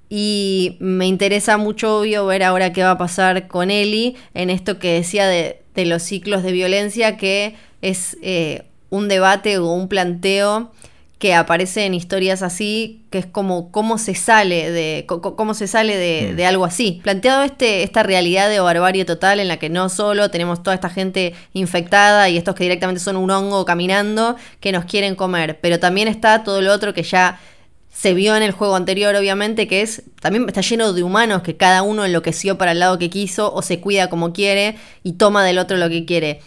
Y 0.08 0.76
me 0.78 1.08
interesa 1.08 1.56
mucho, 1.56 1.98
obvio, 1.98 2.26
ver 2.26 2.44
ahora 2.44 2.72
qué 2.72 2.84
va 2.84 2.92
a 2.92 2.98
pasar 2.98 3.48
con 3.48 3.72
Eli 3.72 4.16
en 4.34 4.50
esto 4.50 4.78
que 4.78 4.92
decía 4.92 5.26
de, 5.26 5.63
de 5.74 5.86
los 5.86 6.02
ciclos 6.02 6.42
de 6.42 6.52
violencia, 6.52 7.16
que 7.16 7.56
es 7.82 8.16
eh, 8.22 8.64
un 8.90 9.08
debate 9.08 9.58
o 9.58 9.72
un 9.72 9.88
planteo 9.88 10.70
que 11.18 11.32
aparece 11.32 11.86
en 11.86 11.94
historias 11.94 12.42
así, 12.42 13.02
que 13.08 13.18
es 13.18 13.24
como 13.24 13.70
cómo 13.70 13.96
se 13.96 14.14
sale 14.14 14.70
de 14.70 15.06
cómo 15.06 15.54
se 15.54 15.66
sale 15.66 16.32
mm. 16.32 16.36
de, 16.36 16.46
algo 16.46 16.64
así. 16.66 17.00
Planteado 17.02 17.42
este, 17.44 17.82
esta 17.82 18.02
realidad 18.02 18.50
de 18.50 18.60
barbarie 18.60 19.04
total 19.04 19.40
en 19.40 19.48
la 19.48 19.56
que 19.56 19.70
no 19.70 19.88
solo 19.88 20.30
tenemos 20.30 20.62
toda 20.62 20.74
esta 20.74 20.90
gente 20.90 21.32
infectada 21.54 22.28
y 22.28 22.36
estos 22.36 22.54
que 22.54 22.64
directamente 22.64 23.00
son 23.00 23.16
un 23.16 23.30
hongo 23.30 23.64
caminando 23.64 24.36
que 24.60 24.70
nos 24.70 24.84
quieren 24.84 25.14
comer, 25.14 25.58
pero 25.62 25.80
también 25.80 26.08
está 26.08 26.44
todo 26.44 26.60
lo 26.60 26.72
otro 26.72 26.92
que 26.92 27.04
ya 27.04 27.40
se 27.94 28.12
vio 28.12 28.34
en 28.36 28.42
el 28.42 28.50
juego 28.50 28.74
anterior, 28.74 29.14
obviamente, 29.14 29.68
que 29.68 29.80
es 29.80 30.02
también 30.20 30.44
está 30.48 30.62
lleno 30.62 30.92
de 30.92 31.04
humanos 31.04 31.42
que 31.42 31.56
cada 31.56 31.82
uno 31.82 32.04
enloqueció 32.04 32.58
para 32.58 32.72
el 32.72 32.80
lado 32.80 32.98
que 32.98 33.08
quiso 33.08 33.54
o 33.54 33.62
se 33.62 33.80
cuida 33.80 34.10
como 34.10 34.32
quiere 34.32 34.76
y 35.04 35.12
toma 35.12 35.44
del 35.44 35.58
otro 35.58 35.76
lo 35.76 35.88
que 35.88 36.04
quiere. 36.04 36.40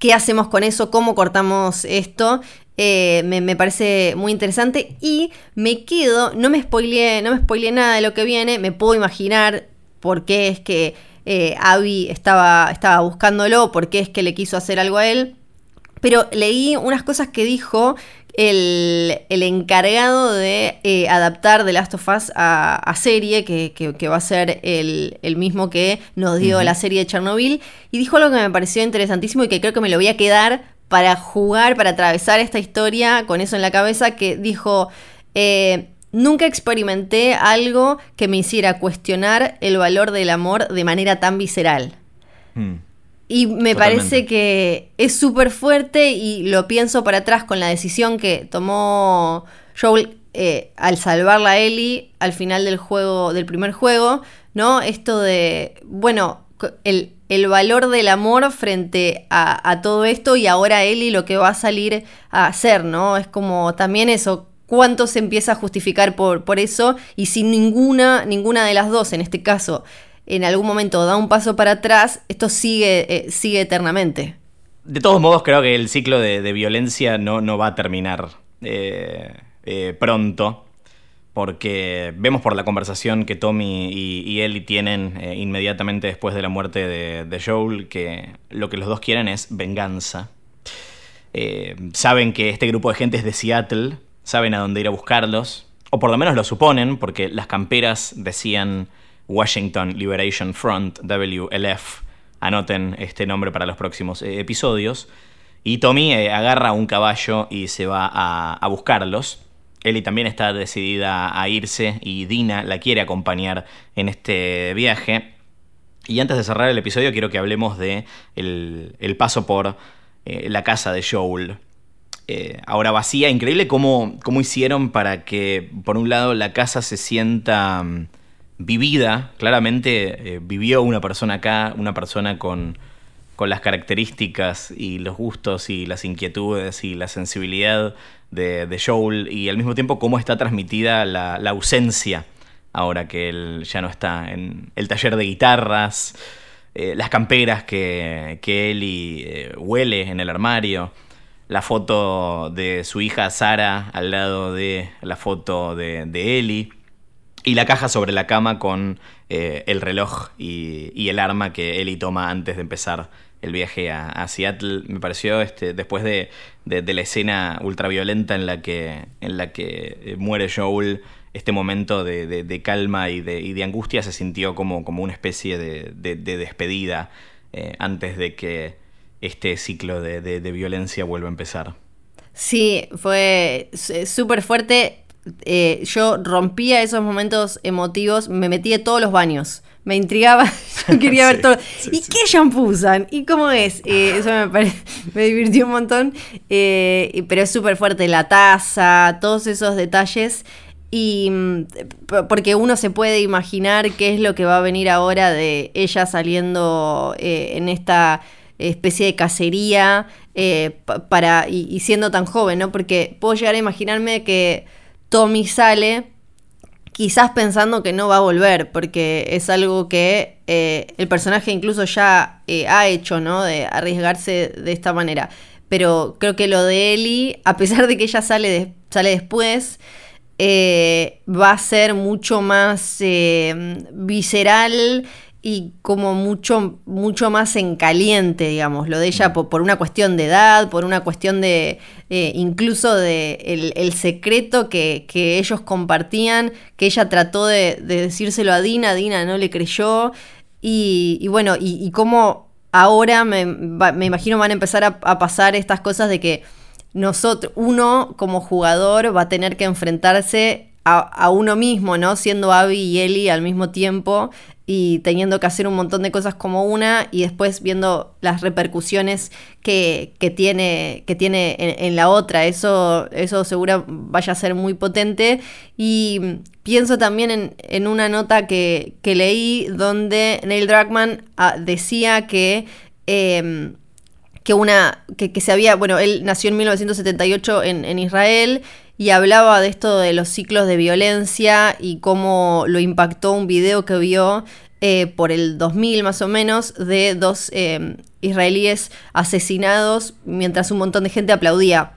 ¿Qué 0.00 0.12
hacemos 0.12 0.48
con 0.48 0.64
eso? 0.64 0.90
¿Cómo 0.90 1.14
cortamos 1.14 1.84
esto? 1.84 2.40
Eh, 2.76 3.22
me, 3.24 3.54
parece 3.54 4.14
muy 4.16 4.32
interesante 4.32 4.96
y 5.00 5.30
me 5.54 5.84
quedo, 5.84 6.34
no 6.34 6.50
me 6.50 6.60
spoileé, 6.60 7.22
no 7.22 7.30
me 7.30 7.70
nada 7.70 7.94
de 7.94 8.00
lo 8.00 8.12
que 8.12 8.24
viene, 8.24 8.58
me 8.58 8.72
puedo 8.72 8.96
imaginar 8.96 9.68
por 10.00 10.24
qué 10.24 10.48
es 10.48 10.58
que 10.58 10.96
eh, 11.24 11.54
Abby 11.60 12.08
estaba, 12.10 12.68
estaba 12.72 13.00
buscándolo, 13.00 13.70
por 13.70 13.90
qué 13.90 14.00
es 14.00 14.08
que 14.08 14.24
le 14.24 14.34
quiso 14.34 14.56
hacer 14.56 14.80
algo 14.80 14.96
a 14.96 15.06
él, 15.06 15.36
pero 16.00 16.26
leí 16.32 16.74
unas 16.74 17.04
cosas 17.04 17.28
que 17.28 17.44
dijo 17.44 17.94
el, 18.36 19.20
encargado 19.28 20.32
de 20.32 20.78
eh, 20.82 21.08
adaptar 21.08 21.64
The 21.64 21.72
Last 21.72 21.94
of 21.94 22.08
Us 22.08 22.32
a, 22.34 22.94
serie, 22.96 23.44
que, 23.44 24.08
va 24.08 24.16
a 24.16 24.20
ser 24.20 24.60
el, 24.62 25.36
mismo 25.36 25.70
que 25.70 26.00
nos 26.16 26.38
dio 26.38 26.62
la 26.62 26.74
serie 26.74 27.00
de 27.00 27.06
Chernobyl, 27.06 27.60
y 27.90 27.98
dijo 27.98 28.16
algo 28.16 28.30
que 28.30 28.42
me 28.42 28.50
pareció 28.50 28.82
interesantísimo 28.82 29.44
y 29.44 29.48
que 29.48 29.60
creo 29.60 29.72
que 29.72 29.80
me 29.80 29.88
lo 29.88 29.96
voy 29.96 30.08
a 30.08 30.16
quedar 30.16 30.64
para 30.88 31.16
jugar, 31.16 31.76
para 31.76 31.90
atravesar 31.90 32.40
esta 32.40 32.58
historia 32.58 33.24
con 33.26 33.40
eso 33.40 33.56
en 33.56 33.62
la 33.62 33.70
cabeza, 33.70 34.16
que 34.16 34.36
dijo, 34.36 34.88
eh, 35.34 35.90
nunca 36.12 36.46
experimenté 36.46 37.34
algo 37.34 37.98
que 38.16 38.28
me 38.28 38.36
hiciera 38.36 38.78
cuestionar 38.78 39.58
el 39.60 39.78
valor 39.78 40.10
del 40.10 40.30
amor 40.30 40.68
de 40.68 40.84
manera 40.84 41.20
tan 41.20 41.38
visceral. 41.38 41.94
Hmm. 42.54 42.76
Y 43.26 43.46
me 43.46 43.74
parece 43.74 44.26
que 44.26 44.90
es 44.98 45.16
súper 45.16 45.50
fuerte 45.50 46.12
y 46.12 46.42
lo 46.42 46.68
pienso 46.68 47.04
para 47.04 47.18
atrás 47.18 47.44
con 47.44 47.58
la 47.58 47.68
decisión 47.68 48.18
que 48.18 48.46
tomó 48.50 49.46
Joel 49.80 50.18
eh, 50.34 50.72
al 50.76 50.98
salvarla 50.98 51.50
a 51.50 51.58
Ellie 51.58 52.10
al 52.18 52.32
final 52.32 52.64
del 52.64 52.76
juego, 52.76 53.32
del 53.32 53.46
primer 53.46 53.72
juego, 53.72 54.22
¿no? 54.52 54.82
Esto 54.82 55.20
de, 55.20 55.74
bueno, 55.84 56.44
el, 56.84 57.14
el 57.28 57.48
valor 57.48 57.88
del 57.88 58.08
amor 58.08 58.50
frente 58.52 59.26
a, 59.30 59.80
todo 59.82 60.04
esto 60.04 60.36
y 60.36 60.46
ahora 60.46 60.84
Eli 60.84 61.10
lo 61.10 61.24
que 61.24 61.36
va 61.36 61.48
a 61.48 61.54
salir 61.54 62.04
a 62.30 62.46
hacer, 62.46 62.84
¿no? 62.84 63.16
Es 63.16 63.26
como 63.26 63.74
también 63.74 64.08
eso, 64.08 64.48
cuánto 64.66 65.06
se 65.06 65.18
empieza 65.18 65.52
a 65.52 65.56
justificar 65.56 66.16
por, 66.16 66.44
por 66.44 66.58
eso 66.58 66.96
y 67.16 67.26
si 67.26 67.42
ninguna, 67.42 68.24
ninguna 68.24 68.64
de 68.64 68.74
las 68.74 68.90
dos, 68.90 69.12
en 69.12 69.20
este 69.20 69.42
caso, 69.42 69.84
en 70.26 70.44
algún 70.44 70.66
momento 70.66 71.04
da 71.04 71.16
un 71.16 71.28
paso 71.28 71.56
para 71.56 71.72
atrás, 71.72 72.22
esto 72.28 72.48
sigue, 72.48 73.06
eh, 73.14 73.30
sigue 73.30 73.60
eternamente. 73.60 74.36
De 74.84 75.00
todos 75.00 75.20
modos, 75.20 75.42
creo 75.42 75.62
que 75.62 75.74
el 75.74 75.88
ciclo 75.88 76.18
de, 76.18 76.52
violencia 76.52 77.18
no, 77.18 77.40
no, 77.40 77.56
va 77.56 77.68
a 77.68 77.74
terminar 77.74 78.30
eh, 78.60 79.34
eh, 79.64 79.96
pronto 79.98 80.64
porque 81.32 82.12
vemos 82.16 82.42
por 82.42 82.54
la 82.54 82.64
conversación 82.64 83.24
que 83.24 83.34
Tommy 83.34 83.90
y, 83.92 84.40
Ellie 84.40 84.60
tienen 84.60 85.20
inmediatamente 85.36 86.06
después 86.06 86.32
de 86.32 86.42
la 86.42 86.48
muerte 86.48 86.86
de, 86.86 87.42
Joel, 87.44 87.88
que 87.88 88.36
lo 88.50 88.70
que 88.70 88.76
los 88.76 88.86
dos 88.86 89.00
quieren 89.00 89.26
es 89.26 89.48
venganza. 89.50 90.30
Saben 91.92 92.32
que 92.34 92.50
este 92.50 92.68
grupo 92.68 92.88
de 92.90 92.94
gente 92.94 93.16
es 93.16 93.24
de 93.24 93.32
Seattle, 93.32 93.96
saben 94.22 94.54
a 94.54 94.60
dónde 94.60 94.80
ir 94.80 94.86
a 94.86 94.90
buscarlos, 94.90 95.66
o 95.90 95.98
por 95.98 96.10
lo 96.10 96.18
menos 96.18 96.36
lo 96.36 96.44
suponen, 96.44 96.98
porque 96.98 97.28
las 97.28 97.48
camperas 97.48 98.14
decían 98.16 98.86
Washington 99.28 99.98
Liberation 99.98 100.54
Front, 100.54 101.00
WLF, 101.02 102.02
anoten 102.40 102.96
este 102.98 103.26
nombre 103.26 103.50
para 103.52 103.66
los 103.66 103.76
próximos 103.76 104.22
eh, 104.22 104.40
episodios, 104.40 105.08
y 105.62 105.78
Tommy 105.78 106.12
agarra 106.12 106.72
un 106.72 106.86
caballo 106.86 107.48
y 107.50 107.68
se 107.68 107.86
va 107.86 108.06
a 108.06 108.68
buscarlos. 108.68 109.44
Ellie 109.84 110.02
también 110.02 110.26
está 110.26 110.52
decidida 110.52 111.40
a 111.40 111.48
irse 111.48 111.98
y 112.00 112.24
Dina 112.24 112.64
la 112.64 112.80
quiere 112.80 113.02
acompañar 113.02 113.66
en 113.94 114.08
este 114.08 114.72
viaje. 114.74 115.34
Y 116.06 116.20
antes 116.20 116.38
de 116.38 116.44
cerrar 116.44 116.70
el 116.70 116.78
episodio 116.78 117.12
quiero 117.12 117.30
que 117.30 117.38
hablemos 117.38 117.78
de 117.78 118.06
el, 118.34 119.16
paso 119.18 119.46
por 119.46 119.76
eh, 120.24 120.48
la 120.48 120.64
casa 120.64 120.92
de 120.92 121.02
Joel. 121.02 121.58
Eh, 122.26 122.60
ahora 122.66 122.90
vacía, 122.90 123.28
increíble 123.28 123.68
cómo, 123.68 124.18
cómo, 124.24 124.40
hicieron 124.40 124.88
para 124.88 125.26
que, 125.26 125.70
por 125.84 125.98
un 125.98 126.08
lado, 126.08 126.32
la 126.32 126.54
casa 126.54 126.80
se 126.80 126.96
sienta 126.96 127.82
mm, 127.82 128.06
vivida. 128.58 129.32
Claramente 129.38 130.34
eh, 130.34 130.40
vivió 130.42 130.82
una 130.82 131.00
persona 131.00 131.34
acá, 131.34 131.74
una 131.76 131.94
persona 131.94 132.38
con, 132.38 132.78
con 133.36 133.50
las 133.50 133.60
características 133.60 134.72
y 134.76 134.98
los 134.98 135.16
gustos 135.16 135.70
y 135.70 135.86
las 135.86 136.04
inquietudes 136.04 136.84
y 136.84 136.94
la 136.94 137.08
sensibilidad 137.08 137.94
de, 138.30 138.82
Joel 138.84 139.30
y 139.30 139.48
al 139.48 139.56
mismo 139.56 139.74
tiempo 139.74 139.98
cómo 139.98 140.18
está 140.18 140.36
transmitida 140.36 141.04
la, 141.04 141.36
ausencia 141.50 142.24
ahora 142.72 143.06
que 143.06 143.28
él 143.28 143.64
ya 143.64 143.80
no 143.80 143.88
está 143.88 144.32
en 144.32 144.72
el 144.74 144.88
taller 144.88 145.14
de 145.14 145.24
guitarras, 145.24 146.16
eh, 146.74 146.94
las 146.96 147.08
camperas 147.08 147.62
que, 147.62 148.40
que 148.42 148.72
Eli 148.72 149.22
eh, 149.24 149.54
huele 149.56 150.02
en 150.08 150.18
el 150.18 150.28
armario, 150.28 150.90
la 151.46 151.62
foto 151.62 152.50
de 152.50 152.82
su 152.82 153.00
hija 153.00 153.30
Sara 153.30 153.90
al 153.92 154.10
lado 154.10 154.52
de 154.52 154.90
la 155.02 155.14
foto 155.14 155.76
de, 155.76 156.04
de 156.06 156.40
Eli 156.40 156.72
y 157.44 157.54
la 157.54 157.66
caja 157.66 157.88
sobre 157.88 158.12
la 158.12 158.26
cama 158.26 158.58
con 158.58 158.98
eh, 159.28 159.64
el 159.66 159.80
reloj 159.80 160.30
y, 160.38 160.90
y, 160.94 161.10
el 161.10 161.18
arma 161.18 161.52
que 161.52 161.80
Eli 161.80 161.96
toma 161.96 162.30
antes 162.30 162.56
de 162.56 162.62
empezar 162.62 163.10
el 163.44 163.52
viaje 163.52 163.90
a, 163.90 164.26
Seattle. 164.26 164.84
Me 164.86 165.00
pareció, 165.00 165.42
este, 165.42 165.74
después 165.74 166.02
de, 166.02 166.30
la 166.64 167.00
escena 167.00 167.60
ultraviolenta 167.62 168.34
en 168.34 168.46
la 168.46 168.62
que, 168.62 169.04
en 169.20 169.36
la 169.36 169.52
que 169.52 169.98
eh, 170.02 170.16
muere 170.16 170.48
Joel, 170.48 171.02
este 171.34 171.52
momento 171.52 172.04
de, 172.04 172.60
calma 172.64 173.10
y, 173.10 173.20
de, 173.20 173.62
angustia 173.62 174.02
se 174.02 174.12
sintió 174.12 174.54
como, 174.54 174.84
como 174.84 175.02
una 175.02 175.12
especie 175.12 175.58
de, 175.58 176.16
despedida 176.16 177.10
eh, 177.52 177.74
antes 177.78 178.16
de 178.16 178.34
que 178.34 178.76
este 179.20 179.56
ciclo 179.58 180.00
de, 180.00 180.40
violencia 180.52 181.04
vuelva 181.04 181.28
a 181.28 181.30
empezar. 181.30 181.74
Sí, 182.32 182.88
fue 182.96 183.68
súper 184.06 184.42
fuerte. 184.42 185.03
Eh, 185.42 185.82
yo 185.84 186.18
rompía 186.18 186.82
esos 186.82 187.02
momentos 187.02 187.60
emotivos, 187.62 188.28
me 188.28 188.48
metí 188.48 188.70
de 188.70 188.78
todos 188.78 189.00
los 189.00 189.12
baños 189.12 189.62
me 189.84 189.96
intrigaba, 189.96 190.50
yo 190.88 190.98
quería 190.98 191.26
ver 191.32 191.40
todo. 191.40 191.56
¿Y 191.92 192.00
qué 192.00 192.18
shampoo 192.26 192.62
usan? 192.62 193.06
¿Y 193.10 193.24
cómo 193.24 193.50
es? 193.50 193.82
Eh, 193.84 194.16
eso 194.18 194.30
me, 194.48 194.72
me 195.14 195.24
divirtió 195.24 195.66
un 195.66 195.72
montón, 195.72 196.14
eh, 196.50 197.24
pero 197.28 197.42
es 197.42 197.50
súper 197.50 197.76
fuerte 197.76 198.08
la 198.08 198.28
taza, 198.28 199.18
todos 199.20 199.46
esos 199.46 199.76
detalles. 199.76 200.44
Y 200.90 201.28
mm, 201.30 201.66
porque 202.28 202.54
uno 202.54 202.76
se 202.76 202.88
puede 202.88 203.20
imaginar 203.20 203.90
qué 203.92 204.14
es 204.14 204.20
lo 204.20 204.34
que 204.34 204.44
va 204.44 204.58
a 204.58 204.60
venir 204.60 204.88
ahora 204.88 205.32
de 205.32 205.72
ella 205.74 206.06
saliendo 206.06 207.16
en 207.18 207.68
esta 207.68 208.20
especie 208.58 209.06
de 209.06 209.16
cacería 209.16 210.06
para, 211.08 211.48
y, 211.48 211.66
y 211.68 211.80
siendo 211.80 212.12
tan 212.12 212.26
joven, 212.26 212.60
¿no? 212.60 212.70
Porque 212.70 213.16
puedo 213.18 213.34
llegar 213.34 213.56
a 213.56 213.58
imaginarme 213.58 214.22
que 214.22 214.66
Tommy 215.14 215.46
sale 215.46 216.08
quizás 216.90 217.30
pensando 217.30 217.84
que 217.84 217.92
no 217.92 218.08
va 218.08 218.16
a 218.16 218.20
volver, 218.20 218.72
porque 218.72 219.28
es 219.30 219.48
algo 219.48 219.88
que 219.88 220.38
eh, 220.48 220.88
el 220.96 221.06
personaje 221.06 221.52
incluso 221.52 221.84
ya 221.84 222.42
eh, 222.48 222.66
ha 222.66 222.88
hecho, 222.88 223.20
¿no? 223.20 223.44
De 223.44 223.64
arriesgarse 223.64 224.52
de 224.56 224.72
esta 224.72 224.92
manera. 224.92 225.30
pero 225.68 226.16
creo 226.18 226.34
que 226.34 226.48
lo 226.48 226.64
de 226.64 226.94
Ellie, 226.94 227.40
a 227.44 227.56
pesar 227.56 227.86
de 227.86 227.96
que 227.96 228.02
ella 228.02 228.22
sale, 228.22 228.74
sale 228.90 229.10
después, 229.10 229.78
eh, 230.38 231.20
va 231.28 231.52
a 231.52 231.58
ser 231.58 231.94
mucho 231.94 232.42
más 232.42 232.98
visceral 233.92 235.06
y 235.46 235.74
como 235.82 236.14
mucho, 236.14 236.78
mucho 236.86 237.28
más 237.28 237.54
en 237.56 237.76
caliente, 237.76 238.48
digamos, 238.48 238.88
lo 238.88 238.98
de 238.98 239.08
ella 239.08 239.34
por, 239.34 239.60
una 239.60 239.76
cuestión 239.76 240.16
de 240.16 240.24
edad, 240.24 240.70
por 240.70 240.86
una 240.86 241.04
cuestión 241.04 241.42
de 241.42 241.80
eh, 242.08 242.32
incluso 242.34 242.94
de 242.94 243.72
el, 243.76 243.92
secreto 243.92 244.70
que, 244.70 245.04
ellos 245.14 245.60
compartían, 245.60 246.54
que 246.76 246.86
ella 246.86 247.10
trató 247.10 247.44
de, 247.44 247.78
decírselo 247.82 248.54
a 248.54 248.62
Dina, 248.62 248.94
Dina 248.94 249.26
no 249.26 249.36
le 249.36 249.50
creyó, 249.50 250.12
y, 250.62 251.28
bueno, 251.28 251.56
y, 251.60 251.90
cómo 251.90 252.48
ahora 252.72 253.26
me, 253.26 253.44
me, 253.44 254.06
imagino 254.06 254.38
van 254.38 254.50
a 254.50 254.54
empezar 254.54 254.82
a, 254.82 254.98
a 255.02 255.18
pasar 255.18 255.56
estas 255.56 255.80
cosas 255.80 256.08
de 256.08 256.20
que 256.20 256.42
nosotros, 256.94 257.52
uno 257.54 258.14
como 258.16 258.40
jugador 258.40 259.14
va 259.14 259.22
a 259.22 259.28
tener 259.28 259.58
que 259.58 259.64
enfrentarse 259.64 260.73
a, 260.84 261.30
uno 261.30 261.56
mismo, 261.56 261.96
¿no? 261.96 262.14
Siendo 262.16 262.52
Abby 262.52 262.76
y 262.76 263.00
Ellie 263.00 263.30
al 263.30 263.40
mismo 263.40 263.70
tiempo 263.70 264.30
y 264.66 265.00
teniendo 265.00 265.40
que 265.40 265.46
hacer 265.46 265.66
un 265.66 265.74
montón 265.74 266.02
de 266.02 266.10
cosas 266.10 266.34
como 266.34 266.64
una 266.64 267.08
y 267.10 267.22
después 267.22 267.62
viendo 267.62 268.14
las 268.20 268.40
repercusiones 268.42 269.30
que, 269.62 270.14
tiene, 270.36 271.04
que 271.06 271.14
tiene 271.14 271.56
en, 271.58 271.96
la 271.96 272.08
otra. 272.08 272.46
Eso, 272.46 273.08
eso 273.12 273.44
seguro 273.44 273.84
vaya 273.86 274.32
a 274.32 274.36
ser 274.36 274.54
muy 274.54 274.74
potente. 274.74 275.40
Y 275.76 276.40
pienso 276.62 276.98
también 276.98 277.54
en, 277.58 277.86
una 277.86 278.08
nota 278.08 278.46
que, 278.46 278.94
leí 279.02 279.66
donde 279.70 280.40
Neil 280.44 280.66
Druckmann 280.66 281.24
ah, 281.36 281.56
decía 281.58 282.26
que... 282.26 282.66
Em, 283.06 283.76
que 284.44 284.52
una 284.52 285.04
que, 285.16 285.40
se 285.40 285.52
había, 285.52 285.74
bueno, 285.74 285.98
él 285.98 286.22
nació 286.22 286.50
en 286.50 286.58
1978 286.58 287.62
en, 287.62 287.86
en 287.86 287.98
Israel 287.98 288.60
y 288.96 289.10
hablaba 289.10 289.60
de 289.60 289.68
esto 289.68 289.98
de 289.98 290.12
los 290.12 290.28
ciclos 290.28 290.66
de 290.66 290.76
violencia 290.76 291.76
y 291.80 291.98
cómo 291.98 292.64
lo 292.68 292.78
impactó 292.78 293.32
un 293.32 293.46
video 293.46 293.84
que 293.84 293.98
vio 293.98 294.44
eh, 294.80 295.06
por 295.06 295.32
el 295.32 295.58
2000 295.58 296.02
más 296.04 296.22
o 296.22 296.28
menos 296.28 296.74
de 296.74 297.14
dos 297.14 297.50
eh, 297.52 297.96
israelíes 298.20 298.92
asesinados 299.12 300.14
mientras 300.24 300.70
un 300.70 300.78
montón 300.78 301.04
de 301.04 301.10
gente 301.10 301.32
aplaudía. 301.32 301.92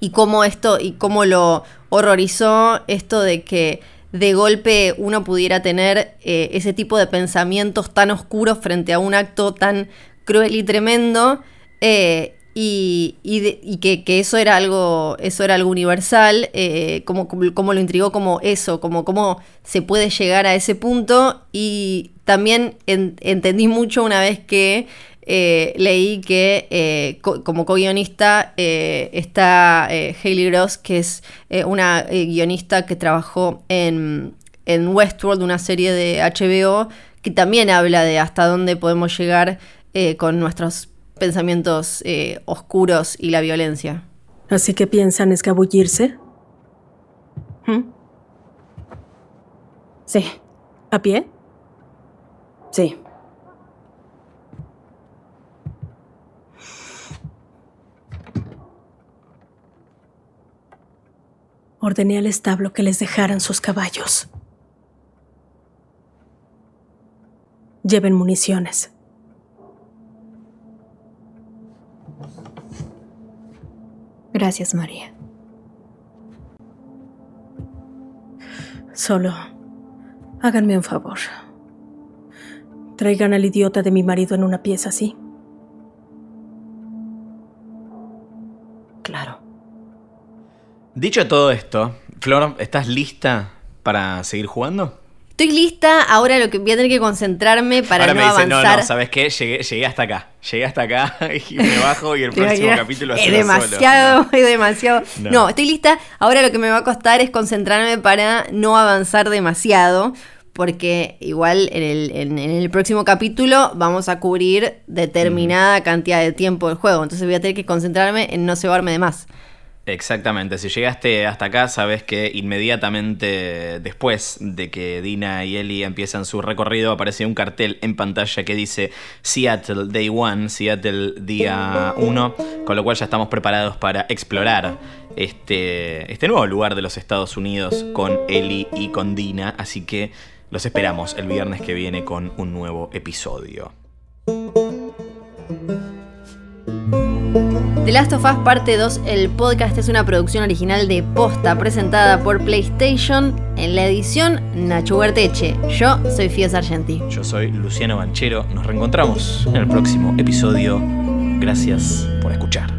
Y 0.00 0.10
cómo 0.10 0.44
esto, 0.44 0.78
y 0.78 0.92
cómo 0.92 1.24
lo 1.24 1.64
horrorizó 1.88 2.82
esto 2.86 3.20
de 3.20 3.42
que 3.42 3.80
de 4.12 4.32
golpe 4.34 4.94
uno 4.96 5.24
pudiera 5.24 5.62
tener 5.62 6.14
eh, 6.22 6.50
ese 6.52 6.72
tipo 6.72 6.98
de 6.98 7.06
pensamientos 7.06 7.92
tan 7.92 8.10
oscuros 8.10 8.58
frente 8.58 8.92
a 8.92 8.98
un 8.98 9.14
acto 9.14 9.54
tan 9.54 9.88
cruel 10.24 10.54
y 10.54 10.62
tremendo 10.62 11.40
y, 12.54 13.78
que, 13.80 14.18
eso 14.18 14.36
era 14.36 14.56
algo, 14.56 15.16
eso 15.20 15.44
era 15.44 15.54
algo 15.54 15.70
universal, 15.70 16.50
eh, 16.52 17.02
como, 17.04 17.28
como, 17.28 17.72
lo 17.72 17.80
intrigó 17.80 18.10
como 18.10 18.40
eso, 18.42 18.80
como 18.80 19.04
cómo 19.04 19.40
se 19.62 19.82
puede 19.82 20.10
llegar 20.10 20.46
a 20.46 20.54
ese 20.54 20.74
punto. 20.74 21.42
Y 21.52 22.10
también 22.24 22.76
entendí 22.86 23.68
mucho 23.68 24.02
una 24.02 24.20
vez 24.20 24.40
que 24.40 24.88
eh, 25.22 25.74
leí 25.76 26.20
que 26.20 26.66
eh, 26.70 27.18
como 27.22 27.64
co-guionista 27.64 28.54
está 28.56 29.86
Hayley 29.86 30.46
Gross, 30.50 30.78
que 30.78 30.98
es 30.98 31.22
una 31.64 32.02
guionista 32.10 32.86
que 32.86 32.96
trabajó 32.96 33.62
en, 33.68 34.34
en 34.66 34.88
Westworld, 34.88 35.42
una 35.42 35.58
serie 35.58 35.92
de 35.92 36.20
HBO, 36.22 36.88
que 37.22 37.30
también 37.30 37.70
habla 37.70 38.02
de 38.02 38.18
hasta 38.18 38.46
dónde 38.46 38.74
podemos 38.74 39.16
llegar 39.16 39.58
con 40.16 40.38
nuestros 40.38 40.88
pensamientos 41.18 42.02
eh, 42.04 42.40
oscuros 42.44 43.16
y 43.18 43.30
la 43.30 43.40
violencia. 43.40 44.08
¿Así 44.48 44.74
que 44.74 44.86
piensan 44.86 45.32
escabullirse? 45.32 46.16
¿Mm? 47.66 47.90
Sí. 50.06 50.24
¿A 50.90 51.02
pie? 51.02 51.28
Sí. 52.70 52.96
Ordené 61.80 62.18
al 62.18 62.26
establo 62.26 62.72
que 62.72 62.82
les 62.82 62.98
dejaran 62.98 63.40
sus 63.40 63.60
caballos. 63.60 64.28
Lleven 67.82 68.14
municiones. 68.14 68.92
Gracias, 74.32 74.74
María. 74.74 75.12
Solo 78.92 79.32
háganme 80.42 80.76
un 80.76 80.82
favor. 80.82 81.18
Traigan 82.96 83.32
al 83.32 83.44
idiota 83.44 83.82
de 83.82 83.90
mi 83.90 84.02
marido 84.02 84.34
en 84.34 84.44
una 84.44 84.62
pieza 84.62 84.88
así. 84.88 85.16
Claro. 89.02 89.38
Dicho 90.94 91.28
todo 91.28 91.50
esto, 91.52 91.94
Flor, 92.20 92.56
¿estás 92.58 92.88
lista 92.88 93.52
para 93.82 94.22
seguir 94.24 94.46
jugando? 94.46 95.00
Estoy 95.38 95.54
lista, 95.54 96.02
ahora 96.02 96.36
lo 96.40 96.50
que 96.50 96.58
voy 96.58 96.72
a 96.72 96.74
tener 96.74 96.90
que 96.90 96.98
concentrarme 96.98 97.84
para 97.84 98.02
ahora 98.02 98.14
no 98.14 98.20
me 98.20 98.26
dice, 98.26 98.42
avanzar. 98.42 98.70
No, 98.72 98.76
no, 98.78 98.82
¿sabes 98.82 99.08
qué? 99.08 99.30
Llegué, 99.30 99.86
hasta 99.86 100.02
acá. 100.02 100.26
Llegué 100.50 100.64
hasta 100.64 100.82
acá 100.82 101.16
y 101.48 101.54
me 101.54 101.78
bajo 101.78 102.16
y 102.16 102.24
el 102.24 102.30
próximo 102.34 102.70
capítulo 102.74 103.14
es 103.14 103.30
demasiado, 103.30 104.26
es 104.32 104.44
demasiado. 104.44 105.02
No. 105.20 105.48
estoy 105.48 105.66
lista. 105.66 105.96
Ahora 106.18 106.42
lo 106.42 106.50
que 106.50 106.58
me 106.58 106.68
va 106.68 106.78
a 106.78 106.82
costar 106.82 107.20
es 107.20 107.30
concentrarme 107.30 107.98
para 107.98 108.48
no 108.50 108.76
avanzar 108.76 109.30
demasiado. 109.30 110.12
Porque 110.54 111.18
igual 111.20 111.70
en 111.72 111.84
el, 111.84 112.10
en 112.16 112.36
el 112.36 112.68
próximo 112.68 113.04
capítulo 113.04 113.70
vamos 113.76 114.08
a 114.08 114.18
cubrir 114.18 114.80
determinada 114.88 115.84
cantidad 115.84 116.20
de 116.20 116.32
tiempo 116.32 116.66
del 116.66 116.78
juego. 116.78 117.04
Entonces 117.04 117.24
voy 117.24 117.36
a 117.36 117.40
tener 117.40 117.54
que 117.54 117.64
concentrarme 117.64 118.34
en 118.34 118.44
no 118.44 118.56
cebarme 118.56 118.90
de 118.90 118.98
más. 118.98 119.28
Exactamente, 119.88 120.58
si 120.58 120.68
llegaste 120.68 121.26
hasta 121.26 121.46
acá 121.46 121.66
sabes 121.68 122.02
que 122.02 122.30
inmediatamente 122.34 123.80
después 123.80 124.36
de 124.38 124.70
que 124.70 125.00
Dina 125.00 125.46
y 125.46 125.56
Ellie 125.56 125.84
empiezan 125.84 126.26
su 126.26 126.42
recorrido 126.42 126.92
aparece 126.92 127.24
un 127.24 127.34
cartel 127.34 127.78
en 127.80 127.96
pantalla 127.96 128.44
que 128.44 128.54
dice 128.54 128.92
Seattle 129.22 129.86
Day 129.88 130.10
One, 130.14 130.50
Seattle 130.50 131.14
Día 131.18 131.94
1, 131.96 132.34
con 132.66 132.76
lo 132.76 132.84
cual 132.84 132.96
ya 132.96 133.06
estamos 133.06 133.28
preparados 133.28 133.78
para 133.78 134.04
explorar 134.10 134.78
este, 135.16 136.12
este 136.12 136.28
nuevo 136.28 136.44
lugar 136.44 136.74
de 136.74 136.82
los 136.82 136.98
Estados 136.98 137.38
Unidos 137.38 137.86
con 137.94 138.18
Ellie 138.28 138.68
y 138.74 138.88
con 138.88 139.14
Dina, 139.14 139.54
así 139.56 139.86
que 139.86 140.12
los 140.50 140.66
esperamos 140.66 141.14
el 141.18 141.26
viernes 141.28 141.62
que 141.62 141.72
viene 141.72 142.04
con 142.04 142.32
un 142.36 142.52
nuevo 142.52 142.90
episodio. 142.92 143.72
The 147.88 147.94
Last 147.94 148.12
of 148.12 148.22
Us 148.22 148.36
Parte 148.44 148.76
2, 148.76 149.00
el 149.06 149.30
podcast 149.30 149.78
es 149.78 149.88
una 149.88 150.04
producción 150.04 150.44
original 150.44 150.88
de 150.88 151.02
Posta 151.02 151.58
presentada 151.58 152.22
por 152.22 152.38
PlayStation 152.44 153.34
en 153.56 153.74
la 153.74 153.86
edición 153.86 154.42
Nacho 154.54 154.98
Huerteche. 154.98 155.56
Yo 155.70 155.98
soy 156.14 156.28
Fío 156.28 156.50
Sargenti. 156.50 157.00
Yo 157.08 157.24
soy 157.24 157.50
Luciano 157.50 157.96
Banchero. 157.96 158.44
Nos 158.54 158.66
reencontramos 158.66 159.46
en 159.46 159.56
el 159.56 159.66
próximo 159.66 160.14
episodio. 160.18 160.82
Gracias 161.40 162.06
por 162.20 162.30
escuchar. 162.30 162.70